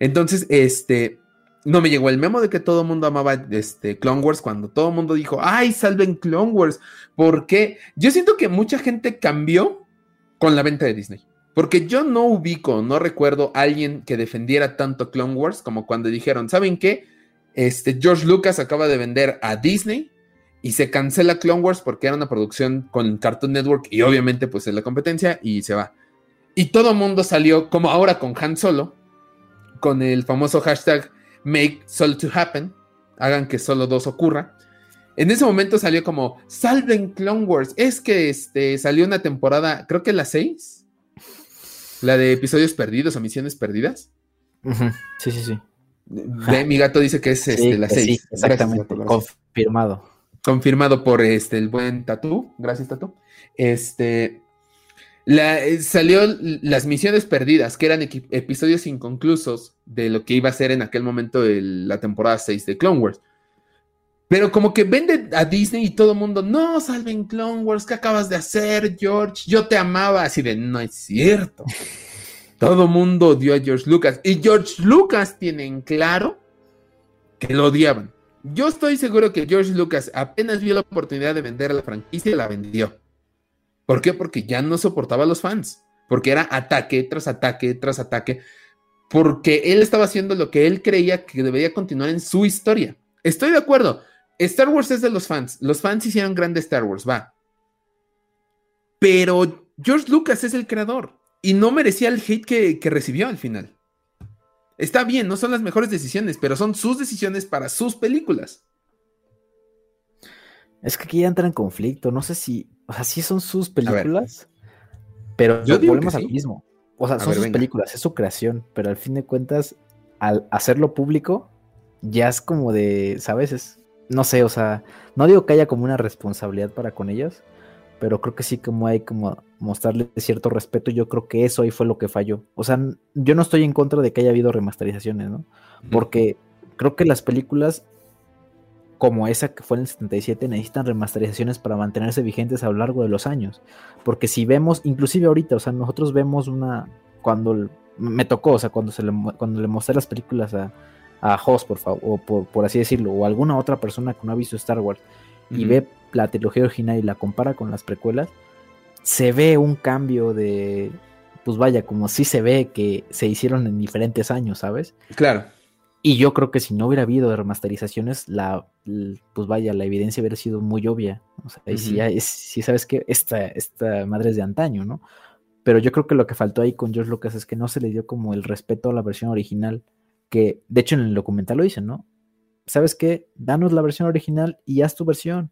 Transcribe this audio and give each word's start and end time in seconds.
Entonces, 0.00 0.46
este, 0.48 1.20
no 1.64 1.80
me 1.80 1.90
llegó 1.90 2.10
el 2.10 2.18
memo 2.18 2.40
de 2.40 2.50
que 2.50 2.60
todo 2.60 2.82
el 2.82 2.86
mundo 2.86 3.06
amaba 3.06 3.34
este 3.50 3.98
Clone 3.98 4.20
Wars 4.20 4.42
cuando 4.42 4.68
todo 4.68 4.90
el 4.90 4.94
mundo 4.94 5.14
dijo, 5.14 5.38
ay, 5.40 5.72
salven 5.72 6.14
Clone 6.14 6.52
Wars. 6.52 6.80
¿Por 7.14 7.46
qué? 7.46 7.78
Yo 7.94 8.10
siento 8.10 8.36
que 8.36 8.48
mucha 8.48 8.78
gente 8.78 9.18
cambió 9.18 9.86
con 10.38 10.54
la 10.56 10.62
venta 10.62 10.86
de 10.86 10.94
Disney. 10.94 11.24
Porque 11.56 11.86
yo 11.86 12.04
no 12.04 12.24
ubico, 12.24 12.82
no 12.82 12.98
recuerdo 12.98 13.50
a 13.54 13.62
alguien 13.62 14.02
que 14.02 14.18
defendiera 14.18 14.76
tanto 14.76 15.10
Clone 15.10 15.32
Wars 15.32 15.62
como 15.62 15.86
cuando 15.86 16.10
dijeron, 16.10 16.50
¿saben 16.50 16.76
qué? 16.76 17.06
Este 17.54 17.96
George 17.98 18.26
Lucas 18.26 18.58
acaba 18.58 18.88
de 18.88 18.98
vender 18.98 19.38
a 19.40 19.56
Disney 19.56 20.10
y 20.60 20.72
se 20.72 20.90
cancela 20.90 21.38
Clone 21.38 21.62
Wars 21.62 21.80
porque 21.80 22.08
era 22.08 22.16
una 22.16 22.28
producción 22.28 22.86
con 22.90 23.16
Cartoon 23.16 23.52
Network 23.54 23.86
y 23.90 24.02
obviamente 24.02 24.48
pues 24.48 24.66
es 24.66 24.74
la 24.74 24.82
competencia 24.82 25.40
y 25.42 25.62
se 25.62 25.72
va. 25.72 25.94
Y 26.54 26.66
todo 26.66 26.92
mundo 26.92 27.24
salió 27.24 27.70
como 27.70 27.88
ahora 27.88 28.18
con 28.18 28.34
Han 28.38 28.58
Solo, 28.58 28.94
con 29.80 30.02
el 30.02 30.24
famoso 30.24 30.60
hashtag 30.60 31.10
Make 31.42 31.80
Solo 31.86 32.18
to 32.18 32.28
Happen, 32.34 32.74
hagan 33.16 33.48
que 33.48 33.58
solo 33.58 33.86
dos 33.86 34.06
ocurra. 34.06 34.58
En 35.16 35.30
ese 35.30 35.46
momento 35.46 35.78
salió 35.78 36.04
como 36.04 36.36
Salven 36.48 37.12
Clone 37.12 37.46
Wars. 37.46 37.72
Es 37.78 38.02
que 38.02 38.28
este, 38.28 38.76
salió 38.76 39.06
una 39.06 39.20
temporada, 39.20 39.86
creo 39.86 40.02
que 40.02 40.12
la 40.12 40.26
6, 40.26 40.75
la 42.06 42.16
de 42.16 42.32
episodios 42.32 42.72
perdidos 42.72 43.16
o 43.16 43.20
misiones 43.20 43.54
perdidas. 43.56 44.10
Sí, 45.18 45.30
sí, 45.30 45.42
sí. 45.42 45.58
mi 46.66 46.78
gato 46.78 47.00
dice 47.00 47.20
que 47.20 47.32
es 47.32 47.46
este, 47.46 47.76
la 47.78 47.88
6. 47.88 48.04
Sí, 48.04 48.20
exactamente. 48.30 48.86
Confirmado. 48.86 50.08
Confirmado 50.42 51.04
por 51.04 51.20
este, 51.22 51.58
el 51.58 51.68
buen 51.68 52.04
Tatú. 52.04 52.54
Gracias, 52.58 52.88
Tatú. 52.88 53.14
Este. 53.56 54.42
La, 55.24 55.64
eh, 55.64 55.82
salió 55.82 56.20
las 56.62 56.86
misiones 56.86 57.26
perdidas, 57.26 57.76
que 57.76 57.86
eran 57.86 58.00
episodios 58.02 58.86
inconclusos 58.86 59.76
de 59.84 60.08
lo 60.08 60.24
que 60.24 60.34
iba 60.34 60.48
a 60.48 60.52
ser 60.52 60.70
en 60.70 60.82
aquel 60.82 61.02
momento 61.02 61.42
la 61.44 61.98
temporada 61.98 62.38
6 62.38 62.64
de 62.64 62.78
Clone 62.78 63.00
Wars. 63.00 63.20
Pero 64.28 64.50
como 64.50 64.74
que 64.74 64.84
vende 64.84 65.28
a 65.32 65.44
Disney 65.44 65.84
y 65.84 65.90
todo 65.90 66.12
el 66.12 66.18
mundo, 66.18 66.42
no, 66.42 66.80
salven 66.80 67.24
Clone 67.24 67.62
Wars, 67.62 67.86
¿qué 67.86 67.94
acabas 67.94 68.28
de 68.28 68.36
hacer, 68.36 68.96
George? 68.98 69.44
Yo 69.46 69.68
te 69.68 69.76
amaba. 69.76 70.22
Así 70.22 70.42
de, 70.42 70.56
no 70.56 70.80
es 70.80 70.94
cierto. 70.94 71.64
todo 72.58 72.88
mundo 72.88 73.28
odió 73.28 73.54
a 73.54 73.60
George 73.60 73.88
Lucas. 73.88 74.20
Y 74.24 74.42
George 74.42 74.82
Lucas 74.82 75.38
tiene 75.38 75.64
en 75.64 75.80
claro 75.80 76.40
que 77.38 77.54
lo 77.54 77.66
odiaban. 77.66 78.12
Yo 78.42 78.68
estoy 78.68 78.96
seguro 78.96 79.32
que 79.32 79.46
George 79.46 79.72
Lucas 79.72 80.10
apenas 80.14 80.60
vio 80.60 80.74
la 80.74 80.80
oportunidad 80.80 81.34
de 81.34 81.42
vender 81.42 81.72
la 81.72 81.82
franquicia 81.82 82.32
y 82.32 82.36
la 82.36 82.48
vendió. 82.48 82.98
¿Por 83.86 84.00
qué? 84.00 84.12
Porque 84.12 84.42
ya 84.42 84.62
no 84.62 84.78
soportaba 84.78 85.24
a 85.24 85.26
los 85.26 85.40
fans. 85.40 85.82
Porque 86.08 86.30
era 86.32 86.48
ataque 86.50 87.02
tras 87.04 87.28
ataque 87.28 87.74
tras 87.74 87.98
ataque. 87.98 88.40
Porque 89.08 89.62
él 89.66 89.82
estaba 89.82 90.04
haciendo 90.04 90.34
lo 90.34 90.50
que 90.50 90.66
él 90.66 90.82
creía 90.82 91.24
que 91.24 91.42
debería 91.42 91.72
continuar 91.72 92.10
en 92.10 92.20
su 92.20 92.44
historia. 92.44 92.96
Estoy 93.22 93.50
de 93.50 93.58
acuerdo. 93.58 94.02
Star 94.38 94.68
Wars 94.68 94.90
es 94.90 95.00
de 95.00 95.10
los 95.10 95.26
fans. 95.26 95.58
Los 95.60 95.80
fans 95.80 96.06
hicieron 96.06 96.34
grande 96.34 96.60
Star 96.60 96.84
Wars, 96.84 97.08
va. 97.08 97.34
Pero 98.98 99.68
George 99.82 100.10
Lucas 100.10 100.44
es 100.44 100.54
el 100.54 100.66
creador 100.66 101.18
y 101.42 101.54
no 101.54 101.70
merecía 101.70 102.08
el 102.08 102.22
hate 102.26 102.44
que, 102.44 102.90
recibió 102.90 103.28
al 103.28 103.38
final. 103.38 103.76
Está 104.78 105.04
bien, 105.04 105.28
no 105.28 105.36
son 105.36 105.52
las 105.52 105.62
mejores 105.62 105.90
decisiones, 105.90 106.38
pero 106.38 106.56
son 106.56 106.74
sus 106.74 106.98
decisiones 106.98 107.46
para 107.46 107.68
sus 107.68 107.96
películas. 107.96 108.64
Es 110.82 110.98
que 110.98 111.04
aquí 111.04 111.20
ya 111.20 111.28
entra 111.28 111.46
en 111.46 111.52
conflicto. 111.52 112.10
No 112.10 112.20
sé 112.22 112.34
si, 112.34 112.68
o 112.86 112.92
sea, 112.92 113.04
sí 113.04 113.22
son 113.22 113.40
sus 113.40 113.70
películas, 113.70 114.48
pero 115.36 115.64
yo 115.64 115.78
volvemos 115.78 116.14
al 116.14 116.28
mismo. 116.28 116.64
O 116.98 117.08
sea, 117.08 117.18
son 117.18 117.34
sus 117.34 117.48
películas, 117.48 117.94
es 117.94 118.00
su 118.00 118.14
creación, 118.14 118.66
pero 118.74 118.90
al 118.90 118.96
fin 118.96 119.14
de 119.14 119.24
cuentas, 119.24 119.76
al 120.18 120.46
hacerlo 120.50 120.94
público, 120.94 121.50
ya 122.02 122.28
es 122.28 122.40
como 122.40 122.72
de, 122.72 123.16
¿sabes? 123.20 123.52
Es, 123.52 123.78
no 124.08 124.24
sé, 124.24 124.44
o 124.44 124.48
sea, 124.48 124.82
no 125.14 125.26
digo 125.26 125.46
que 125.46 125.54
haya 125.54 125.66
como 125.66 125.84
una 125.84 125.96
responsabilidad 125.96 126.70
para 126.70 126.92
con 126.92 127.10
ellos, 127.10 127.42
pero 127.98 128.20
creo 128.20 128.34
que 128.34 128.42
sí 128.42 128.58
como 128.58 128.86
hay 128.86 129.00
como 129.00 129.42
mostrarle 129.58 130.08
cierto 130.16 130.50
respeto, 130.50 130.90
yo 130.90 131.08
creo 131.08 131.28
que 131.28 131.44
eso 131.44 131.62
ahí 131.62 131.70
fue 131.70 131.86
lo 131.86 131.98
que 131.98 132.08
falló. 132.08 132.42
O 132.54 132.64
sea, 132.64 132.78
yo 133.14 133.34
no 133.34 133.42
estoy 133.42 133.64
en 133.64 133.72
contra 133.72 134.02
de 134.02 134.12
que 134.12 134.20
haya 134.20 134.30
habido 134.30 134.52
remasterizaciones, 134.52 135.30
¿no? 135.30 135.44
Porque 135.90 136.36
creo 136.76 136.94
que 136.94 137.04
las 137.04 137.22
películas 137.22 137.84
como 138.98 139.28
esa 139.28 139.48
que 139.48 139.62
fue 139.62 139.76
en 139.76 139.82
el 139.82 139.86
77 139.88 140.48
necesitan 140.48 140.86
remasterizaciones 140.86 141.58
para 141.58 141.76
mantenerse 141.76 142.22
vigentes 142.22 142.62
a 142.62 142.66
lo 142.68 142.78
largo 142.78 143.02
de 143.02 143.08
los 143.08 143.26
años. 143.26 143.60
Porque 144.04 144.28
si 144.28 144.46
vemos, 144.46 144.80
inclusive 144.84 145.26
ahorita, 145.26 145.56
o 145.56 145.60
sea, 145.60 145.72
nosotros 145.72 146.12
vemos 146.12 146.48
una, 146.48 146.88
cuando 147.22 147.68
me 147.98 148.24
tocó, 148.24 148.52
o 148.52 148.58
sea, 148.58 148.70
cuando, 148.70 148.92
se 148.92 149.02
le, 149.02 149.12
cuando 149.36 149.60
le 149.60 149.68
mostré 149.68 149.94
las 149.94 150.06
películas 150.06 150.54
a, 150.54 150.72
a 151.20 151.38
Hoss, 151.44 151.64
por 151.64 151.78
favor, 151.78 152.00
o 152.02 152.18
por, 152.18 152.64
así 152.64 152.78
decirlo, 152.78 153.12
o 153.12 153.24
alguna 153.24 153.56
otra 153.56 153.76
persona 153.76 154.14
que 154.14 154.20
no 154.24 154.32
ha 154.32 154.36
visto 154.36 154.56
Star 154.56 154.80
Wars 154.80 155.00
y 155.50 155.64
ve 155.64 155.88
la 156.12 156.28
trilogía 156.28 156.64
original 156.64 156.98
y 156.98 157.02
la 157.02 157.14
compara 157.14 157.54
con 157.54 157.70
las 157.70 157.82
precuelas, 157.82 158.28
se 159.02 159.32
ve 159.32 159.58
un 159.58 159.76
cambio 159.76 160.34
de, 160.34 160.90
pues 161.44 161.56
vaya, 161.56 161.82
como 161.82 162.08
si 162.08 162.24
se 162.24 162.42
ve 162.42 162.70
que 162.74 163.04
se 163.10 163.26
hicieron 163.26 163.66
en 163.66 163.78
diferentes 163.78 164.30
años, 164.30 164.58
¿sabes? 164.58 164.94
Claro. 165.14 165.44
Y 166.02 166.16
yo 166.16 166.34
creo 166.34 166.50
que 166.50 166.60
si 166.60 166.74
no 166.74 166.86
hubiera 166.86 167.02
habido 167.02 167.34
remasterizaciones, 167.34 168.28
la, 168.28 168.66
pues 169.32 169.48
vaya, 169.48 169.72
la 169.72 169.84
evidencia 169.84 170.20
hubiera 170.20 170.36
sido 170.36 170.60
muy 170.60 170.86
obvia. 170.86 171.22
O 171.44 171.48
sea, 171.48 171.62
y 171.66 171.78
si, 172.20 172.62
sabes 172.62 172.86
que 172.86 173.04
esta, 173.08 173.46
esta 173.46 174.06
madre 174.06 174.30
es 174.30 174.36
de 174.36 174.42
antaño, 174.42 174.84
¿no? 174.84 175.00
Pero 175.64 175.80
yo 175.80 175.90
creo 175.90 176.06
que 176.06 176.14
lo 176.14 176.26
que 176.28 176.34
faltó 176.36 176.62
ahí 176.62 176.74
con 176.74 176.94
George 176.94 177.10
Lucas 177.10 177.34
es 177.34 177.44
que 177.44 177.56
no 177.56 177.66
se 177.66 177.80
le 177.80 177.90
dio 177.90 178.06
como 178.06 178.34
el 178.34 178.44
respeto 178.44 178.90
a 178.90 178.92
la 178.92 179.02
versión 179.02 179.30
original 179.30 179.82
que 180.28 180.62
de 180.68 180.80
hecho 180.80 180.94
en 180.94 181.02
el 181.02 181.14
documental 181.14 181.58
lo 181.58 181.64
dicen, 181.64 181.86
¿no? 181.86 182.06
¿Sabes 182.66 182.94
qué? 182.94 183.28
Danos 183.36 183.72
la 183.72 183.82
versión 183.82 184.08
original 184.08 184.58
y 184.64 184.82
haz 184.82 184.94
tu 184.94 185.04
versión. 185.04 185.50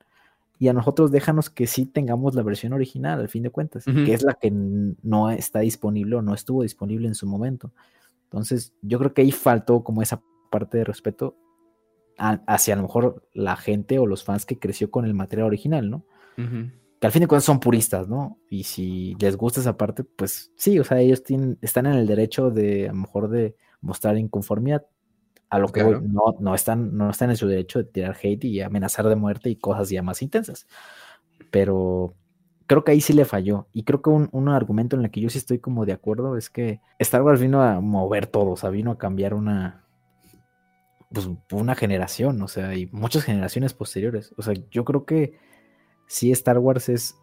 Y 0.59 0.69
a 0.69 0.73
nosotros 0.73 1.11
déjanos 1.11 1.51
que 1.51 1.67
sí 1.67 1.87
tengamos 1.87 2.35
la 2.35 2.43
versión 2.43 2.73
original, 2.73 3.21
al 3.21 3.29
fin 3.29 3.43
de 3.43 3.51
cuentas, 3.51 3.85
que 3.85 4.15
es 4.15 4.23
la 4.23 4.35
que 4.35 4.51
no 4.53 5.31
está 5.31 5.61
disponible 5.61 6.17
o 6.17 6.23
no 6.23 6.33
estuvo 6.33 6.63
disponible 6.63 7.09
en 7.09 7.15
su 7.15 7.27
momento. 7.27 7.73
Entonces, 8.25 8.73
yo 8.83 8.99
creo 8.99 9.13
que 9.15 9.23
ahí 9.23 9.33
faltó 9.33 9.83
como 9.83 10.01
esa 10.01 10.23
parte 10.51 10.79
de 10.79 10.85
respeto 10.85 11.37
hacia 12.17 12.75
a 12.75 12.77
lo 12.77 12.85
mejor 12.85 13.29
la 13.33 13.57
gente 13.57 13.99
o 13.99 14.07
los 14.07 14.23
fans 14.23 14.47
que 14.47 14.59
creció 14.59 14.91
con 14.91 15.05
el 15.05 15.15
material 15.15 15.49
original, 15.49 15.91
¿no? 15.91 16.05
Que 17.01 17.07
al 17.07 17.13
fin 17.13 17.21
de 17.21 17.29
cuentas 17.29 17.45
son 17.45 17.61
puristas, 17.61 18.09
¿no? 18.09 18.39
Y 18.49 18.63
si 18.63 19.17
les 19.19 19.37
gusta 19.37 19.61
esa 19.61 19.77
parte, 19.77 20.05
pues 20.05 20.53
sí, 20.57 20.79
o 20.79 20.85
sea, 20.85 21.01
ellos 21.01 21.23
tienen, 21.25 21.59
están 21.61 21.87
en 21.87 21.95
el 21.95 22.07
derecho 22.07 22.51
de 22.51 22.89
a 22.89 22.93
lo 22.93 22.99
mejor 22.99 23.29
de 23.29 23.57
mostrar 23.85 24.19
inconformidad. 24.19 24.87
A 25.51 25.59
lo 25.59 25.69
que 25.69 25.85
no, 25.85 26.35
no, 26.41 26.55
están, 26.55 26.97
no 26.97 27.11
están 27.11 27.31
en 27.31 27.37
su 27.37 27.47
derecho 27.47 27.79
de 27.79 27.85
tirar 27.85 28.17
hate 28.21 28.45
y 28.45 28.61
amenazar 28.61 29.09
de 29.09 29.15
muerte 29.15 29.51
y 29.51 29.57
cosas 29.57 29.89
ya 29.89 30.03
más 30.03 30.21
intensas. 30.21 30.67
Pero 31.53 32.15
creo 32.67 32.83
que 32.83 32.93
ahí 32.93 33.01
sí 33.01 33.13
le 33.13 33.25
falló. 33.25 33.69
Y 33.73 33.85
creo 33.85 34.03
que 34.03 34.11
un, 34.11 34.29
un, 34.33 34.49
argumento 34.49 34.97
en 34.97 35.05
el 35.05 35.11
que 35.11 35.21
yo 35.21 35.29
sí 35.31 35.39
estoy 35.39 35.61
como 35.61 35.87
de 35.87 35.93
acuerdo 35.93 36.37
es 36.37 36.51
que 36.51 36.81
Star 36.99 37.23
Wars 37.23 37.41
vino 37.41 37.63
a 37.63 37.81
mover 37.81 38.27
todo, 38.27 38.53
o 38.53 38.57
sea, 38.57 38.71
vino 38.71 38.91
a 38.91 38.99
cambiar 38.99 39.35
una, 39.35 39.85
pues, 41.15 41.31
una 41.53 41.75
generación, 41.75 42.43
o 42.43 42.49
sea, 42.49 42.75
y 42.75 42.87
muchas 42.87 43.23
generaciones 43.23 43.73
posteriores. 43.75 44.35
O 44.37 44.43
sea, 44.43 44.55
yo 44.71 44.85
creo 44.85 45.05
que 45.05 45.39
sí 46.07 46.33
Star 46.33 46.59
Wars 46.59 46.89
es 46.89 47.17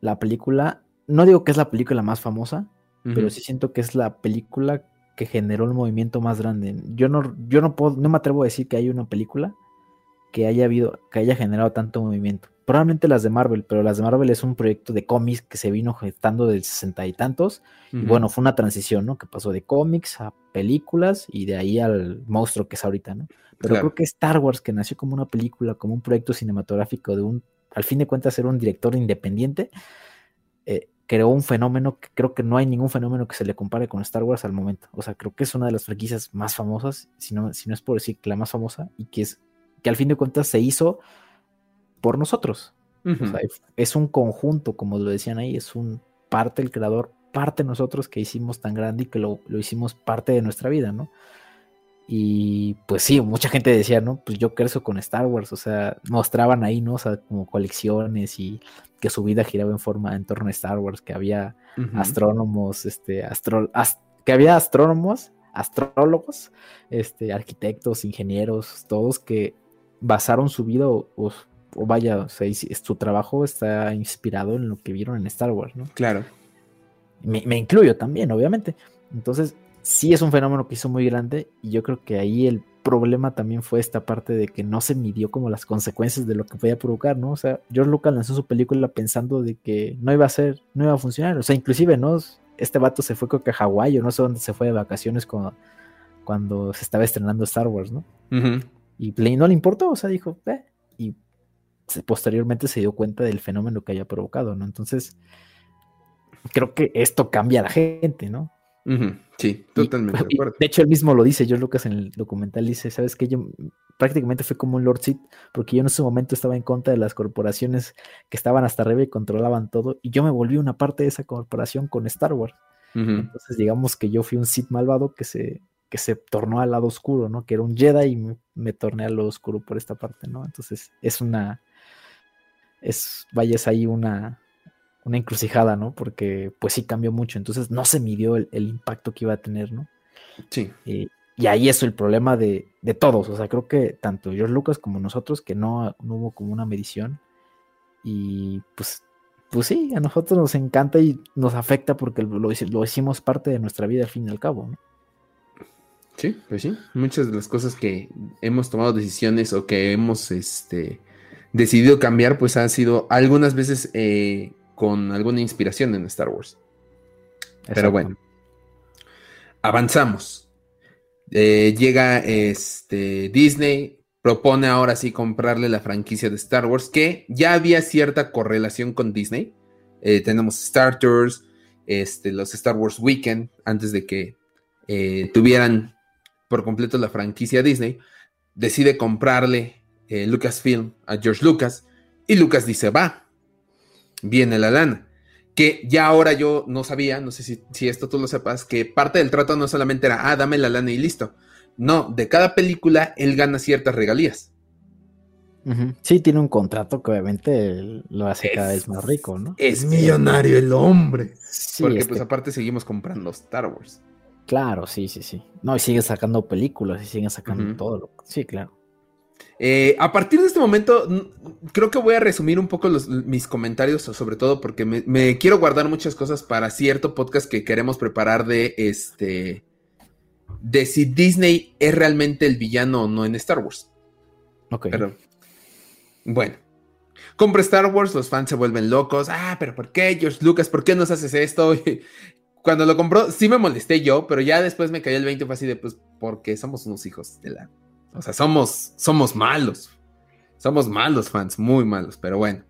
la 0.00 0.18
película, 0.18 0.82
no 1.06 1.24
digo 1.24 1.44
que 1.44 1.52
es 1.52 1.56
la 1.56 1.70
película 1.70 2.02
más 2.02 2.20
famosa, 2.20 2.68
pero 3.02 3.28
sí 3.28 3.42
siento 3.42 3.74
que 3.74 3.82
es 3.82 3.94
la 3.94 4.22
película 4.22 4.82
que 5.16 5.26
generó 5.26 5.64
el 5.64 5.74
movimiento 5.74 6.20
más 6.20 6.40
grande. 6.40 6.76
Yo 6.94 7.08
no, 7.08 7.34
yo 7.48 7.60
no 7.60 7.76
puedo, 7.76 7.96
no 7.96 8.08
me 8.08 8.16
atrevo 8.16 8.42
a 8.42 8.46
decir 8.46 8.68
que 8.68 8.76
hay 8.76 8.88
una 8.88 9.08
película 9.08 9.54
que 10.32 10.46
haya 10.46 10.64
habido, 10.64 10.98
que 11.12 11.20
haya 11.20 11.36
generado 11.36 11.72
tanto 11.72 12.02
movimiento. 12.02 12.48
Probablemente 12.64 13.08
las 13.08 13.22
de 13.22 13.30
Marvel, 13.30 13.64
pero 13.64 13.82
las 13.82 13.98
de 13.98 14.02
Marvel 14.02 14.30
es 14.30 14.42
un 14.42 14.56
proyecto 14.56 14.92
de 14.92 15.04
cómics 15.06 15.42
que 15.42 15.58
se 15.58 15.70
vino 15.70 15.94
gestando 15.94 16.46
del 16.46 16.64
sesenta 16.64 17.06
y 17.06 17.12
tantos. 17.12 17.62
Y 17.92 18.04
bueno, 18.06 18.28
fue 18.28 18.42
una 18.42 18.56
transición, 18.56 19.06
¿no? 19.06 19.18
Que 19.18 19.26
pasó 19.26 19.52
de 19.52 19.62
cómics 19.62 20.20
a 20.20 20.32
películas 20.52 21.26
y 21.28 21.44
de 21.44 21.56
ahí 21.56 21.78
al 21.78 22.22
monstruo 22.26 22.66
que 22.66 22.76
es 22.76 22.84
ahorita, 22.84 23.14
¿no? 23.14 23.28
Pero 23.58 23.76
creo 23.76 23.94
que 23.94 24.02
Star 24.02 24.38
Wars, 24.38 24.60
que 24.60 24.72
nació 24.72 24.96
como 24.96 25.14
una 25.14 25.26
película, 25.26 25.74
como 25.74 25.94
un 25.94 26.00
proyecto 26.00 26.32
cinematográfico 26.32 27.14
de 27.14 27.22
un, 27.22 27.44
al 27.72 27.84
fin 27.84 27.98
de 27.98 28.06
cuentas, 28.06 28.34
ser 28.34 28.46
un 28.46 28.58
director 28.58 28.96
independiente, 28.96 29.70
eh, 30.66 30.88
creó 31.14 31.28
un 31.28 31.44
fenómeno 31.44 32.00
que 32.00 32.08
creo 32.12 32.34
que 32.34 32.42
no 32.42 32.56
hay 32.56 32.66
ningún 32.66 32.90
fenómeno 32.90 33.28
que 33.28 33.36
se 33.36 33.44
le 33.44 33.54
compare 33.54 33.86
con 33.86 34.02
Star 34.02 34.24
Wars 34.24 34.44
al 34.44 34.52
momento. 34.52 34.88
O 34.90 35.00
sea, 35.00 35.14
creo 35.14 35.32
que 35.32 35.44
es 35.44 35.54
una 35.54 35.66
de 35.66 35.72
las 35.72 35.84
franquicias 35.84 36.34
más 36.34 36.56
famosas, 36.56 37.08
si 37.18 37.36
no, 37.36 37.54
si 37.54 37.68
no 37.68 37.74
es 37.74 37.82
por 37.82 37.94
decir 37.94 38.16
que 38.18 38.30
la 38.30 38.34
más 38.34 38.50
famosa, 38.50 38.90
y 38.98 39.04
que 39.04 39.22
es 39.22 39.40
que 39.80 39.90
al 39.90 39.94
fin 39.94 40.08
de 40.08 40.16
cuentas 40.16 40.48
se 40.48 40.58
hizo 40.58 40.98
por 42.00 42.18
nosotros. 42.18 42.74
o 43.04 43.26
sea, 43.26 43.38
es 43.76 43.94
un 43.94 44.08
conjunto, 44.08 44.76
como 44.76 44.98
lo 44.98 45.08
decían 45.08 45.38
ahí, 45.38 45.54
es 45.54 45.76
un 45.76 46.00
parte 46.30 46.62
el 46.62 46.72
creador, 46.72 47.12
parte 47.32 47.62
nosotros 47.62 48.08
que 48.08 48.18
hicimos 48.18 48.60
tan 48.60 48.74
grande 48.74 49.04
y 49.04 49.06
que 49.06 49.20
lo, 49.20 49.38
lo 49.46 49.58
hicimos 49.58 49.94
parte 49.94 50.32
de 50.32 50.42
nuestra 50.42 50.68
vida, 50.68 50.90
¿no? 50.90 51.10
Y 52.06 52.74
pues 52.86 53.02
sí, 53.02 53.20
mucha 53.20 53.48
gente 53.48 53.74
decía, 53.74 54.00
¿no? 54.00 54.16
Pues 54.24 54.38
yo 54.38 54.54
crezco 54.54 54.82
con 54.82 54.98
Star 54.98 55.26
Wars, 55.26 55.52
o 55.52 55.56
sea, 55.56 55.96
mostraban 56.10 56.62
ahí, 56.62 56.80
¿no? 56.80 56.94
O 56.94 56.98
sea, 56.98 57.16
como 57.16 57.46
colecciones 57.46 58.38
y 58.38 58.60
que 59.00 59.08
su 59.08 59.22
vida 59.22 59.44
giraba 59.44 59.70
en 59.70 59.78
forma 59.78 60.14
en 60.14 60.24
torno 60.24 60.48
a 60.48 60.50
Star 60.50 60.78
Wars, 60.78 61.00
que 61.00 61.14
había 61.14 61.56
astrónomos, 61.94 62.86
este, 62.86 63.24
astro, 63.24 63.70
que 64.24 64.32
había 64.32 64.56
astrónomos, 64.56 65.32
astrólogos, 65.54 66.52
este, 66.90 67.32
arquitectos, 67.32 68.04
ingenieros, 68.04 68.84
todos 68.86 69.18
que 69.18 69.54
basaron 70.00 70.50
su 70.50 70.64
vida 70.64 70.86
o, 70.86 71.32
vaya, 71.76 72.18
o 72.18 72.28
sea, 72.28 72.52
su 72.52 72.96
trabajo 72.96 73.44
está 73.44 73.94
inspirado 73.94 74.56
en 74.56 74.68
lo 74.68 74.82
que 74.82 74.92
vieron 74.92 75.16
en 75.16 75.26
Star 75.26 75.50
Wars, 75.52 75.74
¿no? 75.74 75.84
Claro. 75.94 76.24
Me, 77.22 77.42
me 77.46 77.56
incluyo 77.56 77.96
también, 77.96 78.30
obviamente. 78.30 78.76
Entonces, 79.12 79.54
sí 79.84 80.14
es 80.14 80.22
un 80.22 80.32
fenómeno 80.32 80.66
que 80.66 80.74
hizo 80.74 80.88
muy 80.88 81.04
grande 81.04 81.46
y 81.60 81.70
yo 81.70 81.82
creo 81.82 82.02
que 82.02 82.18
ahí 82.18 82.46
el 82.46 82.62
problema 82.82 83.34
también 83.34 83.62
fue 83.62 83.80
esta 83.80 84.06
parte 84.06 84.32
de 84.32 84.48
que 84.48 84.64
no 84.64 84.80
se 84.80 84.94
midió 84.94 85.30
como 85.30 85.50
las 85.50 85.66
consecuencias 85.66 86.26
de 86.26 86.34
lo 86.34 86.46
que 86.46 86.56
podía 86.56 86.78
provocar, 86.78 87.18
¿no? 87.18 87.32
O 87.32 87.36
sea, 87.36 87.60
George 87.70 87.90
Lucas 87.90 88.14
lanzó 88.14 88.34
su 88.34 88.46
película 88.46 88.88
pensando 88.88 89.42
de 89.42 89.56
que 89.56 89.96
no 90.00 90.12
iba 90.12 90.24
a 90.24 90.30
ser, 90.30 90.62
no 90.72 90.84
iba 90.84 90.94
a 90.94 90.98
funcionar, 90.98 91.36
o 91.36 91.42
sea, 91.42 91.54
inclusive, 91.54 91.98
¿no? 91.98 92.18
Este 92.56 92.78
vato 92.78 93.02
se 93.02 93.14
fue 93.14 93.28
a 93.46 93.52
Hawái 93.52 93.98
o 93.98 94.02
no 94.02 94.10
sé 94.10 94.22
dónde 94.22 94.40
se 94.40 94.54
fue 94.54 94.68
de 94.68 94.72
vacaciones 94.72 95.26
cuando, 95.26 95.54
cuando 96.24 96.72
se 96.72 96.82
estaba 96.82 97.04
estrenando 97.04 97.44
Star 97.44 97.68
Wars, 97.68 97.92
¿no? 97.92 98.04
Y 98.98 99.12
Play 99.12 99.36
no 99.36 99.46
le 99.46 99.52
importó, 99.52 99.90
o 99.90 99.96
sea, 99.96 100.08
dijo, 100.08 100.38
eh, 100.46 100.64
y 100.96 101.14
posteriormente 102.06 102.68
se 102.68 102.80
dio 102.80 102.92
cuenta 102.92 103.22
del 103.22 103.38
fenómeno 103.38 103.82
que 103.82 103.92
había 103.92 104.06
provocado, 104.06 104.56
¿no? 104.56 104.64
Entonces, 104.64 105.18
creo 106.54 106.74
que 106.74 106.90
esto 106.94 107.30
cambia 107.30 107.60
a 107.60 107.64
la 107.64 107.70
gente, 107.70 108.30
¿no? 108.30 108.50
Sí, 109.38 109.66
totalmente 109.72 110.18
de 110.18 110.34
acuerdo. 110.34 110.54
De 110.60 110.66
hecho, 110.66 110.82
él 110.82 110.88
mismo 110.88 111.14
lo 111.14 111.24
dice, 111.24 111.46
George 111.46 111.60
Lucas 111.60 111.86
en 111.86 111.92
el 111.92 112.10
documental 112.12 112.66
dice, 112.66 112.90
¿sabes 112.90 113.16
qué? 113.16 113.26
Yo 113.26 113.48
prácticamente 113.98 114.44
fue 114.44 114.56
como 114.56 114.76
un 114.76 114.84
Lord 114.84 115.00
Seed, 115.00 115.16
porque 115.52 115.76
yo 115.76 115.80
en 115.80 115.86
ese 115.86 116.02
momento 116.02 116.34
estaba 116.34 116.56
en 116.56 116.62
contra 116.62 116.92
de 116.92 116.98
las 116.98 117.14
corporaciones 117.14 117.94
que 118.28 118.36
estaban 118.36 118.64
hasta 118.64 118.82
arriba 118.82 119.02
y 119.02 119.08
controlaban 119.08 119.70
todo, 119.70 119.98
y 120.02 120.10
yo 120.10 120.22
me 120.22 120.30
volví 120.30 120.56
una 120.56 120.76
parte 120.76 121.02
de 121.02 121.08
esa 121.08 121.24
corporación 121.24 121.88
con 121.88 122.06
Star 122.06 122.32
Wars. 122.32 122.54
Entonces, 122.96 123.56
digamos 123.56 123.96
que 123.96 124.08
yo 124.08 124.22
fui 124.22 124.38
un 124.38 124.46
Sith 124.46 124.70
malvado 124.70 125.14
que 125.14 125.24
se, 125.24 125.60
que 125.88 125.98
se 125.98 126.14
tornó 126.14 126.60
al 126.60 126.70
lado 126.70 126.86
oscuro, 126.86 127.28
¿no? 127.28 127.44
Que 127.44 127.54
era 127.54 127.64
un 127.64 127.76
Jedi 127.76 128.06
y 128.06 128.16
me, 128.16 128.36
me 128.54 128.72
torné 128.72 129.04
al 129.04 129.16
lado 129.16 129.28
oscuro 129.28 129.58
por 129.58 129.76
esta 129.76 129.96
parte, 129.96 130.28
¿no? 130.28 130.44
Entonces, 130.44 130.92
es 131.02 131.20
una... 131.20 131.60
Es, 132.80 133.26
vaya, 133.32 133.56
es 133.56 133.66
ahí 133.66 133.84
una, 133.86 134.38
una 135.04 135.18
encrucijada, 135.18 135.76
¿no? 135.76 135.94
Porque 135.94 136.52
pues 136.58 136.72
sí 136.72 136.84
cambió 136.84 137.12
mucho, 137.12 137.38
entonces 137.38 137.70
no 137.70 137.84
se 137.84 138.00
midió 138.00 138.36
el, 138.36 138.48
impacto 138.52 139.12
que 139.12 139.24
iba 139.24 139.34
a 139.34 139.38
tener, 139.38 139.72
¿no? 139.72 139.86
Sí. 140.50 140.72
y 140.84 141.46
ahí 141.46 141.68
es 141.68 141.82
el 141.82 141.92
problema 141.92 142.36
de, 142.36 142.68
todos, 142.98 143.28
o 143.28 143.36
sea, 143.36 143.48
creo 143.48 143.68
que 143.68 143.90
tanto 144.00 144.32
George 144.32 144.52
Lucas 144.52 144.78
como 144.78 144.98
nosotros, 144.98 145.40
que 145.40 145.54
no, 145.54 145.94
hubo 146.00 146.32
como 146.32 146.52
una 146.52 146.66
medición 146.66 147.20
y 148.02 148.60
pues, 148.74 149.02
pues 149.50 149.68
sí, 149.68 149.92
a 149.94 150.00
nosotros 150.00 150.38
nos 150.38 150.54
encanta 150.54 150.98
y 150.98 151.20
nos 151.34 151.54
afecta 151.54 151.96
porque 151.96 152.22
lo, 152.22 152.38
lo 152.38 152.84
hicimos 152.84 153.20
parte 153.20 153.50
de 153.50 153.58
nuestra 153.58 153.86
vida 153.86 154.04
al 154.04 154.10
fin 154.10 154.26
y 154.26 154.30
al 154.30 154.40
cabo, 154.40 154.68
¿no? 154.68 154.78
Sí, 156.16 156.40
pues 156.48 156.62
sí, 156.62 156.76
muchas 156.94 157.26
de 157.28 157.34
las 157.34 157.48
cosas 157.48 157.74
que 157.74 158.08
hemos 158.40 158.70
tomado 158.70 158.92
decisiones 158.92 159.52
o 159.52 159.66
que 159.66 159.92
hemos 159.92 160.30
este, 160.30 161.00
decidido 161.52 161.98
cambiar, 161.98 162.38
pues 162.38 162.56
han 162.56 162.70
sido 162.70 163.06
algunas 163.10 163.54
veces 163.54 163.90
eh, 163.94 164.52
con 164.74 165.12
alguna 165.12 165.40
inspiración 165.40 165.94
en 165.94 166.06
Star 166.06 166.28
Wars. 166.28 166.58
Pero 167.72 167.90
bueno, 167.90 168.16
avanzamos. 169.62 170.48
Eh, 171.30 171.74
llega 171.76 172.18
este 172.18 173.30
Disney, 173.30 173.98
propone 174.20 174.66
ahora 174.66 174.96
sí 174.96 175.12
comprarle 175.12 175.68
la 175.68 175.80
franquicia 175.80 176.28
de 176.28 176.36
Star 176.36 176.66
Wars, 176.66 176.88
que 176.88 177.24
ya 177.28 177.54
había 177.54 177.80
cierta 177.82 178.30
correlación 178.30 178.92
con 178.92 179.12
Disney. 179.12 179.54
Eh, 180.02 180.20
tenemos 180.20 180.62
Star 180.62 180.98
Tours, 180.98 181.44
este, 181.86 182.32
los 182.32 182.52
Star 182.54 182.76
Wars 182.76 182.98
Weekend, 182.98 183.48
antes 183.64 183.92
de 183.92 184.04
que 184.04 184.36
eh, 184.86 185.30
tuvieran 185.32 185.96
por 186.48 186.62
completo 186.62 186.98
la 186.98 187.08
franquicia 187.08 187.62
Disney, 187.62 187.98
decide 188.54 188.96
comprarle 188.96 189.82
Lucasfilm 190.08 190.92
a 191.06 191.16
George 191.16 191.44
Lucas 191.44 191.86
y 192.26 192.36
Lucas 192.36 192.66
dice, 192.66 192.90
va, 192.90 193.23
viene 194.24 194.58
la 194.58 194.70
lana. 194.70 195.08
Que 195.54 195.86
ya 195.88 196.06
ahora 196.06 196.32
yo 196.32 196.64
no 196.66 196.82
sabía, 196.82 197.20
no 197.20 197.30
sé 197.30 197.42
si, 197.70 197.88
esto 197.88 198.08
tú 198.08 198.18
lo 198.18 198.26
sepas, 198.26 198.64
que 198.64 198.84
parte 198.84 199.20
del 199.20 199.30
trato 199.30 199.54
no 199.56 199.68
solamente 199.68 200.06
era, 200.06 200.28
ah, 200.28 200.36
dame 200.36 200.58
la 200.58 200.68
lana 200.68 200.90
y 200.90 200.98
listo. 200.98 201.34
No, 201.76 202.12
de 202.14 202.28
cada 202.28 202.54
película 202.54 203.14
él 203.16 203.36
gana 203.36 203.58
ciertas 203.58 203.94
regalías. 203.94 204.50
Sí, 206.02 206.20
tiene 206.20 206.40
un 206.40 206.48
contrato 206.48 207.02
que 207.02 207.12
obviamente 207.12 208.02
lo 208.10 208.26
hace 208.26 208.50
cada 208.54 208.68
vez 208.68 208.86
más 208.86 209.02
rico, 209.02 209.38
¿no? 209.38 209.54
Es 209.56 209.86
millonario 209.86 210.58
el 210.58 210.70
hombre. 210.74 211.34
Porque 211.80 212.04
pues 212.04 212.20
aparte 212.20 212.52
seguimos 212.52 212.84
comprando 212.84 213.30
Star 213.30 213.66
Wars. 213.66 214.02
Claro, 214.46 214.86
sí, 214.86 215.08
sí, 215.08 215.22
sí. 215.22 215.42
No, 215.62 215.74
y 215.74 215.78
sigue 215.78 216.02
sacando 216.02 216.46
películas 216.46 217.02
y 217.02 217.06
sigue 217.06 217.30
sacando 217.30 217.74
todo. 217.76 217.98
Lo... 217.98 218.10
Sí, 218.24 218.44
claro. 218.44 218.76
Eh, 219.58 219.94
a 219.98 220.12
partir 220.12 220.40
de 220.40 220.46
este 220.46 220.58
momento, 220.58 221.30
creo 221.72 221.90
que 221.90 221.98
voy 221.98 222.14
a 222.14 222.20
resumir 222.20 222.58
un 222.58 222.68
poco 222.68 222.90
mis 223.24 223.46
comentarios, 223.46 224.02
sobre 224.02 224.36
todo 224.36 224.60
porque 224.60 224.84
me, 224.84 225.38
quiero 225.38 225.58
guardar 225.58 225.88
muchas 225.88 226.14
cosas 226.14 226.42
para 226.42 226.70
cierto 226.70 227.14
podcast 227.14 227.48
que 227.48 227.64
queremos 227.64 227.96
preparar 227.96 228.46
de 228.46 228.74
este. 228.76 229.64
de 230.60 230.86
si 230.86 231.04
Disney 231.04 231.74
es 231.78 231.94
realmente 231.94 232.46
el 232.46 232.56
villano 232.56 233.04
o 233.04 233.08
no 233.08 233.24
en 233.24 233.34
Star 233.36 233.60
Wars. 233.60 233.90
Ok. 234.70 234.88
bueno. 236.24 236.56
Compra 237.36 237.62
Star 237.62 237.86
Wars, 237.86 238.14
los 238.14 238.28
fans 238.28 238.48
se 238.48 238.54
vuelven 238.54 238.90
locos. 238.90 239.28
Ah, 239.28 239.56
pero 239.58 239.74
¿por 239.74 239.90
qué, 239.90 240.16
George 240.20 240.38
Lucas? 240.42 240.68
¿Por 240.68 240.84
qué 240.84 240.94
nos 240.94 241.10
haces 241.10 241.34
esto? 241.34 241.76
Cuando 242.62 242.86
lo 242.86 242.96
compró, 242.96 243.30
sí 243.30 243.48
me 243.48 243.58
molesté 243.58 244.00
yo, 244.02 244.26
pero 244.26 244.40
ya 244.40 244.62
después 244.62 244.90
me 244.90 245.02
cayó 245.02 245.16
el 245.16 245.24
20 245.24 245.44
fue 245.44 245.54
así 245.54 245.66
de, 245.66 245.76
pues, 245.76 245.96
porque 246.20 246.56
somos 246.56 246.86
unos 246.86 247.04
hijos 247.06 247.40
de 247.42 247.50
la 247.50 247.70
o 248.14 248.22
sea, 248.22 248.32
somos, 248.32 248.92
somos 248.96 249.34
malos. 249.34 249.90
Somos 250.58 250.88
malos 250.88 251.28
fans, 251.28 251.58
muy 251.58 251.84
malos, 251.84 252.16
pero 252.16 252.38
bueno. 252.38 252.62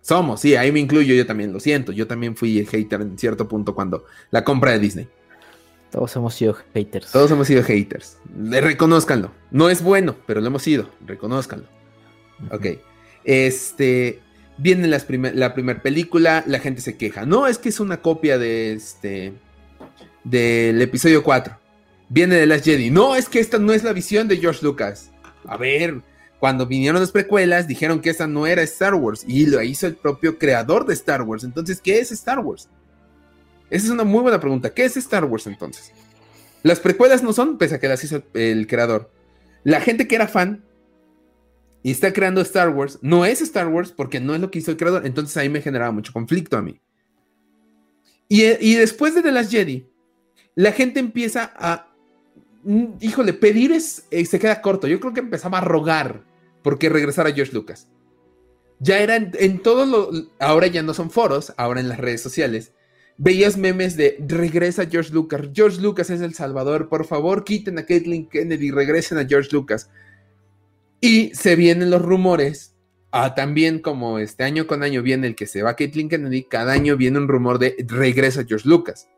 Somos, 0.00 0.40
sí, 0.40 0.56
ahí 0.56 0.72
me 0.72 0.80
incluyo 0.80 1.14
yo 1.14 1.26
también, 1.26 1.52
lo 1.52 1.60
siento. 1.60 1.92
Yo 1.92 2.06
también 2.06 2.36
fui 2.36 2.58
el 2.58 2.66
hater 2.66 3.02
en 3.02 3.18
cierto 3.18 3.46
punto 3.48 3.74
cuando 3.74 4.04
la 4.30 4.42
compra 4.42 4.72
de 4.72 4.78
Disney. 4.78 5.08
Todos 5.90 6.16
hemos 6.16 6.34
sido 6.34 6.56
haters. 6.72 7.12
Todos 7.12 7.30
hemos 7.30 7.46
sido 7.46 7.62
haters. 7.62 8.16
Reconózcanlo. 8.34 9.30
No 9.50 9.68
es 9.68 9.82
bueno, 9.82 10.16
pero 10.26 10.40
lo 10.40 10.46
hemos 10.46 10.62
sido. 10.62 10.88
Reconózcanlo. 11.04 11.66
Ok. 12.50 12.66
Este. 13.24 14.20
Viene 14.56 14.86
la 14.86 15.54
primera 15.54 15.82
película, 15.82 16.44
la 16.46 16.58
gente 16.60 16.80
se 16.80 16.96
queja. 16.96 17.26
No, 17.26 17.46
es 17.46 17.58
que 17.58 17.68
es 17.68 17.80
una 17.80 18.00
copia 18.00 18.38
de 18.38 18.72
este. 18.72 19.34
Del 20.24 20.80
episodio 20.80 21.22
4 21.22 21.61
viene 22.12 22.36
de 22.36 22.46
las 22.46 22.62
Jedi. 22.62 22.90
No, 22.90 23.16
es 23.16 23.28
que 23.28 23.40
esta 23.40 23.58
no 23.58 23.72
es 23.72 23.82
la 23.82 23.94
visión 23.94 24.28
de 24.28 24.36
George 24.36 24.62
Lucas. 24.62 25.10
A 25.46 25.56
ver, 25.56 26.02
cuando 26.38 26.66
vinieron 26.66 27.00
las 27.00 27.10
precuelas, 27.10 27.66
dijeron 27.66 28.00
que 28.00 28.10
esa 28.10 28.26
no 28.26 28.46
era 28.46 28.62
Star 28.62 28.94
Wars 28.94 29.24
y 29.26 29.46
lo 29.46 29.62
hizo 29.62 29.86
el 29.86 29.96
propio 29.96 30.38
creador 30.38 30.84
de 30.84 30.92
Star 30.92 31.22
Wars. 31.22 31.42
Entonces, 31.42 31.80
¿qué 31.80 32.00
es 32.00 32.12
Star 32.12 32.40
Wars? 32.40 32.68
Esa 33.70 33.86
es 33.86 33.90
una 33.90 34.04
muy 34.04 34.20
buena 34.20 34.38
pregunta. 34.38 34.74
¿Qué 34.74 34.84
es 34.84 34.96
Star 34.98 35.24
Wars 35.24 35.46
entonces? 35.46 35.90
Las 36.62 36.80
precuelas 36.80 37.22
no 37.22 37.32
son, 37.32 37.56
pese 37.56 37.76
a 37.76 37.80
que 37.80 37.88
las 37.88 38.04
hizo 38.04 38.22
el 38.34 38.66
creador. 38.66 39.10
La 39.64 39.80
gente 39.80 40.06
que 40.06 40.14
era 40.14 40.28
fan 40.28 40.62
y 41.82 41.90
está 41.90 42.12
creando 42.12 42.42
Star 42.42 42.68
Wars 42.68 42.98
no 43.00 43.24
es 43.24 43.40
Star 43.40 43.68
Wars 43.68 43.90
porque 43.90 44.20
no 44.20 44.34
es 44.34 44.40
lo 44.40 44.50
que 44.50 44.58
hizo 44.58 44.70
el 44.70 44.76
creador. 44.76 45.06
Entonces 45.06 45.36
ahí 45.38 45.48
me 45.48 45.62
generaba 45.62 45.92
mucho 45.92 46.12
conflicto 46.12 46.58
a 46.58 46.62
mí. 46.62 46.78
Y, 48.28 48.74
después 48.76 49.14
de 49.14 49.22
The 49.22 49.30
Last 49.30 49.50
Jedi, 49.50 49.86
la 50.54 50.72
gente 50.72 51.00
empieza 51.00 51.52
a 51.54 51.91
híjole, 53.00 53.32
pedir 53.32 53.72
es, 53.72 54.06
eh, 54.10 54.24
se 54.24 54.38
queda 54.38 54.62
corto. 54.62 54.86
Yo 54.86 55.00
creo 55.00 55.12
que 55.12 55.20
empezaba 55.20 55.58
a 55.58 55.62
rogar 55.62 56.24
porque 56.62 56.88
regresara 56.88 57.32
George 57.32 57.52
Lucas. 57.52 57.88
Ya 58.78 58.98
era 58.98 59.16
en, 59.16 59.62
todo 59.62 59.86
lo, 59.86 60.10
ahora 60.40 60.66
ya 60.66 60.82
no 60.82 60.92
son 60.94 61.10
foros, 61.10 61.52
ahora 61.56 61.80
en 61.80 61.88
las 61.88 61.98
redes 61.98 62.20
sociales. 62.20 62.72
Veías 63.16 63.56
memes 63.56 63.96
de 63.96 64.16
regresa 64.26 64.86
George 64.86 65.12
Lucas, 65.12 65.42
George 65.52 65.80
Lucas 65.80 66.10
es 66.10 66.20
el 66.20 66.34
salvador, 66.34 66.88
por 66.88 67.04
favor 67.04 67.44
quiten 67.44 67.78
a 67.78 67.86
Caitlyn 67.86 68.28
Kennedy, 68.28 68.70
regresen 68.70 69.18
a 69.18 69.26
George 69.26 69.50
Lucas. 69.52 69.90
Y 71.00 71.32
se 71.34 71.54
vienen 71.54 71.90
los 71.90 72.02
rumores, 72.02 72.74
ah, 73.12 73.34
también 73.34 73.78
como 73.78 74.18
este 74.18 74.42
año 74.42 74.66
con 74.66 74.82
año 74.82 75.02
viene 75.02 75.28
el 75.28 75.36
que 75.36 75.46
se 75.46 75.62
va 75.62 75.76
Caitlyn 75.76 76.08
Kennedy, 76.08 76.44
cada 76.44 76.72
año 76.72 76.96
viene 76.96 77.18
un 77.18 77.28
rumor 77.28 77.60
de 77.60 77.76
regresa 77.86 78.44
George 78.44 78.68
Lucas. 78.68 79.08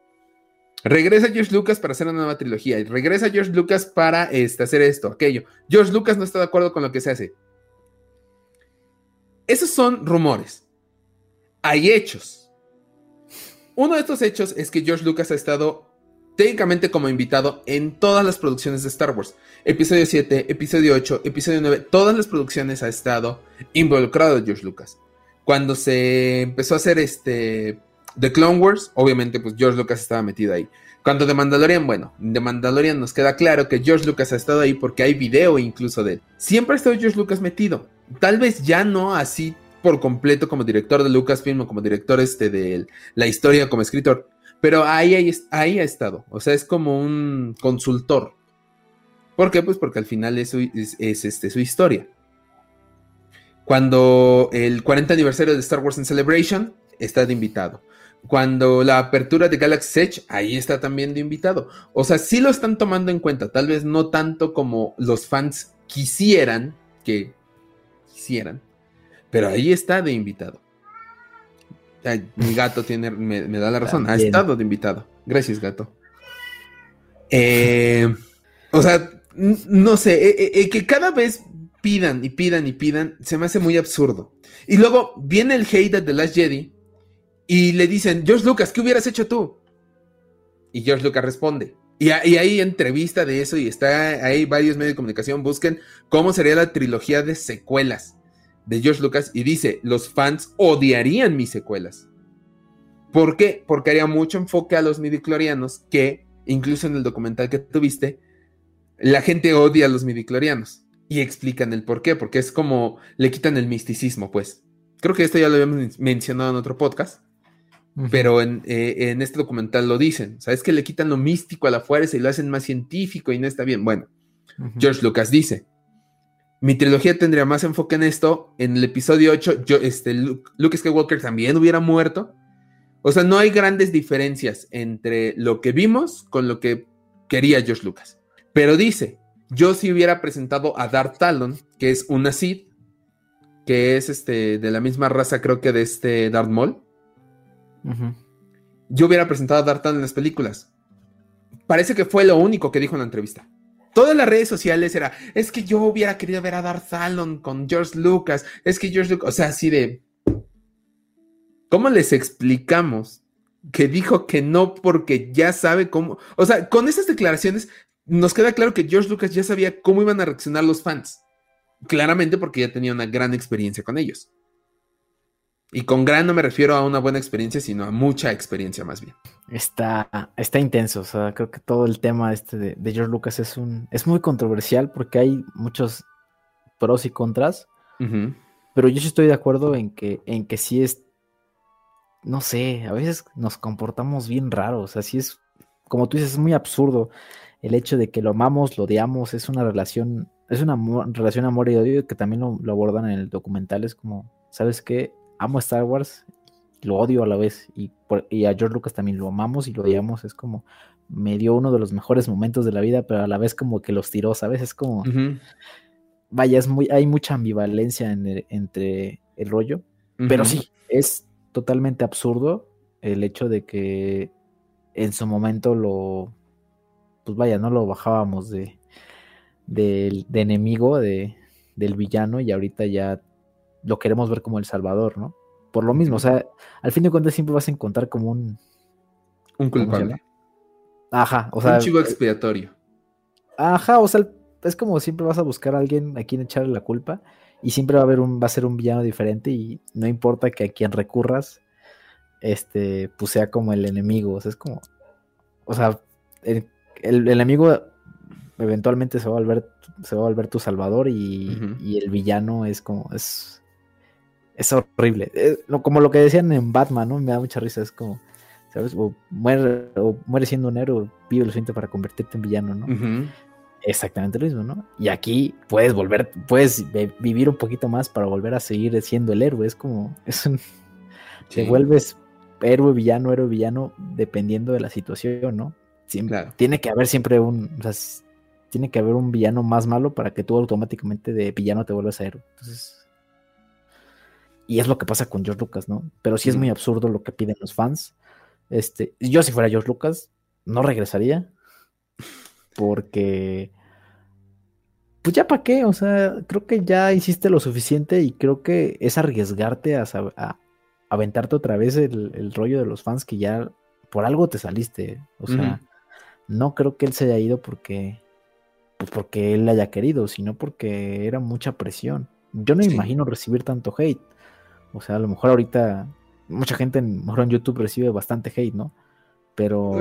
Regresa 0.85 1.31
George 1.33 1.53
Lucas 1.53 1.81
para 1.81 1.93
hacer 1.93 2.07
una 2.07 2.19
nueva 2.19 2.37
trilogía. 2.37 2.79
Y 2.79 2.85
regresa 2.85 3.31
George 3.31 3.51
Lucas 3.53 3.87
para 3.87 4.25
este, 4.25 4.63
hacer 4.63 4.83
esto, 4.83 5.09
aquello. 5.09 5.45
George 5.69 5.91
Lucas 5.91 6.19
no 6.19 6.25
está 6.25 6.39
de 6.39 6.45
acuerdo 6.45 6.75
con 6.75 6.83
lo 6.83 6.93
que 6.93 7.01
se 7.01 7.11
hace. 7.11 7.35
Esos 9.47 9.71
son 9.71 10.05
rumores. 10.05 10.67
Hay 11.63 11.91
hechos. 11.91 12.51
Uno 13.75 13.95
de 13.95 14.01
estos 14.01 14.21
hechos 14.21 14.55
es 14.57 14.71
que 14.71 14.83
George 14.83 15.05
Lucas 15.05 15.31
ha 15.31 15.35
estado 15.35 15.91
técnicamente 16.37 16.91
como 16.91 17.09
invitado 17.09 17.63
en 17.67 17.99
todas 17.99 18.25
las 18.25 18.39
producciones 18.39 18.83
de 18.83 18.89
Star 18.91 19.17
Wars. 19.17 19.35
Episodio 19.65 20.05
7, 20.05 20.47
episodio 20.51 20.95
8, 20.95 21.23
episodio 21.25 21.61
9, 21.63 21.87
todas 21.91 22.15
las 22.15 22.27
producciones 22.27 22.83
ha 22.83 22.89
estado 22.89 23.41
involucrado 23.73 24.45
George 24.45 24.63
Lucas. 24.63 24.99
Cuando 25.45 25.75
se 25.75 26.43
empezó 26.43 26.75
a 26.75 26.77
hacer 26.77 26.99
este 26.99 27.79
The 28.19 28.33
Clone 28.33 28.59
Wars, 28.59 28.93
obviamente, 28.95 29.41
pues 29.41 29.55
George 29.57 29.77
Lucas 29.77 30.01
estaba 30.01 30.23
metido 30.23 30.55
ahí. 30.55 30.69
Cuando 31.03 31.27
de 31.27 31.35
Mandalorian, 31.35 31.87
bueno, 31.87 32.15
de 32.19 32.41
Mandalorian 32.41 32.99
nos 32.99 33.13
queda 33.13 33.37
claro 33.37 33.69
que 33.69 33.81
George 33.81 34.07
Lucas 34.07 34.33
ha 34.33 34.37
estado 34.37 34.61
ahí 34.61 34.73
porque 34.73 35.03
hay 35.03 35.15
video 35.15 35.59
incluso 35.59 36.03
de 36.03 36.15
él. 36.15 36.21
Siempre 36.39 36.75
ha 36.75 36.77
estado 36.77 36.97
George 36.99 37.19
Lucas 37.19 37.41
metido. 37.41 37.89
Tal 38.21 38.39
vez 38.39 38.63
ya 38.63 38.85
no 38.85 39.15
así 39.15 39.55
por 39.83 40.01
completo 40.01 40.49
como 40.49 40.65
director 40.65 41.03
de 41.03 41.11
Lucasfilm 41.11 41.61
o 41.61 41.67
como 41.67 41.83
director 41.83 42.19
este 42.19 42.49
de 42.49 42.87
la 43.15 43.27
historia 43.27 43.69
como 43.69 43.83
escritor, 43.83 44.31
pero 44.63 44.85
ahí, 44.85 45.15
ahí, 45.51 45.79
ha 45.79 45.83
estado. 45.83 46.25
O 46.31 46.41
sea, 46.41 46.55
es 46.55 46.65
como 46.65 46.99
un 46.99 47.55
consultor. 47.61 48.33
¿Por 49.37 49.51
qué? 49.51 49.63
Pues 49.63 49.77
porque 49.77 49.99
al 49.99 50.07
final 50.07 50.39
es, 50.39 50.55
es, 50.55 51.25
este, 51.27 51.51
su 51.51 51.61
historia. 51.61 52.09
Cuando 53.67 54.49
el 54.55 54.83
40 54.83 55.13
aniversario 55.13 55.53
de 55.53 55.61
Star 55.61 55.81
Wars 55.81 55.99
en 55.99 56.07
Celebration, 56.07 56.75
está 56.99 57.27
de 57.27 57.35
invitado. 57.35 57.83
Cuando 58.27 58.83
la 58.85 58.99
apertura 58.99 59.49
de 59.49 59.59
Galaxy 59.59 60.01
Edge, 60.01 60.23
ahí 60.29 60.57
está 60.57 60.81
también 60.81 61.13
de 61.13 61.21
invitado. 61.21 61.69
O 61.93 62.05
sea, 62.05 62.19
sí 62.19 62.41
lo 62.41 62.49
están 62.49 62.79
tomando 62.79 63.11
en 63.11 63.19
cuenta, 63.19 63.53
tal 63.53 63.67
vez 63.67 63.85
no 63.85 64.09
tanto 64.09 64.55
como 64.55 64.95
los 64.99 65.27
fans 65.27 65.73
quisieran 65.87 66.75
que 67.05 67.35
quisieran, 68.15 68.63
pero 69.31 69.49
ahí 69.49 69.73
está 69.73 70.01
de 70.01 70.13
invitado. 70.13 70.61
mi 72.37 72.55
gato 72.55 72.83
tiene, 72.83 73.11
me, 73.11 73.59
da 73.59 73.71
la 73.71 73.81
razón, 73.81 74.09
ha 74.09 74.17
estado 74.17 74.57
de 74.57 74.63
invitado. 74.63 75.07
Gracias, 75.27 75.61
gato. 75.61 75.93
Eh, 77.31 78.15
o 78.71 78.83
sea, 78.83 79.11
no 79.35 79.97
sé, 79.97 80.29
eh, 80.29 80.53
eh, 80.55 80.69
que 80.69 80.87
cada 80.87 81.11
vez 81.11 81.43
pidan 81.83 82.25
y 82.25 82.31
pidan 82.31 82.67
y 82.67 82.73
pidan, 82.73 83.17
se 83.21 83.37
me 83.37 83.47
hace 83.47 83.59
muy 83.59 83.77
absurdo. 83.77 84.33
Y 84.67 84.77
luego 84.77 85.15
viene 85.19 85.55
el 85.55 85.67
hate 85.71 85.93
de 85.93 86.03
The 86.03 86.13
Last 86.13 86.35
Jedi 86.35 86.74
y 87.47 87.73
le 87.73 87.87
dicen, 87.87 88.25
George 88.27 88.45
Lucas, 88.45 88.73
¿qué 88.73 88.81
hubieras 88.81 89.07
hecho 89.07 89.27
tú? 89.27 89.59
Y 90.73 90.83
George 90.83 91.05
Lucas 91.05 91.25
responde. 91.25 91.77
Y, 91.99 92.11
hay 92.11 92.61
entrevista 92.61 93.25
de 93.25 93.41
eso 93.41 93.57
y 93.57 93.69
está 93.69 94.25
ahí 94.25 94.45
varios 94.45 94.77
medios 94.77 94.93
de 94.93 94.97
comunicación. 94.97 95.43
Busquen 95.43 95.81
cómo 96.09 96.33
sería 96.33 96.57
la 96.57 96.73
trilogía 96.73 97.23
de 97.23 97.35
secuelas 97.35 98.17
de 98.67 98.81
George 98.81 99.03
Lucas 99.03 99.31
y 99.33 99.43
dice, 99.43 99.81
los 99.83 100.09
fans 100.09 100.55
odiarían 100.57 101.37
mis 101.37 101.51
secuelas. 101.51 102.09
¿Por 103.13 103.37
qué? 103.37 103.63
Porque 103.67 103.91
haría 103.91 104.07
mucho 104.07 104.39
enfoque 104.39 104.77
a 104.77 104.83
los 104.83 104.99
midiclorianos 104.99 105.85
que, 105.91 106.27
incluso 106.47 106.89
en 106.89 106.97
el 106.97 107.05
documental 107.05 107.49
que 107.49 107.61
tuviste, 107.61 108.19
la 108.99 109.23
gente 109.23 109.55
odia 109.55 109.87
a 109.87 109.89
los 109.89 110.05
midiclorianos. 110.05 110.81
Y 111.09 111.21
explican 111.21 111.73
el 111.73 111.85
por 111.85 112.03
qué, 112.03 112.17
porque 112.17 112.39
es 112.39 112.51
como 112.51 112.97
le 113.19 113.31
quitan 113.31 113.57
el 113.57 113.69
misticismo, 113.69 114.31
pues. 114.31 114.65
Creo 115.01 115.15
que 115.15 115.23
esto 115.23 115.39
ya 115.39 115.49
lo 115.49 115.55
habíamos 115.55 115.99
mencionado 115.99 116.51
en 116.51 116.57
otro 116.57 116.77
podcast. 116.79 117.24
Pero 118.11 118.43
eh, 118.43 118.61
en, 118.65 119.23
este 119.23 119.39
documental 119.39 119.89
lo 119.89 119.99
dicen. 119.99 120.41
¿Sabes 120.41 120.63
que 120.63 120.73
le 120.73 120.83
quitan 120.83 121.09
lo 121.09 121.17
místico 121.17 121.69
a 121.69 121.71
la 121.71 121.81
fuerza 121.81 122.17
y 122.17 122.21
lo 122.21 122.29
hacen 122.29 122.51
más 122.51 122.65
científico 122.65 123.33
y 123.33 123.39
no 123.39 123.47
está 123.47 123.63
bien? 123.63 123.85
Bueno, 123.85 124.09
George 124.79 125.01
Lucas 125.03 125.31
dice: 125.31 125.67
Mi 126.61 126.75
trilogía 126.75 127.17
tendría 127.17 127.45
más 127.45 127.63
enfoque 127.63 127.95
en 127.95 128.03
esto. 128.03 128.53
En 128.59 128.77
el 128.77 128.83
episodio 128.83 129.31
8, 129.33 129.65
yo, 129.65 129.77
este, 129.77 130.13
Luke, 130.13 130.77
Skywalker 130.77 131.21
también 131.21 131.57
hubiera 131.57 131.79
muerto. 131.79 132.35
O 133.03 133.13
sea, 133.13 133.23
no 133.23 133.39
hay 133.39 133.51
grandes 133.51 133.93
diferencias 133.93 134.67
entre 134.73 135.35
lo 135.37 135.61
que 135.61 135.71
vimos 135.71 136.25
con 136.25 136.49
lo 136.49 136.59
que 136.59 136.89
quería 137.29 137.63
George 137.63 137.85
Lucas. 137.85 138.19
Pero 138.53 138.77
dice: 138.77 139.19
Yo 139.51 139.73
si 139.75 139.93
hubiera 139.93 140.21
presentado 140.21 140.77
a 140.77 140.89
Darth 140.89 141.19
Talon, 141.19 141.59
que 141.79 141.93
es 141.93 142.07
una 142.09 142.33
Sith, 142.33 142.73
que 143.67 143.97
es 143.97 144.09
este, 144.09 144.59
de 144.59 144.71
la 144.73 144.81
misma 144.81 145.09
raza, 145.09 145.41
creo 145.41 145.61
que 145.61 145.71
de 145.71 145.83
este 145.83 146.29
Darth 146.31 146.51
Maul 146.51 146.84
yo 148.89 149.07
hubiera 149.07 149.27
presentado 149.27 149.61
a 149.61 149.65
Darth 149.65 149.87
en 149.87 150.01
las 150.01 150.13
películas. 150.13 150.73
Parece 151.67 151.95
que 151.95 152.05
fue 152.05 152.25
lo 152.25 152.37
único 152.37 152.71
que 152.71 152.81
dijo 152.81 152.95
en 152.95 153.01
la 153.01 153.05
entrevista. 153.05 153.49
Todas 153.95 154.17
las 154.17 154.29
redes 154.29 154.49
sociales 154.49 154.95
era, 154.95 155.13
es 155.35 155.53
que 155.53 155.63
yo 155.63 155.81
hubiera 155.81 156.19
querido 156.19 156.43
ver 156.43 156.57
a 156.57 156.63
Darth 156.63 156.89
Talon 156.91 157.39
con 157.39 157.69
George 157.69 157.97
Lucas, 157.99 158.45
es 158.65 158.79
que 158.79 158.91
George 158.91 159.13
Lucas, 159.13 159.29
o 159.29 159.33
sea, 159.33 159.47
así 159.47 159.71
de... 159.71 160.03
¿Cómo 161.71 161.89
les 161.91 162.13
explicamos 162.13 163.23
que 163.73 163.89
dijo 163.89 164.27
que 164.27 164.43
no 164.43 164.75
porque 164.75 165.31
ya 165.33 165.53
sabe 165.53 165.91
cómo... 165.91 166.19
O 166.37 166.45
sea, 166.45 166.69
con 166.69 166.89
esas 166.89 167.07
declaraciones 167.07 167.69
nos 168.05 168.35
queda 168.35 168.53
claro 168.53 168.75
que 168.75 168.87
George 168.89 169.09
Lucas 169.09 169.33
ya 169.33 169.43
sabía 169.43 169.81
cómo 169.81 170.03
iban 170.03 170.21
a 170.21 170.25
reaccionar 170.25 170.65
los 170.65 170.83
fans. 170.83 171.21
Claramente 171.87 172.37
porque 172.37 172.61
ya 172.61 172.73
tenía 172.73 172.93
una 172.93 173.07
gran 173.07 173.33
experiencia 173.33 173.85
con 173.85 173.97
ellos. 173.97 174.31
Y 175.75 175.83
con 175.83 176.05
gran 176.05 176.25
no 176.25 176.35
me 176.35 176.43
refiero 176.43 176.77
a 176.77 176.85
una 176.85 177.01
buena 177.01 177.19
experiencia, 177.19 177.61
sino 177.61 177.83
a 177.83 177.91
mucha 177.91 178.31
experiencia 178.31 178.85
más 178.85 179.01
bien. 179.01 179.13
Está, 179.49 180.31
está 180.37 180.61
intenso, 180.61 181.01
o 181.01 181.05
sea, 181.05 181.35
creo 181.35 181.51
que 181.51 181.59
todo 181.59 181.85
el 181.87 181.99
tema 181.99 182.33
este 182.33 182.57
de, 182.57 182.93
George 182.93 183.11
Lucas 183.11 183.41
es 183.41 183.57
un 183.57 183.89
es 183.91 184.07
muy 184.07 184.21
controversial 184.21 184.93
porque 184.93 185.19
hay 185.19 185.45
muchos 185.55 186.05
pros 186.79 187.05
y 187.07 187.11
contras, 187.11 187.67
pero 188.75 188.89
yo 188.89 189.01
sí 189.01 189.09
estoy 189.09 189.27
de 189.27 189.33
acuerdo 189.33 189.75
en 189.75 189.91
que, 189.91 190.23
en 190.27 190.47
que 190.47 190.59
sí 190.59 190.81
es, 190.81 191.03
no 192.23 192.41
sé, 192.41 192.87
a 192.87 192.93
veces 192.93 193.25
nos 193.35 193.59
comportamos 193.59 194.29
bien 194.29 194.53
raros, 194.53 194.97
así 194.97 195.19
es, 195.19 195.41
como 195.89 196.09
tú 196.09 196.19
dices, 196.19 196.35
es 196.35 196.39
muy 196.39 196.53
absurdo 196.53 197.11
el 197.63 197.75
hecho 197.75 197.97
de 197.97 198.11
que 198.11 198.23
lo 198.23 198.31
amamos, 198.31 198.79
lo 198.79 198.85
odiamos, 198.85 199.35
es 199.35 199.49
una 199.49 199.65
relación, 199.65 200.31
es 200.49 200.63
una 200.63 200.79
relación 201.13 201.47
amor 201.47 201.69
y 201.69 201.77
odio 201.77 202.07
que 202.07 202.15
también 202.15 202.41
lo, 202.41 202.59
lo 202.63 202.73
abordan 202.73 203.11
en 203.11 203.19
el 203.19 203.29
documental, 203.29 203.83
es 203.83 203.97
como, 203.97 204.31
¿sabes 204.51 204.81
qué? 204.81 205.13
Amo 205.39 205.59
Star 205.59 205.85
Wars, 205.85 206.25
lo 206.83 206.97
odio 206.97 207.23
a 207.23 207.27
la 207.27 207.37
vez, 207.37 207.69
y, 207.75 207.91
a 208.45 208.55
George 208.55 208.75
Lucas 208.75 208.93
también 208.93 209.19
lo 209.19 209.29
amamos 209.29 209.69
y 209.69 209.73
lo 209.73 209.83
odiamos, 209.83 210.25
es 210.25 210.35
como, 210.35 210.65
me 211.09 211.39
dio 211.39 211.55
uno 211.55 211.73
de 211.73 211.79
los 211.79 211.93
mejores 211.93 212.29
momentos 212.29 212.65
de 212.65 212.73
la 212.73 212.81
vida, 212.81 213.03
pero 213.03 213.23
a 213.23 213.27
la 213.27 213.39
vez 213.39 213.55
como 213.55 213.81
que 213.81 213.93
los 213.93 214.11
tiró, 214.11 214.35
¿sabes? 214.35 214.63
Es 214.63 214.75
como, 214.75 215.03
vaya, 216.31 216.59
es 216.59 216.69
muy, 216.69 216.89
hay 216.91 217.07
mucha 217.07 217.35
ambivalencia 217.35 218.13
entre 218.13 219.21
el 219.37 219.49
rollo, 219.49 219.83
pero 220.17 220.45
sí, 220.45 220.71
es 220.89 221.27
totalmente 221.53 222.05
absurdo 222.05 222.69
el 223.01 223.23
hecho 223.25 223.49
de 223.49 223.65
que 223.65 224.31
en 224.95 225.13
su 225.13 225.27
momento 225.27 225.75
lo, 225.75 226.33
pues 227.25 227.37
vaya, 227.37 227.59
no 227.59 227.71
lo 227.71 227.87
bajábamos 227.87 228.51
de, 228.51 228.79
de, 229.67 230.25
de 230.29 230.41
enemigo, 230.41 230.99
de, 230.99 231.37
del 231.77 231.95
villano, 231.95 232.41
y 232.41 232.53
ahorita 232.53 232.87
ya 232.87 233.21
lo 233.85 233.99
queremos 233.99 234.31
ver 234.31 234.43
como 234.43 234.59
el 234.59 234.65
Salvador, 234.65 235.19
¿no? 235.19 235.35
Por 235.73 235.85
lo 235.85 235.95
mismo, 235.95 236.17
o 236.17 236.21
sea, 236.21 236.47
al 236.83 236.93
fin 236.93 237.03
de 237.03 237.11
cuentas 237.11 237.35
siempre 237.35 237.55
vas 237.55 237.69
a 237.69 237.71
encontrar 237.71 238.09
como 238.09 238.31
un... 238.31 238.59
Un 239.59 239.71
culpable. 239.71 240.23
Ajá, 241.11 241.49
o 241.53 241.61
sea... 241.61 241.75
Un 241.75 241.81
chivo 241.81 242.01
expiatorio. 242.01 242.71
Ajá, 243.57 243.99
o 243.99 244.09
sea, 244.09 244.27
es 244.63 244.77
como 244.77 244.99
siempre 245.01 245.27
vas 245.27 245.39
a 245.39 245.43
buscar 245.43 245.75
a 245.75 245.79
alguien 245.79 246.17
a 246.19 246.25
quien 246.25 246.41
echarle 246.41 246.73
la 246.73 246.81
culpa 246.81 247.21
y 247.63 247.71
siempre 247.71 247.97
va 247.97 248.03
a 248.03 248.05
haber 248.05 248.21
un, 248.21 248.41
va 248.41 248.47
a 248.47 248.51
ser 248.51 248.67
un 248.67 248.77
villano 248.77 249.03
diferente 249.03 249.51
y 249.51 249.81
no 249.95 250.07
importa 250.07 250.51
que 250.51 250.65
a 250.65 250.69
quien 250.69 250.93
recurras, 250.93 251.61
este, 252.41 253.09
pues 253.17 253.31
sea 253.33 253.51
como 253.51 253.73
el 253.73 253.85
enemigo, 253.85 254.35
o 254.35 254.41
sea, 254.41 254.51
es 254.51 254.57
como, 254.57 254.81
o 255.65 255.75
sea, 255.75 255.99
el, 256.43 256.69
el 257.03 257.29
enemigo 257.29 257.81
eventualmente 258.59 259.19
se 259.19 259.29
va 259.29 259.37
a 259.37 259.41
volver, 259.41 259.69
se 260.03 260.15
va 260.15 260.23
a 260.23 260.29
volver 260.29 260.49
tu 260.49 260.59
salvador 260.59 261.09
y, 261.09 261.77
y 261.81 261.99
el 261.99 262.11
villano 262.11 262.67
es 262.67 262.83
como, 262.83 263.09
es, 263.13 263.63
es 264.55 264.73
horrible. 264.73 265.31
Eh, 265.35 265.59
como 265.83 266.01
lo 266.01 266.11
que 266.11 266.19
decían 266.19 266.51
en 266.53 266.73
Batman, 266.73 267.09
¿no? 267.09 267.19
Me 267.19 267.33
da 267.33 267.41
mucha 267.41 267.61
risa. 267.61 267.83
Es 267.83 267.93
como, 267.93 268.21
¿sabes? 268.73 268.95
O 268.97 269.15
muere, 269.31 269.89
o 269.97 270.17
muere 270.27 270.47
siendo 270.47 270.69
un 270.69 270.77
héroe, 270.77 271.11
vive 271.29 271.45
lo 271.45 271.51
suficiente 271.51 271.75
para 271.75 271.89
convertirte 271.89 272.37
en 272.37 272.43
villano, 272.43 272.75
¿no? 272.75 272.87
Exactamente 273.83 274.39
lo 274.39 274.47
mismo, 274.47 274.63
¿no? 274.63 274.85
Y 274.99 275.09
aquí 275.09 275.55
puedes 275.69 275.93
volver, 275.93 276.31
puedes 276.49 276.85
vivir 277.19 277.49
un 277.49 277.57
poquito 277.57 277.89
más 277.89 278.09
para 278.09 278.27
volver 278.27 278.55
a 278.55 278.61
seguir 278.61 279.01
siendo 279.03 279.33
el 279.33 279.43
héroe. 279.43 279.67
Es 279.67 279.75
como, 279.75 280.15
es 280.27 280.47
un. 280.47 280.61
Te 281.53 281.67
vuelves 281.69 282.17
héroe, 282.63 282.93
villano, 282.93 283.33
héroe, 283.33 283.47
villano, 283.47 283.93
dependiendo 283.99 284.73
de 284.73 284.81
la 284.81 284.89
situación, 284.89 285.57
¿no? 285.57 285.75
Tiene 286.57 286.81
que 286.81 286.91
haber 286.91 287.07
siempre 287.07 287.41
un. 287.41 287.71
O 287.79 287.83
sea, 287.83 287.93
tiene 288.71 288.91
que 288.91 288.99
haber 288.99 289.15
un 289.15 289.31
villano 289.31 289.63
más 289.63 289.87
malo 289.87 290.15
para 290.15 290.33
que 290.33 290.43
tú 290.43 290.57
automáticamente 290.57 291.33
de 291.33 291.53
villano 291.53 291.85
te 291.85 291.93
vuelvas 291.93 292.21
a 292.21 292.25
héroe. 292.25 292.43
Entonces 292.51 293.04
y 294.67 294.81
es 294.81 294.89
lo 294.89 294.99
que 294.99 295.07
pasa 295.07 295.27
con 295.27 295.45
George 295.45 295.61
Lucas, 295.61 295.89
¿no? 295.89 296.11
Pero 296.23 296.39
sí 296.39 296.49
es 296.49 296.57
muy 296.57 296.71
absurdo 296.71 297.09
lo 297.09 297.23
que 297.23 297.33
piden 297.33 297.57
los 297.61 297.75
fans. 297.75 298.15
Este, 298.71 299.15
yo 299.21 299.43
si 299.43 299.53
fuera 299.53 299.69
George 299.69 299.89
Lucas, 299.89 300.31
no 300.65 300.83
regresaría. 300.83 301.51
Porque. 302.75 303.71
Pues 305.23 305.35
ya 305.35 305.47
para 305.47 305.63
qué, 305.63 305.85
o 305.87 305.93
sea, 305.93 306.37
creo 306.47 306.67
que 306.67 306.85
ya 306.85 307.13
hiciste 307.13 307.49
lo 307.49 307.59
suficiente 307.59 308.21
y 308.21 308.33
creo 308.33 308.63
que 308.63 308.99
es 309.01 309.17
arriesgarte 309.17 309.97
a, 309.97 310.59
aventarte 311.09 311.57
otra 311.57 311.79
vez 311.79 311.97
el, 311.97 312.53
rollo 312.53 312.79
de 312.79 312.85
los 312.85 313.03
fans 313.03 313.25
que 313.25 313.39
ya 313.39 313.71
por 314.11 314.27
algo 314.27 314.49
te 314.51 314.59
saliste. 314.59 315.23
O 315.39 315.47
sea, 315.47 315.81
no 316.47 316.75
creo 316.75 316.99
que 316.99 317.07
él 317.07 317.15
se 317.15 317.25
haya 317.25 317.39
ido 317.39 317.63
porque, 317.63 318.21
pues 318.99 319.11
porque 319.11 319.55
él 319.55 319.67
haya 319.67 319.91
querido, 319.91 320.29
sino 320.29 320.55
porque 320.55 321.27
era 321.27 321.41
mucha 321.41 321.73
presión. 321.73 322.29
Yo 322.53 322.75
no 322.75 322.85
imagino 322.85 323.25
recibir 323.25 323.63
tanto 323.63 323.95
hate. 323.97 324.21
O 324.95 325.01
sea, 325.01 325.17
a 325.17 325.19
lo 325.19 325.29
mejor 325.29 325.51
ahorita 325.51 326.07
mucha 326.49 326.77
gente 326.77 327.03
mejor 327.03 327.41
en 327.41 327.51
YouTube 327.51 327.79
recibe 327.79 328.09
bastante 328.11 328.53
hate, 328.55 328.75
¿no? 328.75 328.93
Pero... 329.55 330.01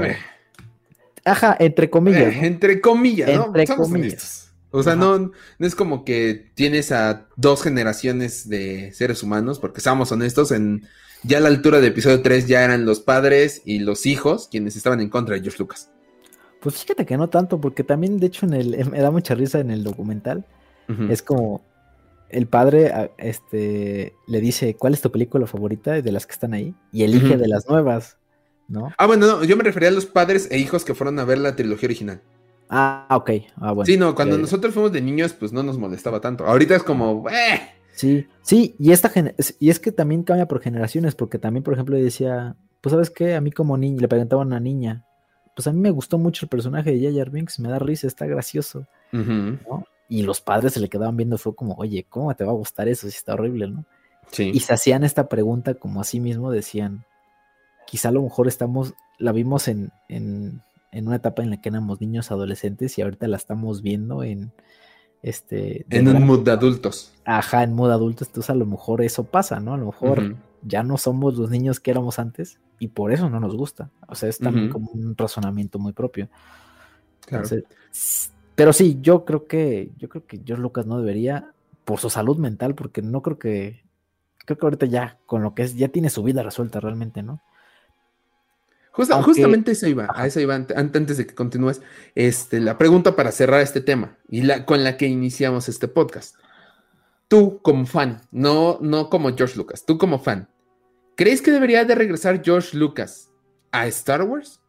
Ajá, 1.25 1.55
entre 1.59 1.89
comillas. 1.89 2.35
Entre 2.35 2.81
comillas, 2.81 3.29
¿no? 3.35 3.45
Entre 3.47 3.67
comillas. 3.75 4.53
O 4.71 4.81
sea, 4.81 4.95
no, 4.95 5.19
no, 5.19 5.31
es 5.59 5.75
como 5.75 6.03
que 6.03 6.51
tienes 6.55 6.91
a 6.91 7.27
dos 7.35 7.61
generaciones 7.61 8.49
de 8.49 8.91
seres 8.93 9.21
humanos, 9.21 9.59
porque 9.59 9.81
seamos 9.81 10.11
honestos, 10.11 10.51
en 10.51 10.87
ya 11.21 11.37
a 11.37 11.41
la 11.41 11.49
altura 11.49 11.79
de 11.79 11.87
episodio 11.87 12.21
3 12.21 12.47
ya 12.47 12.63
eran 12.63 12.85
los 12.85 12.99
padres 12.99 13.61
y 13.65 13.79
los 13.79 14.05
hijos 14.05 14.49
quienes 14.49 14.75
estaban 14.75 14.99
en 14.99 15.09
contra 15.09 15.35
de 15.35 15.41
George 15.41 15.59
Lucas. 15.59 15.89
Pues 16.59 16.81
fíjate 16.81 17.05
que 17.05 17.17
no 17.17 17.29
tanto, 17.29 17.61
porque 17.61 17.83
también, 17.83 18.19
de 18.19 18.27
hecho, 18.27 18.45
en 18.45 18.53
el, 18.53 18.85
me 18.91 18.99
da 18.99 19.11
mucha 19.11 19.35
risa 19.35 19.59
en 19.59 19.71
el 19.71 19.83
documental. 19.83 20.45
Es 21.09 21.21
como 21.21 21.61
el 22.33 22.47
padre 22.47 23.11
este, 23.17 24.15
le 24.27 24.41
dice, 24.41 24.75
¿cuál 24.75 24.93
es 24.93 25.01
tu 25.01 25.11
película 25.11 25.47
favorita 25.47 26.01
de 26.01 26.11
las 26.11 26.25
que 26.25 26.33
están 26.33 26.53
ahí? 26.53 26.75
Y 26.91 27.03
elige 27.03 27.37
de 27.37 27.47
las 27.47 27.67
nuevas, 27.69 28.17
¿no? 28.67 28.91
Ah, 28.97 29.07
bueno, 29.07 29.27
no, 29.27 29.43
yo 29.43 29.55
me 29.55 29.63
refería 29.63 29.89
a 29.89 29.93
los 29.93 30.05
padres 30.05 30.47
e 30.51 30.57
hijos 30.57 30.83
que 30.83 30.95
fueron 30.95 31.19
a 31.19 31.25
ver 31.25 31.37
la 31.37 31.55
trilogía 31.55 31.87
original. 31.87 32.21
Ah, 32.69 33.07
ok. 33.11 33.31
Ah, 33.57 33.71
bueno. 33.71 33.85
Sí, 33.85 33.97
no, 33.97 34.15
cuando 34.15 34.37
nosotros 34.37 34.73
fuimos 34.73 34.91
de 34.91 35.01
niños, 35.01 35.33
pues 35.33 35.53
no 35.53 35.63
nos 35.63 35.77
molestaba 35.77 36.19
tanto. 36.19 36.45
Ahorita 36.45 36.75
es 36.75 36.83
como, 36.83 37.29
¡eh! 37.29 37.61
Sí, 37.93 38.27
sí, 38.41 38.75
y 38.79 38.91
esta 38.91 39.11
y 39.59 39.69
es 39.69 39.79
que 39.79 39.91
también 39.91 40.23
cambia 40.23 40.47
por 40.47 40.61
generaciones, 40.61 41.13
porque 41.13 41.37
también, 41.37 41.63
por 41.63 41.75
ejemplo, 41.75 41.95
decía, 41.95 42.55
pues 42.81 42.91
sabes 42.91 43.11
qué, 43.11 43.35
a 43.35 43.41
mí 43.41 43.51
como 43.51 43.77
niña, 43.77 44.01
le 44.01 44.07
preguntaba 44.07 44.41
a 44.41 44.45
una 44.45 44.59
niña, 44.59 45.05
pues 45.55 45.67
a 45.67 45.71
mí 45.71 45.79
me 45.79 45.91
gustó 45.91 46.17
mucho 46.17 46.45
el 46.45 46.49
personaje 46.49 46.91
de 46.91 47.13
Jar 47.13 47.29
Binks, 47.29 47.59
me 47.59 47.69
da 47.69 47.77
risa, 47.77 48.07
está 48.07 48.25
gracioso, 48.25 48.87
Y 50.13 50.21
los 50.21 50.41
padres 50.41 50.73
se 50.73 50.79
le 50.79 50.89
quedaban 50.89 51.17
viendo, 51.17 51.39
fue 51.39 51.55
como, 51.55 51.73
oye, 51.73 52.05
¿cómo 52.07 52.35
te 52.35 52.43
va 52.43 52.51
a 52.51 52.55
gustar 52.55 52.87
eso 52.87 53.09
si 53.09 53.17
está 53.17 53.33
horrible, 53.33 53.67
no? 53.67 53.83
Sí. 54.31 54.51
Y 54.53 54.59
se 54.59 54.71
hacían 54.71 55.03
esta 55.03 55.27
pregunta 55.27 55.73
como 55.73 56.01
a 56.01 56.03
sí 56.03 56.19
mismo, 56.19 56.51
decían, 56.51 57.03
quizá 57.87 58.09
a 58.09 58.11
lo 58.11 58.21
mejor 58.21 58.47
estamos, 58.47 58.93
la 59.17 59.31
vimos 59.31 59.67
en, 59.67 59.91
en, 60.09 60.61
en 60.91 61.07
una 61.07 61.15
etapa 61.15 61.41
en 61.41 61.49
la 61.49 61.59
que 61.59 61.69
éramos 61.69 61.99
niños 61.99 62.29
adolescentes 62.29 62.95
y 62.99 63.01
ahorita 63.01 63.27
la 63.27 63.37
estamos 63.37 63.81
viendo 63.81 64.21
en 64.21 64.51
este 65.23 65.83
en 65.89 66.07
un 66.07 66.23
mood 66.27 66.45
de 66.45 66.51
adultos. 66.51 67.11
Ajá, 67.25 67.63
en 67.63 67.73
mood 67.73 67.87
de 67.87 67.95
adultos, 67.95 68.27
entonces 68.27 68.51
a 68.51 68.55
lo 68.55 68.67
mejor 68.67 69.01
eso 69.01 69.23
pasa, 69.23 69.59
¿no? 69.59 69.73
A 69.73 69.77
lo 69.77 69.87
mejor 69.87 70.35
ya 70.61 70.83
no 70.83 70.99
somos 70.99 71.39
los 71.39 71.49
niños 71.49 71.79
que 71.79 71.89
éramos 71.89 72.19
antes 72.19 72.59
y 72.77 72.89
por 72.89 73.11
eso 73.11 73.31
no 73.31 73.39
nos 73.39 73.55
gusta. 73.55 73.89
O 74.07 74.13
sea, 74.13 74.29
es 74.29 74.37
también 74.37 74.69
como 74.69 74.91
un 74.91 75.17
razonamiento 75.17 75.79
muy 75.79 75.93
propio. 75.93 76.29
Claro. 77.25 77.47
Pero 78.55 78.73
sí, 78.73 78.97
yo 79.01 79.25
creo 79.25 79.47
que 79.47 79.91
yo 79.97 80.09
creo 80.09 80.25
que 80.25 80.41
George 80.45 80.61
Lucas 80.61 80.85
no 80.85 80.97
debería 80.99 81.51
por 81.85 81.99
su 81.99 82.09
salud 82.09 82.37
mental 82.37 82.75
porque 82.75 83.01
no 83.01 83.21
creo 83.21 83.39
que 83.39 83.83
creo 84.45 84.57
que 84.57 84.65
ahorita 84.65 84.85
ya 84.85 85.17
con 85.25 85.41
lo 85.43 85.55
que 85.55 85.63
es 85.63 85.75
ya 85.75 85.87
tiene 85.87 86.09
su 86.09 86.23
vida 86.23 86.43
resuelta 86.43 86.79
realmente, 86.79 87.23
¿no? 87.23 87.41
justamente 88.93 89.71
eso 89.71 89.87
iba, 89.87 90.07
a 90.13 90.27
eso 90.27 90.39
iba 90.39 90.53
antes 90.53 91.17
de 91.17 91.25
que 91.25 91.33
continúes. 91.33 91.81
Este, 92.13 92.59
la 92.59 92.77
pregunta 92.77 93.15
para 93.15 93.31
cerrar 93.31 93.61
este 93.61 93.81
tema 93.81 94.17
y 94.29 94.43
la 94.43 94.65
con 94.65 94.83
la 94.83 94.97
que 94.97 95.07
iniciamos 95.07 95.67
este 95.67 95.87
podcast. 95.87 96.35
Tú 97.27 97.59
como 97.63 97.87
fan, 97.87 98.21
no, 98.31 98.77
no 98.81 99.09
como 99.09 99.35
George 99.35 99.57
Lucas, 99.57 99.85
tú 99.85 99.97
como 99.97 100.19
fan, 100.19 100.47
¿crees 101.15 101.41
que 101.41 101.51
debería 101.51 101.85
de 101.85 101.95
regresar 101.95 102.43
George 102.43 102.77
Lucas 102.77 103.31
a 103.71 103.87
Star 103.87 104.21
Wars? 104.21 104.59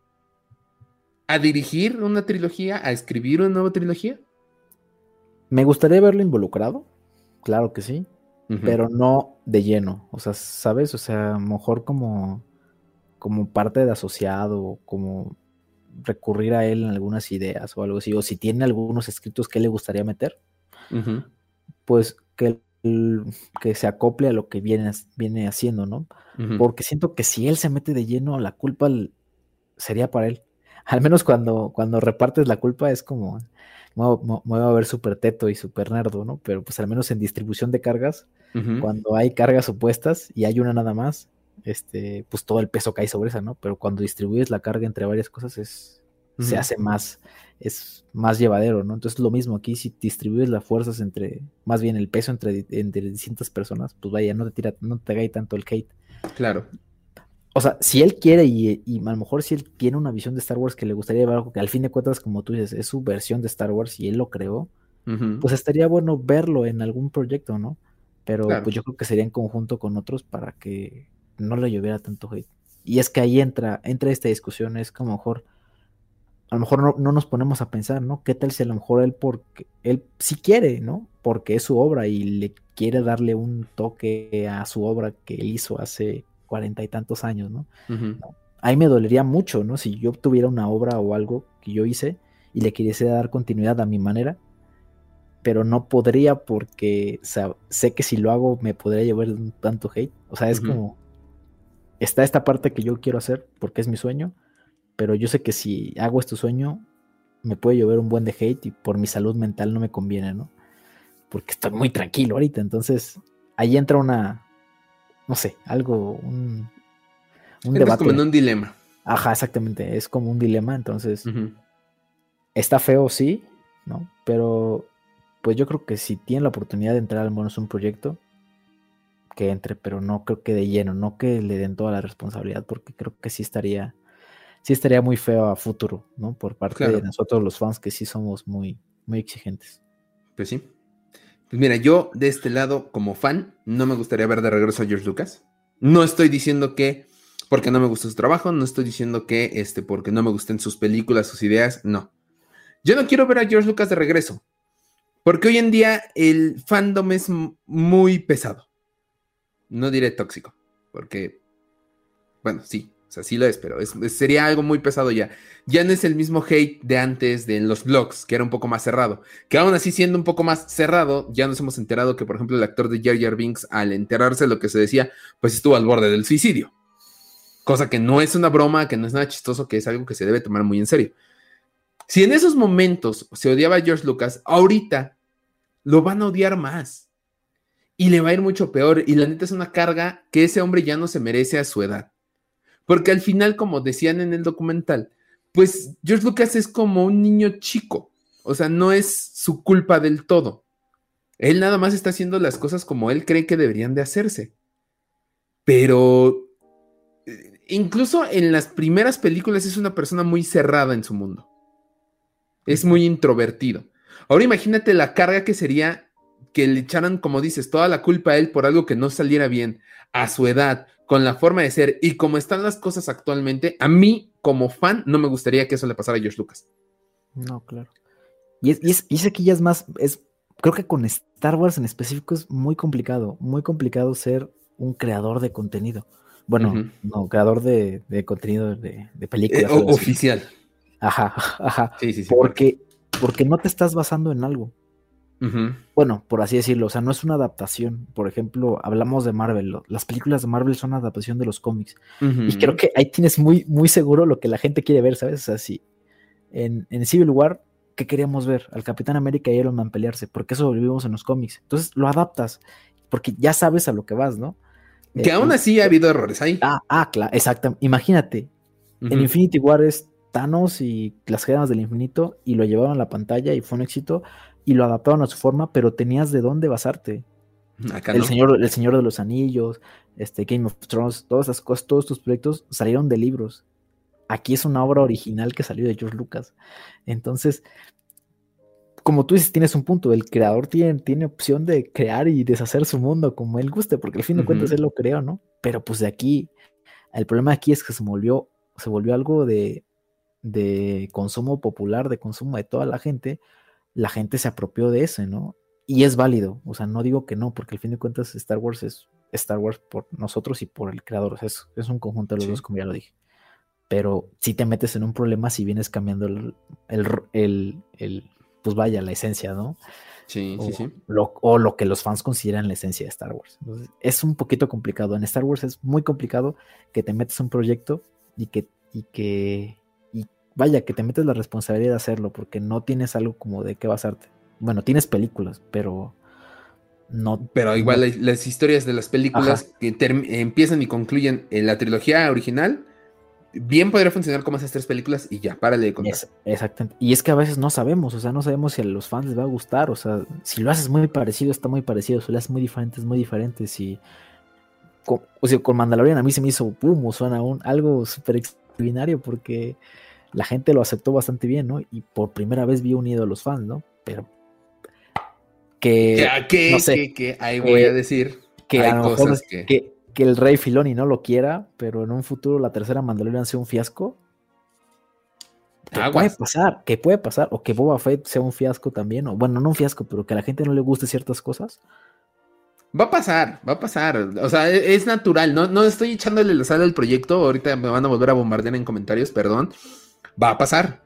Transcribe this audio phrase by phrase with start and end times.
[1.26, 2.80] ¿A dirigir una trilogía?
[2.84, 4.20] ¿A escribir una nueva trilogía?
[5.50, 6.84] Me gustaría verlo involucrado,
[7.42, 8.06] claro que sí,
[8.62, 10.08] pero no de lleno.
[10.10, 10.94] O sea, ¿sabes?
[10.94, 12.42] O sea, mejor como
[13.24, 15.38] como parte de asociado, como
[16.02, 19.60] recurrir a él en algunas ideas o algo así, o si tiene algunos escritos que
[19.60, 20.38] le gustaría meter,
[21.86, 22.60] pues que,
[23.62, 26.06] que se acople a lo que viene, viene haciendo, ¿no?
[26.58, 28.90] Porque siento que si él se mete de lleno, la culpa
[29.78, 30.42] sería para él.
[30.84, 33.38] Al menos cuando, cuando repartes la culpa es como,
[33.94, 34.04] me,
[34.44, 36.38] voy a ver súper teto y súper nerdo, ¿no?
[36.42, 38.26] Pero pues al menos en distribución de cargas,
[38.80, 41.28] cuando hay cargas opuestas y hay una nada más,
[41.64, 43.56] este, pues todo el peso cae sobre esa, ¿no?
[43.56, 46.00] Pero cuando distribuyes la carga entre varias cosas es,
[46.38, 47.18] se hace más,
[47.58, 48.94] es más llevadero, ¿no?
[48.94, 53.02] Entonces lo mismo aquí, si distribuyes las fuerzas entre, más bien el peso entre, entre
[53.02, 55.90] distintas personas, pues vaya, no te tira, no te cae tanto el hate.
[56.36, 56.66] Claro.
[57.56, 60.40] O sea, si él quiere y, a lo mejor si él tiene una visión de
[60.40, 62.72] Star Wars que le gustaría llevar algo que al fin de cuentas, como tú dices,
[62.72, 64.68] es su versión de Star Wars y él lo creó,
[65.40, 67.76] pues estaría bueno verlo en algún proyecto, ¿no?
[68.24, 71.06] Pero pues yo creo que sería en conjunto con otros para que
[71.38, 72.48] no le lloviera tanto hate.
[72.84, 75.44] Y es que ahí entra, entra esta discusión, es como mejor,
[76.50, 78.22] a lo mejor no, no, nos ponemos a pensar, ¿no?
[78.24, 81.06] ¿Qué tal si a lo mejor él, porque, él sí quiere, ¿no?
[81.22, 85.44] Porque es su obra y le quiere darle un toque a su obra que él
[85.44, 87.66] hizo hace cuarenta y tantos años, ¿no?
[88.60, 89.76] Ahí me dolería mucho, ¿no?
[89.76, 92.16] Si yo tuviera una obra o algo que yo hice
[92.52, 94.38] y le quisiese dar continuidad a mi manera,
[95.42, 99.28] pero no podría porque sé que si lo hago me podría llevar
[99.60, 100.12] tanto hate.
[100.30, 100.96] O sea, es como,
[102.00, 104.32] está esta parte que yo quiero hacer porque es mi sueño,
[104.96, 106.80] pero yo sé que si hago este sueño
[107.42, 110.32] me puede llover un buen de hate y por mi salud mental no me conviene,
[110.32, 110.48] ¿no?
[111.28, 113.20] Porque estoy muy tranquilo ahorita, entonces
[113.56, 114.43] ahí entra una,
[115.26, 116.68] no sé, algo, un,
[117.64, 117.98] un debate.
[117.98, 118.74] como en un dilema.
[119.04, 121.24] Ajá, exactamente, es como un dilema, entonces
[122.54, 123.44] está feo, sí,
[123.84, 124.10] ¿no?
[124.24, 124.86] Pero
[125.42, 128.18] pues yo creo que si tiene la oportunidad de entrar al menos un proyecto,
[129.36, 132.64] que entre, pero no creo que de lleno, no que le den toda la responsabilidad,
[132.64, 133.94] porque creo que sí estaría,
[134.62, 136.32] sí estaría muy feo a futuro, ¿no?
[136.32, 139.82] Por parte de nosotros los fans que sí somos muy, muy exigentes.
[140.36, 140.62] Pues sí.
[141.54, 144.86] Pues mira, yo de este lado, como fan, no me gustaría ver de regreso a
[144.86, 145.44] George Lucas.
[145.78, 147.06] No estoy diciendo que
[147.48, 150.58] porque no me gusta su trabajo, no estoy diciendo que este, porque no me gusten
[150.58, 152.12] sus películas, sus ideas, no.
[152.82, 154.42] Yo no quiero ver a George Lucas de regreso,
[155.22, 157.28] porque hoy en día el fandom es
[157.66, 158.66] muy pesado
[159.68, 160.56] no diré tóxico,
[160.90, 161.40] porque,
[162.42, 162.90] bueno, sí,
[163.22, 163.76] sea, lo es, pero
[164.08, 165.30] sería algo muy pesado ya.
[165.66, 168.68] Ya no es el mismo hate de antes de los blogs, que era un poco
[168.68, 169.22] más cerrado.
[169.48, 172.56] Que aún así, siendo un poco más cerrado, ya nos hemos enterado que, por ejemplo,
[172.56, 175.10] el actor de Jar Jar Binks, al enterarse de lo que se decía,
[175.40, 176.72] pues estuvo al borde del suicidio.
[177.64, 180.14] Cosa que no es una broma, que no es nada chistoso, que es algo que
[180.14, 181.12] se debe tomar muy en serio.
[182.08, 185.16] Si en esos momentos se odiaba a George Lucas, ahorita
[185.84, 187.08] lo van a odiar más.
[187.96, 189.04] y le va a ir mucho peor.
[189.06, 191.82] Y la neta es una carga que ese hombre ya no se merece a su
[191.82, 192.12] edad.
[192.86, 195.10] Porque al final, como decían en el documental,
[195.52, 198.10] pues George Lucas es como un niño chico.
[198.42, 200.64] O sea, no es su culpa del todo.
[201.38, 204.52] Él nada más está haciendo las cosas como él cree que deberían de hacerse.
[205.64, 206.48] Pero
[207.26, 211.48] eh, incluso en las primeras películas es una persona muy cerrada en su mundo.
[212.66, 213.84] Es muy introvertido.
[214.28, 216.10] Ahora imagínate la carga que sería
[216.52, 219.48] que le echaran, como dices, toda la culpa a él por algo que no saliera
[219.48, 219.80] bien
[220.12, 223.88] a su edad, con la forma de ser y como están las cosas actualmente, a
[223.88, 226.66] mí como fan no me gustaría que eso le pasara a George Lucas.
[227.34, 227.90] No, claro.
[228.62, 230.22] Y, es, y, es, y aquí ya es más, es,
[230.60, 235.40] creo que con Star Wars en específico es muy complicado, muy complicado ser un creador
[235.40, 236.06] de contenido.
[236.46, 239.70] Bueno, no, creador de, contenido de, películas.
[239.70, 240.42] Eh, oficial.
[241.00, 241.92] Ajá, ajá.
[242.00, 242.34] Sí, sí, sí.
[242.34, 242.78] Porque,
[243.20, 244.72] porque no te estás basando en algo.
[245.94, 248.06] Bueno, por así decirlo, o sea, no es una adaptación.
[248.14, 249.76] Por ejemplo, hablamos de Marvel.
[249.88, 251.96] Las películas de Marvel son adaptación de los cómics.
[252.20, 255.48] Y creo que ahí tienes muy, muy seguro lo que la gente quiere ver, ¿sabes?
[255.48, 255.76] O sea.
[256.50, 257.64] En, en Civil War,
[257.96, 258.66] ¿qué queríamos ver?
[258.70, 261.58] Al Capitán América y Iron Man pelearse, porque eso lo vivimos en los cómics.
[261.62, 262.60] Entonces lo adaptas,
[263.08, 264.56] porque ya sabes a lo que vas, ¿no?
[265.20, 266.58] Que aún así ha habido errores ahí.
[266.60, 267.76] Ah, ah claro, exacto.
[267.80, 268.48] Imagínate,
[269.00, 273.08] en Infinity War es Thanos y las gemas del infinito y lo llevaron a la
[273.08, 274.24] pantalla y fue un éxito
[274.64, 277.24] y lo adaptaron a su forma, pero tenías de dónde basarte.
[277.78, 279.80] el, señor, el Señor de los Anillos,
[280.16, 283.64] este, Game of Thrones, todas esas cosas, todos tus proyectos salieron de libros.
[284.28, 286.54] Aquí es una obra original que salió de George Lucas.
[287.04, 287.62] Entonces,
[289.02, 290.12] como tú dices, tienes un punto.
[290.12, 294.18] El creador tiene, tiene opción de crear y deshacer su mundo como él guste, porque
[294.18, 295.40] al fin de cuentas él lo creó, ¿no?
[295.60, 296.48] Pero pues de aquí,
[297.12, 299.84] el problema aquí es que se volvió, se volvió algo de,
[300.40, 303.40] de consumo popular, de consumo de toda la gente,
[303.94, 305.56] la gente se apropió de ese, ¿no?
[305.86, 308.58] Y es válido, o sea, no digo que no, porque al fin de cuentas Star
[308.58, 312.34] Wars es Star Wars por nosotros y por el creador, o sea, es, un conjunto
[312.34, 313.14] de los dos, como ya lo dije.
[313.88, 316.54] Pero si te metes en un problema si vienes cambiando el,
[316.88, 318.30] el,
[318.62, 319.76] pues vaya, la esencia, ¿no?
[320.26, 320.92] Sí, sí, sí.
[321.42, 323.58] o lo que los fans consideran la esencia de Star Wars.
[323.60, 325.16] Entonces, es un poquito complicado.
[325.16, 326.56] En Star Wars es muy complicado
[326.92, 328.02] que te metes un proyecto
[328.34, 329.76] y que, y que
[330.54, 333.88] vaya, que te metes la responsabilidad de hacerlo, porque no tienes algo como de qué
[333.88, 334.28] basarte.
[334.60, 336.14] Bueno, tienes películas, pero
[337.10, 337.48] no.
[337.52, 339.94] Pero igual las, historias de las películas que
[340.40, 342.84] empiezan y concluyen en la trilogía original,
[343.52, 346.14] bien podría funcionar como esas tres películas y ya, párale de contar.
[346.44, 346.96] exactamente.
[346.98, 349.26] Y es que a veces no sabemos, o sea, no sabemos si a los fans
[349.26, 352.32] les va a gustar, o sea, si lo haces muy parecido, está muy parecido, si
[352.32, 353.66] lo haces muy diferente, es muy diferente.
[353.66, 353.98] Si.
[355.04, 358.36] Con, o sea, con Mandalorian a mí se me hizo, pum, suena un, algo súper
[358.36, 359.76] extraordinario porque
[360.34, 361.80] la gente lo aceptó bastante bien, ¿no?
[361.80, 363.82] Y por primera vez vi unido a los fans, ¿no?
[364.04, 364.26] Pero
[365.80, 366.28] que...
[366.48, 366.72] ¿Qué?
[366.72, 368.40] no sé, que, ahí voy a decir.
[368.68, 369.94] Que a lo mejor que...
[370.12, 373.60] que, el rey Filoni no lo quiera, pero en un futuro la tercera Mandalorian sea
[373.60, 374.16] un fiasco.
[375.90, 379.36] Que puede pasar, que puede pasar, o que Boba Fett sea un fiasco también, o
[379.36, 381.80] bueno, no un fiasco, pero que a la gente no le guste ciertas cosas.
[382.98, 384.16] Va a pasar, va a pasar.
[384.16, 385.54] O sea, e-, es, natural.
[385.54, 387.44] No, no estoy echándole la sal al proyecto.
[387.44, 389.70] Ahorita me van a volver a bombardear en comentarios, perdón
[390.40, 391.02] va a pasar.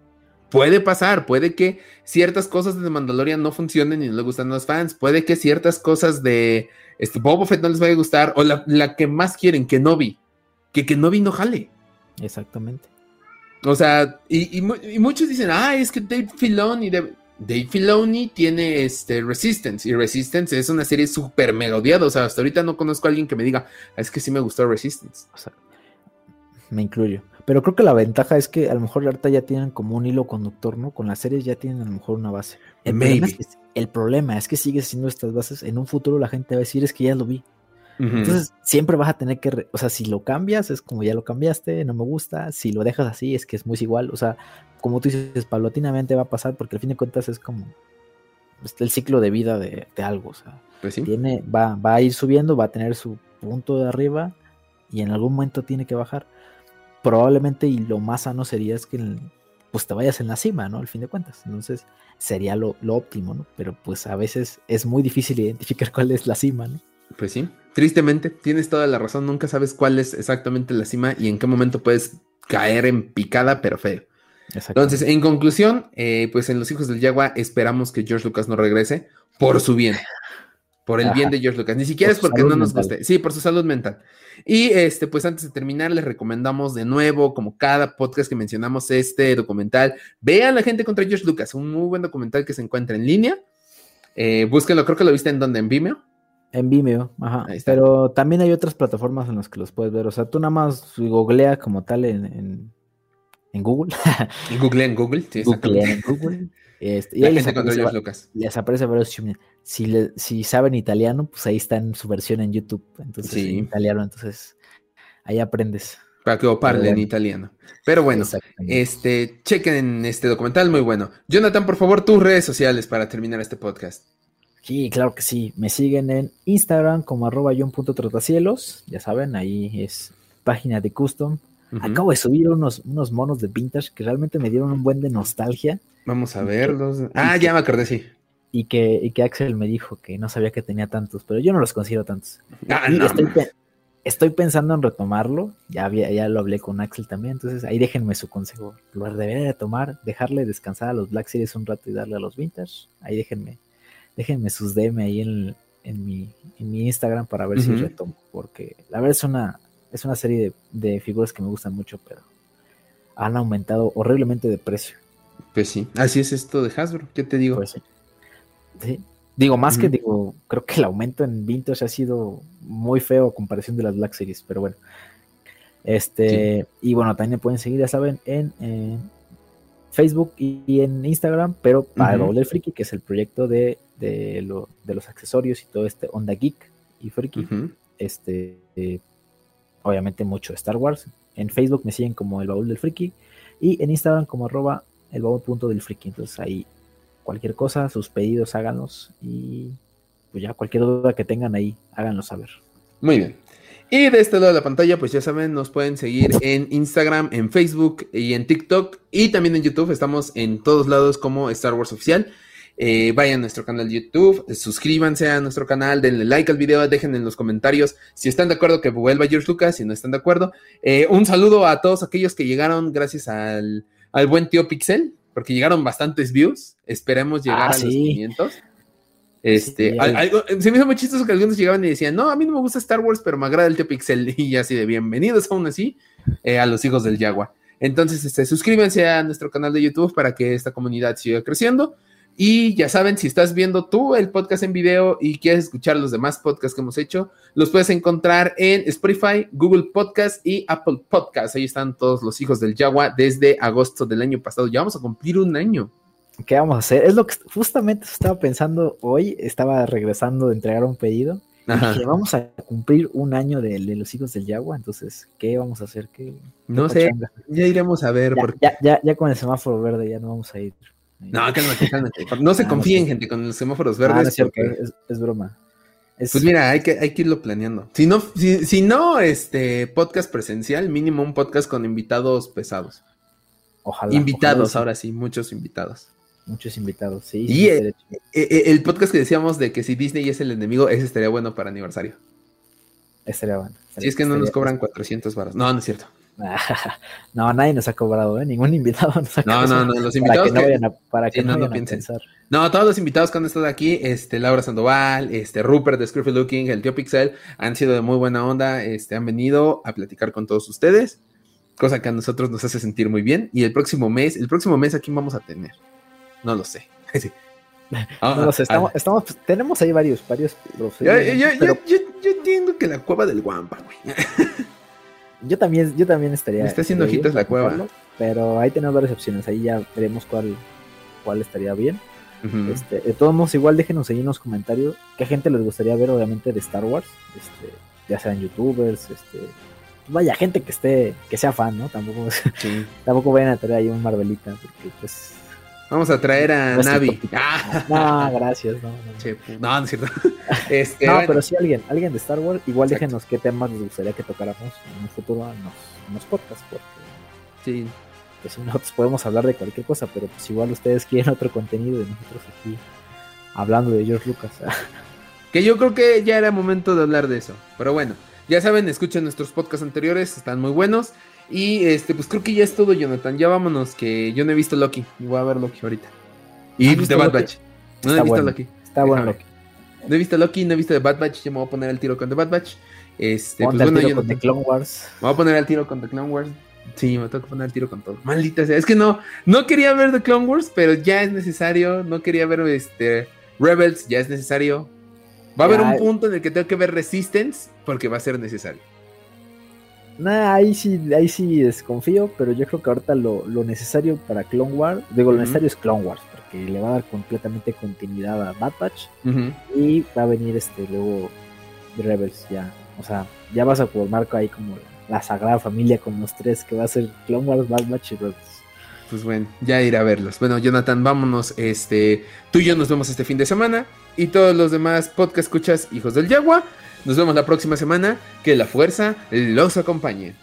[0.51, 4.55] Puede pasar, puede que ciertas cosas de Mandalorian no funcionen y no le gustan a
[4.55, 8.33] los fans, puede que ciertas cosas de este, Boba Fett no les vaya a gustar,
[8.35, 10.19] o la, que más quieren, que Novi,
[10.73, 11.69] que que Novi no jale.
[12.23, 12.89] Exactamente.
[13.65, 19.21] O sea, y, muchos dicen, ah, es que Dave Filoni, Dave, Dave Filoni tiene este
[19.21, 23.11] Resistance, y Resistance es una serie súper melodiada, o sea, hasta ahorita no conozco a
[23.11, 25.27] alguien que me diga, ah, es que sí me gustó Resistance.
[25.35, 25.53] O sea,
[26.71, 27.23] me incluyo.
[27.49, 30.05] Pero creo que la ventaja es que a lo mejor ahorita ya tienen como un
[30.05, 30.91] hilo conductor, ¿no?
[30.91, 32.59] Con las series ya tienen a lo mejor una base.
[32.85, 33.45] El, problema es, que,
[33.75, 35.63] el problema es que sigues siendo estas bases.
[35.63, 37.43] En un futuro la gente va a decir es que ya lo vi.
[37.99, 41.25] Entonces siempre vas a tener que, o sea, si lo cambias es como ya lo
[41.25, 42.53] cambiaste, no me gusta.
[42.53, 44.11] Si lo dejas así es que es muy igual.
[44.13, 44.37] O sea,
[44.83, 47.65] como tú dices, paulatinamente va a pasar porque al fin de cuentas es como
[48.79, 50.29] el ciclo de vida de, algo.
[50.29, 51.01] O sea, pues sí.
[51.01, 54.35] tiene, va, va a ir subiendo, va a tener su punto de arriba
[54.93, 56.27] y en algún momento tiene que bajar
[57.09, 59.17] probablemente y lo más sano sería es que
[59.71, 60.79] pues te vayas en la cima, ¿no?
[60.79, 61.41] Al fin de cuentas.
[61.47, 61.87] Entonces
[62.19, 63.47] sería lo, óptimo, ¿no?
[63.57, 66.81] Pero pues a veces es muy difícil identificar cuál es la cima, ¿no?
[67.17, 71.29] Pues sí, tristemente, tienes toda la razón, nunca sabes cuál es exactamente la cima y
[71.29, 72.17] en qué momento puedes
[72.47, 74.03] caer en picada, pero feo.
[74.69, 78.57] Entonces, en conclusión, eh, pues en Los Hijos del Yagua esperamos que George Lucas no
[78.57, 79.09] regrese
[79.39, 79.97] por su bien.
[80.89, 81.77] Por el bien de George Lucas.
[81.77, 83.05] Ni siquiera es porque no nos guste.
[83.05, 83.99] Sí, por su salud mental.
[84.47, 88.91] Y este, pues antes de terminar, les recomendamos de nuevo, como cada podcast que mencionamos,
[88.91, 89.97] este documental.
[90.23, 93.39] Vean la gente contra George Lucas, un muy buen documental que se encuentra en línea.
[94.17, 95.99] Eh, búsquenlo, creo que lo viste en donde, en Vimeo.
[96.53, 97.47] En Vimeo, ajá.
[97.67, 100.07] Pero también hay otras plataformas en las que los puedes ver.
[100.07, 102.73] O sea, tú nada más googlea como tal en,
[103.53, 103.95] en, Google.
[104.59, 106.49] Google, en Google, sí, Google en Google.
[106.81, 107.83] Este, y ahí les aparece,
[108.35, 109.17] les aparece varios
[109.63, 112.85] si, si saben italiano, pues ahí está en su versión en YouTube.
[112.99, 114.57] Entonces, en italiano, entonces
[115.25, 115.99] ahí aprendes.
[116.25, 117.51] Para que parle en italiano.
[117.85, 118.25] Pero bueno,
[118.67, 121.11] este, chequen este documental, muy bueno.
[121.27, 124.07] Jonathan, por favor, tus redes sociales para terminar este podcast.
[124.63, 125.53] Sí, claro que sí.
[125.57, 127.53] Me siguen en Instagram como arroba
[127.95, 128.85] trotacielos.
[128.87, 130.13] Ya saben, ahí es
[130.45, 131.39] página de custom.
[131.81, 135.11] Acabo de subir unos, unos monos de vintage que realmente me dieron un buen de
[135.11, 135.81] nostalgia.
[136.09, 137.03] Vamos a verlos.
[137.13, 138.07] ah, ya me acordé, sí.
[138.51, 141.53] Y que, y que Axel me dijo que no sabía que tenía tantos, pero yo
[141.53, 142.41] no los considero tantos.
[142.71, 142.89] Ah,
[144.05, 145.53] estoy, pensando en retomarlo.
[145.69, 148.75] Ya, había, ya lo hablé con Axel también, entonces ahí déjenme su consejo.
[148.95, 152.21] Lo debería de tomar, dejarle descansar a los Black Series un rato y darle a
[152.21, 152.89] los Vintage.
[153.03, 153.59] Ahí déjenme,
[154.17, 158.17] déjenme sus DM ahí en, en, mi, en mi Instagram para ver si retomo.
[158.33, 159.61] Porque la verdad es una,
[159.93, 162.23] es una serie de, de figuras que me gustan mucho, pero
[163.15, 164.97] han aumentado horriblemente de precio.
[165.59, 167.57] Pues sí, así es esto de Hasbro, ¿qué te digo?
[167.57, 167.75] Pues
[168.81, 169.01] sí.
[169.35, 173.35] Digo, más que digo, creo que el aumento en Vintage ha sido muy feo a
[173.35, 174.77] comparación de las Black Series, pero bueno.
[175.83, 178.53] Este, y bueno, también me pueden seguir, ya saben, en,
[179.91, 185.09] Facebook y, en Instagram, pero para uh Freaky, que es el proyecto de, de, los
[185.09, 186.71] accesorios y todo este Onda Geek
[187.01, 187.49] y Freaky.
[187.99, 188.59] Este,
[189.83, 191.07] obviamente mucho Star Wars.
[191.35, 193.13] En Facebook me siguen como el baúl del Freaky
[193.61, 196.09] y en Instagram como arroba el punto del friki.
[196.09, 196.67] Entonces ahí
[197.23, 199.71] cualquier cosa, sus pedidos háganlos y
[200.33, 202.49] pues ya cualquier duda que tengan ahí, háganlo saber.
[203.01, 203.37] Muy bien.
[203.91, 207.31] Y de este lado de la pantalla, pues ya saben, nos pueden seguir en Instagram,
[207.33, 209.91] en Facebook y en TikTok y también en YouTube.
[209.91, 212.31] Estamos en todos lados como Star Wars Oficial.
[212.77, 216.87] Eh, vayan a nuestro canal de YouTube, suscríbanse a nuestro canal, denle like al video,
[216.87, 220.13] dejen en los comentarios si están de acuerdo que vuelva George Lucas, si no están
[220.13, 220.53] de acuerdo.
[220.83, 223.85] Eh, un saludo a todos aquellos que llegaron gracias al
[224.19, 226.77] al buen tío Pixel, porque llegaron bastantes views.
[226.87, 228.53] Esperemos llegar ah, a los 500.
[229.43, 229.97] Este,
[230.59, 232.61] se me hizo muy chistoso que algunos llegaban y decían, no, a mí no me
[232.61, 234.35] gusta Star Wars, pero me agrada el tío Pixel.
[234.37, 235.97] Y así de bienvenidos aún así
[236.43, 237.53] eh, a los hijos del Yagua.
[237.81, 241.97] Entonces, este, suscríbanse a nuestro canal de YouTube para que esta comunidad siga creciendo.
[242.41, 246.13] Y ya saben, si estás viendo tú el podcast en video y quieres escuchar los
[246.13, 251.57] demás podcasts que hemos hecho, los puedes encontrar en Spotify, Google Podcast y Apple Podcast.
[251.57, 254.69] Ahí están todos los hijos del Yagua desde agosto del año pasado.
[254.69, 255.91] Ya vamos a cumplir un año.
[256.47, 257.07] ¿Qué vamos a hacer?
[257.07, 259.35] Es lo que justamente estaba pensando hoy.
[259.41, 261.41] Estaba regresando de entregar un pedido.
[261.67, 264.77] Y vamos a cumplir un año de, los hijos del Yagua.
[264.77, 266.09] Entonces, ¿qué vamos a hacer?
[266.11, 266.33] ¿Qué,
[266.69, 267.11] no sé,
[267.49, 268.37] ya iremos a ver.
[268.63, 270.73] Ya, ya, ya con el semáforo verde ya no vamos a ir.
[271.21, 272.27] No, cálmate, cálmate.
[272.41, 274.39] No se ah, confíen, gente, con los semáforos verdes.
[274.41, 274.47] Ah,
[275.09, 275.57] es, broma.
[276.17, 277.89] Pues mira, hay que, hay que irlo planeando.
[277.93, 283.03] Si no, si, no, este podcast presencial, mínimo un podcast con invitados pesados.
[283.83, 284.13] Ojalá.
[284.15, 286.09] Invitados, ahora sí, muchos invitados.
[286.47, 287.47] Muchos invitados, sí.
[287.47, 287.95] Y el,
[288.33, 291.69] el, podcast que decíamos de que si Disney es el enemigo, ese estaría bueno para
[291.71, 292.15] aniversario.
[293.27, 293.75] Estaría bueno.
[293.99, 295.55] si es que no nos cobran 400 baros.
[295.55, 296.07] No, no es cierto.
[297.35, 298.47] no, nadie nos ha cobrado, ¿eh?
[298.47, 299.67] Ningún invitado nos ha cobrado.
[299.67, 300.51] No, no, no, los invitados.
[301.11, 302.21] Para que no vayan a, pensar.
[302.49, 306.31] No, todos los invitados que han estado aquí, este, Laura Sandoval, este, Rupert de Scruffy
[306.31, 310.33] Looking, el tío Pixel, han sido de muy buena onda, este, han venido a platicar
[310.33, 311.21] con todos ustedes,
[311.77, 313.51] cosa que a nosotros nos hace sentir muy bien.
[313.53, 315.73] Y el próximo mes, el próximo mes, ¿a quién vamos a tener?
[316.45, 316.89] No lo sé.
[318.23, 320.57] no, sé, estamos, estamos, tenemos ahí varios, varios.
[320.79, 321.19] Yo,
[321.85, 324.17] yo, entiendo que la cueva del Guampa, güey.
[325.43, 326.65] Yo también, yo también estaría.
[326.65, 327.87] está haciendo ojitos la cueva.
[328.17, 329.47] pero ahí tenemos varias opciones.
[329.49, 330.57] Ahí ya veremos cuál,
[331.25, 332.01] cuál estaría bien.
[332.73, 336.11] este, de todos modos, igual déjenos ahí en los comentarios qué gente les gustaría ver,
[336.11, 337.07] obviamente, de Star Wars.
[337.37, 337.73] Este,
[338.09, 339.39] ya sean youtubers, este.
[340.09, 341.89] Vaya, gente que esté, que sea fan, ¿no?
[341.89, 342.29] Tampoco,
[343.05, 345.35] tampoco vayan a traer ahí un Marvelita, porque pues
[345.91, 347.19] Vamos a traer a Navi.
[347.89, 348.83] No, gracias.
[348.83, 348.97] No, no,
[349.59, 350.07] no, es cierto.
[350.71, 352.61] Este, no, pero sí alguien, alguien de Star Wars.
[352.67, 356.65] Igual déjenos qué temas les gustaría que tocáramos en un futuro en los, podcasts.
[356.71, 356.85] Porque,
[357.65, 357.87] sí.
[358.43, 361.99] Pues si nosotros podemos hablar de cualquier cosa, pero pues igual ustedes quieren otro contenido
[361.99, 362.79] de nosotros aquí
[363.55, 364.53] hablando de George Lucas.
[365.53, 367.55] que yo creo que ya era momento de hablar de eso.
[367.77, 368.15] Pero bueno,
[368.47, 371.13] ya saben, escuchen nuestros podcasts anteriores, están muy buenos.
[371.51, 373.39] Y este, pues creo que ya es todo, Jonathan.
[373.39, 375.05] Ya vámonos, que yo no he visto Loki.
[375.19, 376.09] Y voy a ver Loki ahorita.
[376.77, 377.57] Y The Bad Batch.
[378.05, 378.67] No he visto Loki.
[378.85, 379.45] Está bueno Loki.
[380.07, 381.43] No he visto Loki, no he visto The Bad Batch.
[381.43, 382.75] Yo me voy a poner el tiro con The Bad Batch.
[383.19, 385.09] Este, pues bueno, tiro con The Clone Wars.
[385.21, 386.49] Me voy a poner el tiro con The Clone Wars.
[386.95, 388.19] Sí, me tengo que poner el tiro con todo.
[388.25, 388.77] Maldita sea.
[388.77, 392.05] Es que no, no quería ver The Clone Wars, pero ya es necesario.
[392.05, 394.89] No quería ver este Rebels, ya es necesario.
[395.59, 398.21] Va a haber un punto en el que tengo que ver Resistance porque va a
[398.21, 398.81] ser necesario.
[400.19, 404.73] Nah, ahí sí, ahí sí desconfío, pero yo creo que ahorita lo, necesario para Clone
[404.73, 408.53] Wars, digo, lo necesario es Clone Wars, porque le va a dar completamente continuidad a
[408.53, 409.07] Bad Batch
[409.77, 411.31] y va a venir este luego
[411.97, 414.77] Rebels ya, o sea, ya vas a formar ahí como
[415.09, 418.17] la sagrada familia con los tres que va a ser Clone Wars, Bad Batch y
[418.17, 418.59] Rebels.
[419.11, 420.39] Pues bueno, ya iré a verlos.
[420.39, 421.55] Bueno, Jonathan, vámonos.
[421.57, 423.87] Este, tú y yo nos vemos este fin de semana.
[424.17, 426.63] Y todos los demás podcast escuchas, hijos del Yagua.
[427.05, 428.19] Nos vemos la próxima semana.
[428.45, 430.35] Que la fuerza los acompañe.